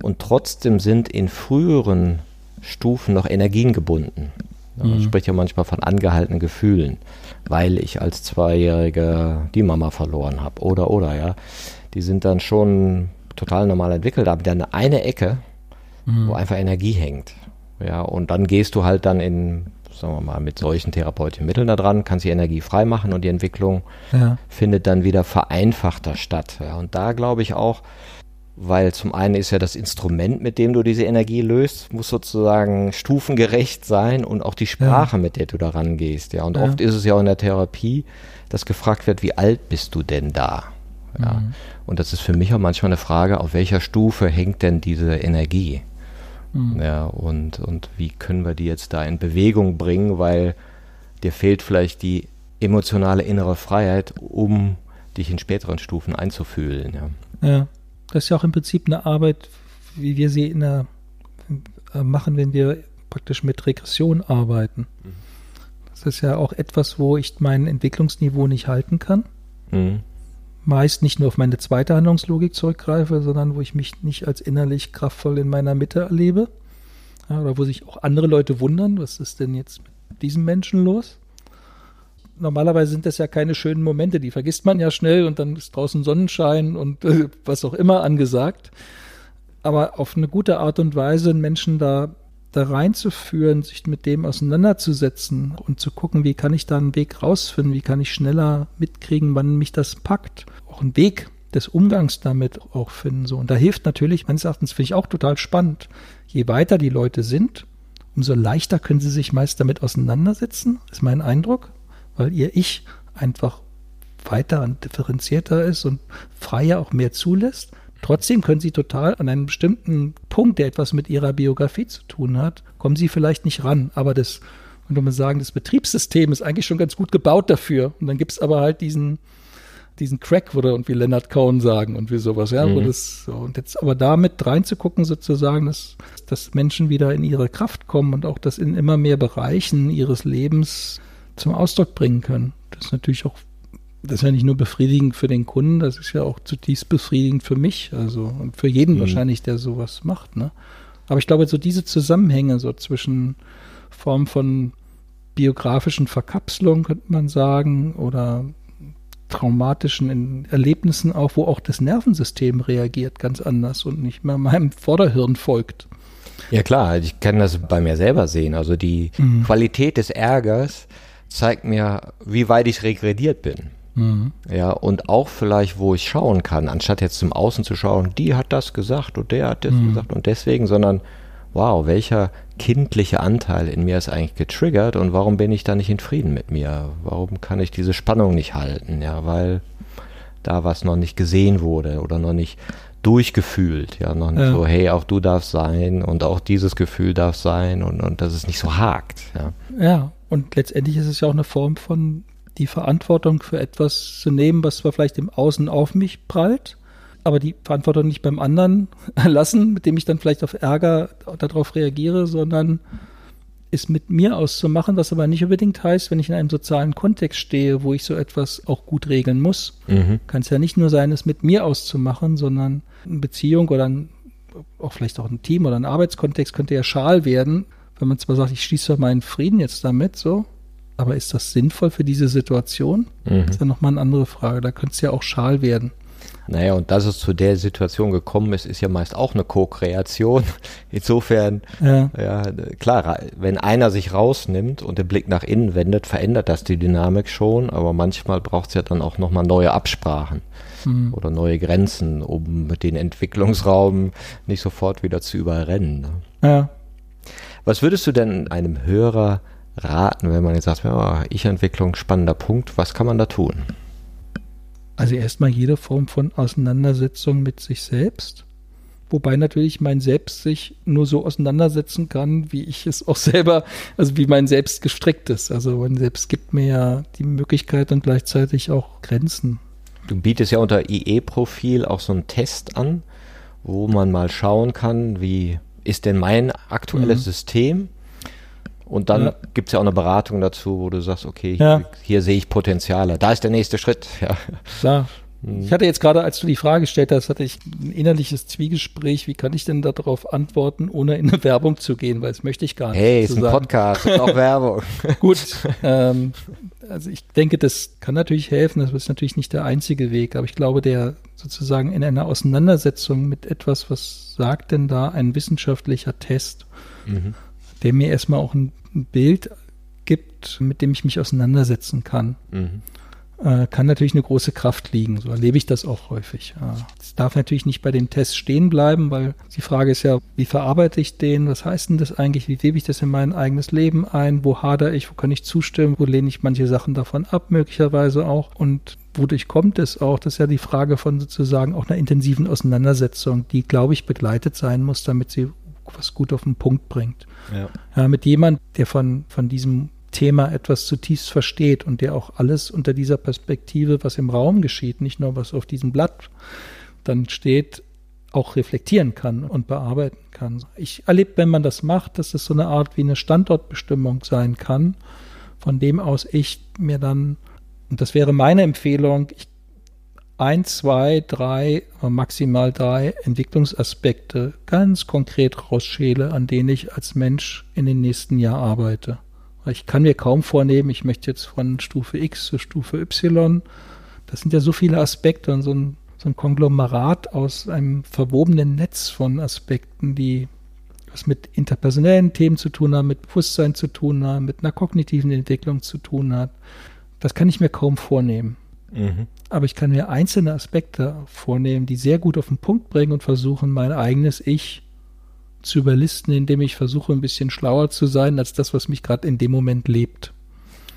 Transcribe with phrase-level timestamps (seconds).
[0.01, 2.19] und trotzdem sind in früheren
[2.64, 4.32] Stufen noch Energien gebunden.
[4.76, 5.01] Man mhm.
[5.03, 6.97] spricht ja manchmal von angehaltenen Gefühlen,
[7.47, 11.36] weil ich als Zweijähriger die Mama verloren habe oder oder ja.
[11.93, 15.38] Die sind dann schon total normal entwickelt, aber dann eine Ecke,
[16.05, 16.30] mhm.
[16.30, 17.34] wo einfach Energie hängt.
[17.86, 21.68] Ja, und dann gehst du halt dann in, sagen wir mal, mit solchen therapeutischen Mitteln
[21.68, 24.38] da dran, kannst die Energie freimachen und die Entwicklung ja.
[24.47, 26.57] findet dann wieder vereinfachter statt.
[26.61, 27.84] Ja, und da glaube ich auch,
[28.56, 32.93] weil zum einen ist ja das Instrument, mit dem du diese Energie löst, muss sozusagen
[32.93, 35.22] stufengerecht sein und auch die Sprache, ja.
[35.22, 36.34] mit der du da rangehst.
[36.34, 36.64] Ja, und ja.
[36.64, 38.06] oft ist es ja auch in der Therapie,
[38.49, 40.66] dass gefragt wird, wie alt bist du denn da?
[41.20, 41.54] Ja, mhm.
[41.86, 45.16] und das ist für mich auch manchmal eine Frage, auf welcher Stufe hängt denn diese
[45.16, 45.82] Energie?
[46.54, 46.82] Mhm.
[46.82, 50.56] Ja, und, und wie können wir die jetzt da in Bewegung bringen, weil
[51.24, 52.28] dir fehlt vielleicht die
[52.60, 54.78] emotionale innere Freiheit, um
[55.18, 56.93] dich in späteren Stufen einzufühlen.
[57.41, 57.47] Ja.
[57.47, 57.68] ja.
[58.14, 59.49] Das ist ja auch im Prinzip eine Arbeit,
[59.95, 60.86] wie wir sie in der,
[61.95, 64.86] äh, machen, wenn wir praktisch mit Regression arbeiten.
[65.03, 65.14] Mhm.
[65.89, 69.26] Das ist ja auch etwas, wo ich mein Entwicklungsniveau nicht halten kann.
[69.72, 70.01] Mhm.
[70.64, 74.93] Meist nicht nur auf meine zweite Handlungslogik zurückgreife, sondern wo ich mich nicht als innerlich
[74.93, 76.49] kraftvoll in meiner Mitte erlebe.
[77.30, 80.84] Ja, oder wo sich auch andere Leute wundern, was ist denn jetzt mit diesem Menschen
[80.84, 81.18] los?
[82.39, 85.75] Normalerweise sind das ja keine schönen Momente, die vergisst man ja schnell und dann ist
[85.75, 88.71] draußen Sonnenschein und äh, was auch immer angesagt.
[89.61, 92.15] Aber auf eine gute Art und Weise einen Menschen da,
[92.51, 97.23] da reinzuführen, sich mit dem auseinanderzusetzen und zu gucken, wie kann ich da einen Weg
[97.23, 100.45] rausfinden, wie kann ich schneller mitkriegen, wann mich das packt.
[100.67, 103.25] Auch einen Weg des Umgangs damit auch finden.
[103.25, 103.38] So.
[103.38, 105.88] Und da hilft natürlich, meines Erachtens finde ich auch total spannend,
[106.27, 107.65] je weiter die Leute sind,
[108.15, 111.71] umso leichter können sie sich meist damit auseinandersetzen, ist mein Eindruck
[112.16, 112.84] weil ihr Ich
[113.14, 113.61] einfach
[114.26, 115.99] weiter und differenzierter ist und
[116.39, 117.72] freier auch mehr zulässt.
[118.01, 122.38] Trotzdem können sie total an einem bestimmten Punkt, der etwas mit ihrer Biografie zu tun
[122.38, 123.91] hat, kommen sie vielleicht nicht ran.
[123.95, 124.41] Aber das,
[124.88, 127.93] könnte man sagen, das Betriebssystem ist eigentlich schon ganz gut gebaut dafür.
[127.99, 129.20] Und dann gibt es aber halt diesen,
[129.99, 132.86] diesen Crack, würde und wie Leonard Cohen sagen und wie sowas, ja, mhm.
[132.86, 135.95] das und jetzt aber damit reinzugucken sozusagen, dass,
[136.26, 140.26] dass Menschen wieder in ihre Kraft kommen und auch das in immer mehr Bereichen ihres
[140.26, 140.99] Lebens
[141.36, 142.53] zum Ausdruck bringen können.
[142.71, 143.36] Das ist natürlich auch,
[144.01, 147.43] das ist ja nicht nur befriedigend für den Kunden, das ist ja auch zutiefst befriedigend
[147.43, 148.99] für mich, also und für jeden mhm.
[149.01, 150.36] wahrscheinlich, der sowas macht.
[150.36, 150.51] Ne?
[151.07, 153.36] Aber ich glaube, so diese Zusammenhänge so zwischen
[153.89, 154.73] Form von
[155.36, 158.45] biografischen Verkapselung, könnte man sagen, oder
[159.29, 165.36] traumatischen Erlebnissen auch, wo auch das Nervensystem reagiert ganz anders und nicht mehr meinem Vorderhirn
[165.36, 165.88] folgt.
[166.51, 168.53] Ja klar, ich kann das bei mir selber sehen.
[168.53, 169.43] Also die mhm.
[169.43, 170.88] Qualität des Ärgers
[171.34, 173.71] zeigt mir, wie weit ich regrediert bin.
[173.95, 174.31] Mhm.
[174.49, 178.36] Ja, und auch vielleicht, wo ich schauen kann, anstatt jetzt zum Außen zu schauen, die
[178.36, 179.89] hat das gesagt und der hat das mhm.
[179.89, 181.01] gesagt und deswegen, sondern
[181.53, 185.89] wow, welcher kindliche Anteil in mir ist eigentlich getriggert und warum bin ich da nicht
[185.89, 186.89] in Frieden mit mir?
[187.03, 189.01] Warum kann ich diese Spannung nicht halten?
[189.01, 189.61] Ja, weil
[190.41, 192.59] da was noch nicht gesehen wurde oder noch nicht
[193.03, 194.51] durchgefühlt, ja, noch nicht ja.
[194.51, 198.34] so, hey, auch du darfst sein und auch dieses Gefühl darf sein und, und dass
[198.34, 199.51] es nicht so hakt, ja.
[199.77, 202.23] Ja, und letztendlich ist es ja auch eine Form von
[202.57, 206.77] die Verantwortung für etwas zu nehmen, was zwar vielleicht im Außen auf mich prallt,
[207.23, 208.88] aber die Verantwortung nicht beim anderen
[209.23, 212.79] lassen, mit dem ich dann vielleicht auf Ärger darauf reagiere, sondern
[213.69, 217.39] es mit mir auszumachen, was aber nicht unbedingt heißt, wenn ich in einem sozialen Kontext
[217.39, 220.19] stehe, wo ich so etwas auch gut regeln muss, mhm.
[220.25, 224.09] kann es ja nicht nur sein, es mit mir auszumachen, sondern eine Beziehung oder ein,
[224.79, 227.67] auch vielleicht auch ein Team oder ein Arbeitskontext könnte ja schal werden,
[227.99, 230.45] wenn man zwar sagt, ich schließe meinen Frieden jetzt damit, so,
[230.97, 233.07] aber ist das sinnvoll für diese Situation?
[233.25, 233.45] Mhm.
[233.45, 234.61] Das ist ja nochmal eine andere Frage.
[234.61, 235.91] Da könnte es ja auch schal werden.
[236.47, 240.43] Naja, und dass es zu der Situation gekommen ist, ist ja meist auch eine Co-Kreation.
[240.91, 242.09] Insofern, ja.
[242.17, 242.43] ja.
[242.79, 247.29] klar, wenn einer sich rausnimmt und den Blick nach innen wendet, verändert das die Dynamik
[247.29, 250.41] schon, aber manchmal braucht es ja dann auch nochmal neue Absprachen
[250.85, 251.13] mhm.
[251.13, 254.11] oder neue Grenzen, um den Entwicklungsraum
[254.45, 256.01] nicht sofort wieder zu überrennen.
[256.01, 256.09] Ne?
[256.41, 256.69] Ja,
[257.66, 259.41] was würdest du denn einem Hörer
[259.78, 263.64] raten, wenn man jetzt sagt, ja, Ich-Entwicklung, spannender Punkt, was kann man da tun?
[264.95, 268.45] Also erstmal jede Form von Auseinandersetzung mit sich selbst.
[269.09, 273.64] Wobei natürlich mein Selbst sich nur so auseinandersetzen kann, wie ich es auch selber,
[273.97, 275.51] also wie mein Selbst gestrickt ist.
[275.51, 279.59] Also mein Selbst gibt mir ja die Möglichkeit und gleichzeitig auch Grenzen.
[280.07, 283.03] Du bietest ja unter IE-Profil auch so einen Test an,
[283.64, 287.23] wo man mal schauen kann, wie ist denn mein aktuelles mhm.
[287.23, 287.89] System?
[288.86, 289.36] Und dann ja.
[289.53, 291.77] gibt es ja auch eine Beratung dazu, wo du sagst, okay, ja.
[291.77, 293.17] hier, hier, sehe ich Potenziale.
[293.17, 294.07] Da ist der nächste Schritt.
[294.21, 294.38] Ja.
[294.79, 295.07] Klar.
[295.45, 299.27] Ich hatte jetzt gerade, als du die Frage gestellt hast, hatte ich ein innerliches Zwiegespräch.
[299.27, 302.21] Wie kann ich denn darauf antworten, ohne in eine Werbung zu gehen?
[302.21, 303.01] Weil das möchte ich gar nicht.
[303.01, 304.81] Hey, ist ein Podcast, ist auch Werbung.
[305.19, 305.57] Gut.
[305.83, 306.31] Ähm,
[306.89, 308.79] also ich denke, das kann natürlich helfen.
[308.79, 310.37] Das ist natürlich nicht der einzige Weg.
[310.37, 315.35] Aber ich glaube, der sozusagen in einer Auseinandersetzung mit etwas, was sagt denn da ein
[315.35, 316.65] wissenschaftlicher Test,
[317.05, 317.33] mhm.
[317.83, 319.49] der mir erstmal auch ein Bild
[320.05, 322.37] gibt, mit dem ich mich auseinandersetzen kann.
[322.51, 322.81] Mhm.
[323.43, 325.19] Äh, kann natürlich eine große Kraft liegen.
[325.19, 326.55] So erlebe ich das auch häufig.
[327.01, 330.45] Es darf natürlich nicht bei dem Test stehen bleiben, weil die Frage ist ja, wie
[330.45, 331.49] verarbeite ich den?
[331.49, 332.47] Was heißt denn das eigentlich?
[332.47, 334.45] Wie lebe ich das in mein eigenes Leben ein?
[334.45, 335.11] Wo hadere ich?
[335.11, 335.95] Wo kann ich zustimmen?
[335.97, 338.55] Wo lehne ich manche Sachen davon ab, möglicherweise auch?
[338.55, 340.19] Und wodurch kommt es auch?
[340.19, 344.55] Das ist ja die Frage von sozusagen auch einer intensiven Auseinandersetzung, die, glaube ich, begleitet
[344.55, 345.49] sein muss, damit sie
[345.95, 347.27] was gut auf den Punkt bringt.
[347.53, 347.67] Ja.
[347.95, 352.72] ja mit jemand, der von, von diesem Thema etwas zutiefst versteht und der auch alles
[352.72, 356.30] unter dieser Perspektive, was im Raum geschieht, nicht nur was auf diesem Blatt
[357.03, 357.84] dann steht,
[358.32, 360.64] auch reflektieren kann und bearbeiten kann.
[360.76, 364.57] Ich erlebe, wenn man das macht, dass es so eine Art wie eine Standortbestimmung sein
[364.57, 364.95] kann,
[365.59, 367.38] von dem aus ich mir dann,
[367.89, 369.47] und das wäre meine Empfehlung, ich
[370.38, 377.86] ein, zwei, drei, maximal drei Entwicklungsaspekte ganz konkret rausschäle, an denen ich als Mensch in
[377.86, 379.20] den nächsten Jahr arbeite.
[379.66, 383.61] Ich kann mir kaum vornehmen, ich möchte jetzt von Stufe X zu Stufe Y.
[384.26, 388.76] Das sind ja so viele Aspekte und so ein, so ein Konglomerat aus einem verwobenen
[388.76, 390.47] Netz von Aspekten, die
[391.11, 395.32] was mit interpersonellen Themen zu tun haben, mit Bewusstsein zu tun haben, mit einer kognitiven
[395.32, 396.49] Entwicklung zu tun hat.
[397.20, 398.57] Das kann ich mir kaum vornehmen.
[398.91, 399.28] Mhm.
[399.49, 403.24] Aber ich kann mir einzelne Aspekte vornehmen, die sehr gut auf den Punkt bringen und
[403.24, 404.82] versuchen, mein eigenes Ich
[405.64, 409.28] zu überlisten, indem ich versuche, ein bisschen schlauer zu sein als das, was mich gerade
[409.28, 410.34] in dem Moment lebt.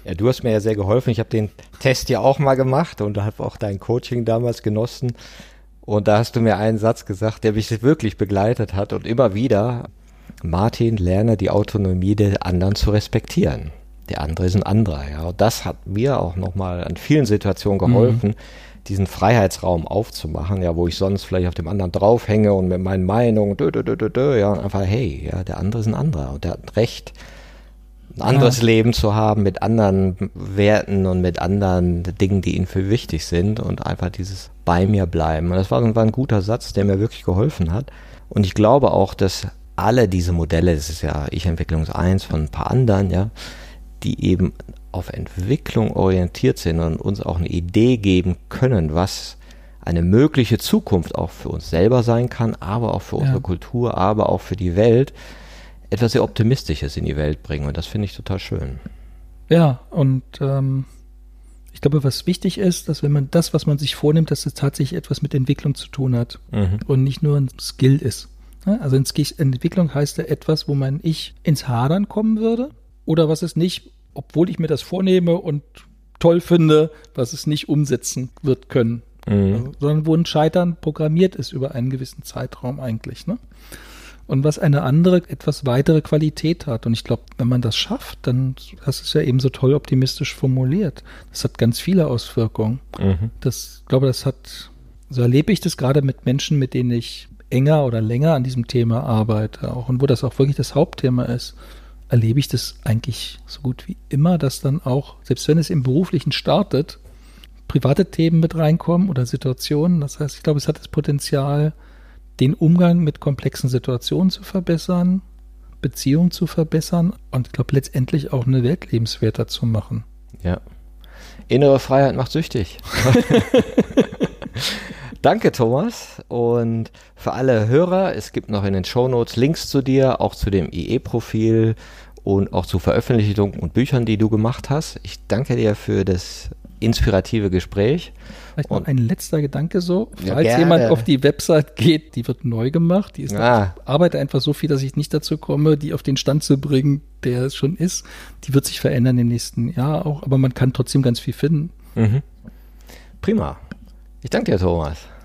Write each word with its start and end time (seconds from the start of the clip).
Ja, 0.05 0.15
du 0.15 0.29
hast 0.29 0.43
mir 0.45 0.53
ja 0.53 0.61
sehr 0.61 0.77
geholfen. 0.77 1.11
Ich 1.11 1.19
habe 1.19 1.31
den 1.31 1.51
Test 1.81 2.09
ja 2.11 2.21
auch 2.21 2.39
mal 2.39 2.55
gemacht 2.55 3.01
und 3.01 3.17
habe 3.19 3.43
auch 3.43 3.57
dein 3.57 3.81
Coaching 3.81 4.25
damals 4.25 4.63
genossen. 4.63 5.13
Und 5.81 6.09
da 6.09 6.19
hast 6.19 6.37
du 6.37 6.41
mir 6.41 6.59
einen 6.59 6.79
Satz 6.79 7.07
gesagt, 7.07 7.45
der 7.45 7.53
mich 7.53 7.83
wirklich 7.83 8.17
begleitet 8.17 8.75
hat 8.75 8.93
und 8.93 9.07
immer 9.07 9.35
wieder, 9.35 9.89
Martin, 10.43 10.97
lerne 10.97 11.37
die 11.37 11.51
Autonomie 11.51 12.15
der 12.15 12.45
anderen 12.45 12.75
zu 12.75 12.91
respektieren. 12.91 13.71
Der 14.09 14.21
andere 14.21 14.47
ist 14.47 14.57
ein 14.57 14.63
anderer, 14.63 15.09
ja. 15.11 15.23
Und 15.23 15.41
das 15.41 15.65
hat 15.65 15.87
mir 15.87 16.21
auch 16.21 16.37
nochmal 16.37 16.85
an 16.85 16.97
vielen 16.97 17.27
Situationen 17.27 17.79
geholfen, 17.79 18.31
mhm 18.31 18.67
diesen 18.89 19.07
Freiheitsraum 19.07 19.87
aufzumachen, 19.87 20.63
ja, 20.63 20.77
wo 20.77 20.87
ich 20.87 20.97
sonst 20.97 21.25
vielleicht 21.25 21.49
auf 21.49 21.55
dem 21.55 21.69
anderen 21.69 21.93
draufhänge 21.93 22.53
und 22.53 22.69
mit 22.69 22.81
meinen 22.81 23.05
Meinungen, 23.05 23.57
dö, 23.57 23.71
dö, 23.71 23.83
dö, 23.83 23.97
dö, 23.97 24.09
dö, 24.11 24.39
ja, 24.39 24.53
einfach, 24.53 24.85
hey, 24.85 25.29
ja, 25.33 25.45
der 25.45 25.59
andere 25.59 25.81
ist 25.81 25.87
ein 25.87 25.95
anderer 25.95 26.33
und 26.33 26.45
der 26.45 26.53
hat 26.53 26.77
Recht, 26.77 27.13
ein 28.17 28.23
anderes 28.23 28.59
ja. 28.59 28.65
Leben 28.65 28.93
zu 28.93 29.15
haben 29.15 29.43
mit 29.43 29.63
anderen 29.63 30.31
Werten 30.35 31.07
und 31.07 31.21
mit 31.21 31.39
anderen 31.39 32.03
Dingen, 32.19 32.41
die 32.41 32.57
ihm 32.57 32.67
für 32.67 32.89
wichtig 32.89 33.27
sind 33.27 33.61
und 33.61 33.85
einfach 33.85 34.11
dieses 34.11 34.51
bei 34.65 34.87
mir 34.87 35.07
bleiben. 35.07 35.51
Und 35.51 35.57
das 35.57 35.71
war, 35.71 35.95
war 35.95 36.03
ein 36.03 36.13
guter 36.13 36.41
Satz, 36.41 36.73
der 36.73 36.85
mir 36.85 36.99
wirklich 36.99 37.25
geholfen 37.25 37.73
hat. 37.73 37.91
Und 38.29 38.47
ich 38.47 38.55
glaube 38.55 38.93
auch, 38.93 39.13
dass 39.13 39.49
alle 39.77 40.09
diese 40.09 40.33
Modelle, 40.33 40.75
das 40.75 40.89
ist 40.89 41.03
ja 41.03 41.27
Ich-Entwicklung 41.31 41.87
1 41.87 42.25
von 42.25 42.45
ein 42.45 42.49
paar 42.49 42.71
anderen, 42.71 43.11
ja, 43.11 43.31
die 44.03 44.25
eben 44.25 44.55
auf 44.97 45.11
Entwicklung 45.11 45.93
orientiert 45.93 46.59
sind 46.59 46.81
und 46.81 46.97
uns 46.97 47.21
auch 47.21 47.37
eine 47.37 47.49
Idee 47.49 47.99
geben 47.99 48.37
können, 48.49 48.95
was 48.95 49.37
eine 49.81 50.03
mögliche 50.03 50.59
Zukunft 50.59 51.15
auch 51.15 51.31
für 51.31 51.51
uns 51.51 51.71
selber 51.71 52.03
sein 52.03 52.29
kann, 52.29 52.57
aber 52.57 52.95
auch 52.95 53.03
für 53.03 53.17
unsere 53.17 53.41
Kultur, 53.41 53.97
aber 53.97 54.29
auch 54.29 54.41
für 54.41 54.57
die 54.57 54.75
Welt, 54.75 55.13
etwas 55.91 56.13
sehr 56.13 56.25
Optimistisches 56.25 56.97
in 56.97 57.05
die 57.05 57.17
Welt 57.17 57.45
bringen. 57.45 57.67
Und 57.67 57.77
das 57.77 57.87
finde 57.87 58.07
ich 58.07 58.17
total 58.17 58.41
schön. 58.41 58.81
Ja, 59.49 59.81
und 59.91 60.25
ähm, 60.41 60.87
ich 61.73 61.81
glaube, 61.81 62.03
was 62.03 62.27
wichtig 62.27 62.59
ist, 62.59 62.89
dass 62.89 63.05
wenn 63.05 63.13
man 63.13 63.31
das, 63.31 63.55
was 63.55 63.67
man 63.67 63.79
sich 63.79 63.95
vornimmt, 63.95 64.33
dass 64.33 64.47
es 64.47 64.55
tatsächlich 64.55 64.99
etwas 64.99 65.23
mit 65.23 65.35
Entwicklung 65.35 65.77
zu 65.77 65.89
tun 65.89 66.17
hat 66.17 66.41
mhm. 66.51 66.81
und 66.87 67.05
nicht 67.05 67.23
nur 67.23 67.37
ein 67.37 67.49
Skill 67.61 67.99
ist. 67.99 68.29
Also 68.65 68.97
Entwicklung 68.97 69.95
heißt 69.95 70.19
ja 70.19 70.25
etwas, 70.25 70.67
wo 70.67 70.75
man 70.75 70.99
Ich 71.05 71.35
ins 71.45 71.69
Hadern 71.69 72.09
kommen 72.09 72.39
würde 72.41 72.71
oder 73.05 73.29
was 73.29 73.43
es 73.43 73.55
nicht 73.55 73.93
obwohl 74.17 74.51
ich 74.51 74.59
mir 74.59 74.67
das 74.67 74.83
vornehme 74.83 75.35
und 75.35 75.63
toll 76.19 76.41
finde, 76.41 76.91
was 77.15 77.33
es 77.33 77.47
nicht 77.47 77.69
umsetzen 77.69 78.31
wird 78.43 78.69
können. 78.69 79.03
Mhm. 79.27 79.53
Also, 79.53 79.73
sondern 79.81 80.07
wo 80.07 80.15
ein 80.15 80.27
Scheitern 80.27 80.77
programmiert 80.81 81.37
ist 81.37 81.53
über 81.53 81.75
einen 81.75 81.91
gewissen 81.91 82.23
Zeitraum 82.23 82.81
eigentlich. 82.81 83.27
Ne? 83.27 83.39
Und 84.27 84.43
was 84.43 84.59
eine 84.59 84.83
andere, 84.83 85.19
etwas 85.29 85.67
weitere 85.67 86.01
Qualität 86.01 86.67
hat. 86.67 86.87
Und 86.87 86.95
ich 86.95 87.05
glaube, 87.05 87.23
wenn 87.39 87.49
man 87.49 87.61
das 87.61 87.77
schafft, 87.77 88.19
dann, 88.23 88.57
das 88.85 89.01
ist 89.01 89.15
ja 89.15 89.23
eben 89.23 89.39
so 89.39 89.51
toll 89.51 89.75
optimistisch 89.75 90.35
formuliert. 90.35 91.05
Das 91.31 91.45
hat 91.45 91.59
ganz 91.59 91.79
viele 91.79 92.09
Auswirkungen. 92.09 92.81
Mhm. 92.99 93.31
Das, 93.41 93.81
ich 93.83 93.89
glaube, 93.89 94.07
das 94.07 94.27
hat, 94.27 94.71
so 95.11 95.23
erlebe 95.23 95.53
ich 95.53 95.61
das 95.61 95.77
gerade 95.77 96.03
mit 96.03 96.25
Menschen, 96.27 96.59
mit 96.59 96.75
denen 96.75 96.91
ich 96.91 97.29
enger 97.51 97.85
oder 97.85 98.01
länger 98.01 98.35
an 98.35 98.43
diesem 98.43 98.67
Thema 98.67 99.05
arbeite, 99.05 99.73
auch 99.73 99.89
und 99.89 100.03
wo 100.03 100.07
das 100.07 100.25
auch 100.25 100.37
wirklich 100.37 100.57
das 100.57 100.75
Hauptthema 100.75 101.25
ist 101.27 101.55
erlebe 102.09 102.39
ich 102.39 102.49
das 102.49 102.77
eigentlich 102.85 103.39
so 103.47 103.61
gut 103.61 103.89
wie 103.89 103.97
immer, 104.09 104.39
dass 104.39 104.61
dann 104.61 104.81
auch, 104.83 105.17
selbst 105.23 105.49
wenn 105.49 105.59
es 105.59 105.71
im 105.71 105.83
Beruflichen 105.83 106.33
startet, 106.33 106.99
private 107.69 108.11
Themen 108.11 108.41
mit 108.41 108.55
reinkommen 108.55 109.09
oder 109.09 109.27
Situationen. 109.27 110.01
Das 110.01 110.21
heißt, 110.21 110.37
ich 110.37 110.43
glaube, 110.43 110.59
es 110.59 110.69
hat 110.69 110.79
das 110.79 110.89
Potenzial, 110.89 111.73
den 112.39 112.55
Umgang 112.55 113.01
mit 113.01 113.21
komplexen 113.21 113.69
Situationen 113.69 114.31
zu 114.31 114.43
verbessern, 114.43 115.23
Beziehungen 115.81 116.31
zu 116.31 116.47
verbessern 116.47 117.13
und 117.31 117.49
ich 117.49 117.53
glaube 117.53 117.75
letztendlich 117.75 118.33
auch 118.33 118.47
eine 118.47 118.63
Welt 118.63 118.91
lebenswerter 118.93 119.47
zu 119.47 119.67
machen. 119.67 120.05
Ja. 120.43 120.61
Innere 121.49 121.79
Freiheit 121.79 122.15
macht 122.15 122.33
süchtig. 122.33 122.79
Danke, 125.27 125.51
Thomas. 125.51 126.23
Und 126.29 126.93
für 127.17 127.33
alle 127.33 127.67
Hörer, 127.67 128.15
es 128.15 128.31
gibt 128.31 128.49
noch 128.49 128.63
in 128.63 128.75
den 128.75 128.85
Show 128.85 129.09
Notes 129.09 129.35
Links 129.35 129.67
zu 129.69 129.83
dir, 129.83 130.21
auch 130.21 130.37
zu 130.37 130.51
dem 130.51 130.69
IE-Profil 130.71 131.75
und 132.23 132.53
auch 132.53 132.65
zu 132.65 132.79
Veröffentlichungen 132.79 133.59
und 133.59 133.75
Büchern, 133.75 134.07
die 134.07 134.19
du 134.19 134.29
gemacht 134.31 134.71
hast. 134.71 135.01
Ich 135.03 135.27
danke 135.27 135.57
dir 135.57 135.75
für 135.75 136.05
das 136.05 136.51
inspirative 136.79 137.51
Gespräch. 137.51 138.13
Vielleicht 138.55 138.71
noch 138.71 138.85
ein 138.87 138.99
letzter 138.99 139.41
Gedanke 139.41 139.81
so. 139.81 140.13
Ja, 140.23 140.35
Falls 140.35 140.45
gerne. 140.47 140.63
jemand 140.63 140.85
auf 140.93 141.03
die 141.03 141.21
Website 141.25 141.75
geht, 141.75 142.15
die 142.15 142.29
wird 142.29 142.45
neu 142.45 142.71
gemacht. 142.71 143.17
Die 143.17 143.23
ist 143.23 143.35
Ah. 143.35 143.75
ich 143.83 143.89
arbeite 143.89 144.21
einfach 144.21 144.41
so 144.41 144.53
viel, 144.53 144.69
dass 144.69 144.85
ich 144.85 144.95
nicht 144.95 145.13
dazu 145.13 145.39
komme, 145.39 145.77
die 145.77 145.93
auf 145.93 146.05
den 146.05 146.17
Stand 146.17 146.45
zu 146.45 146.57
bringen, 146.57 147.01
der 147.25 147.43
es 147.43 147.57
schon 147.57 147.75
ist. 147.77 148.05
Die 148.45 148.55
wird 148.55 148.65
sich 148.65 148.79
verändern 148.79 149.19
im 149.19 149.27
nächsten 149.27 149.71
Jahr 149.71 150.07
auch, 150.07 150.23
aber 150.23 150.39
man 150.39 150.55
kann 150.55 150.73
trotzdem 150.73 151.03
ganz 151.03 151.19
viel 151.19 151.35
finden. 151.35 151.71
Mhm. 151.97 152.23
Prima. 153.21 153.57
Ich 154.23 154.31
danke 154.31 154.53
dir, 154.53 154.59
Thomas. 154.59 154.99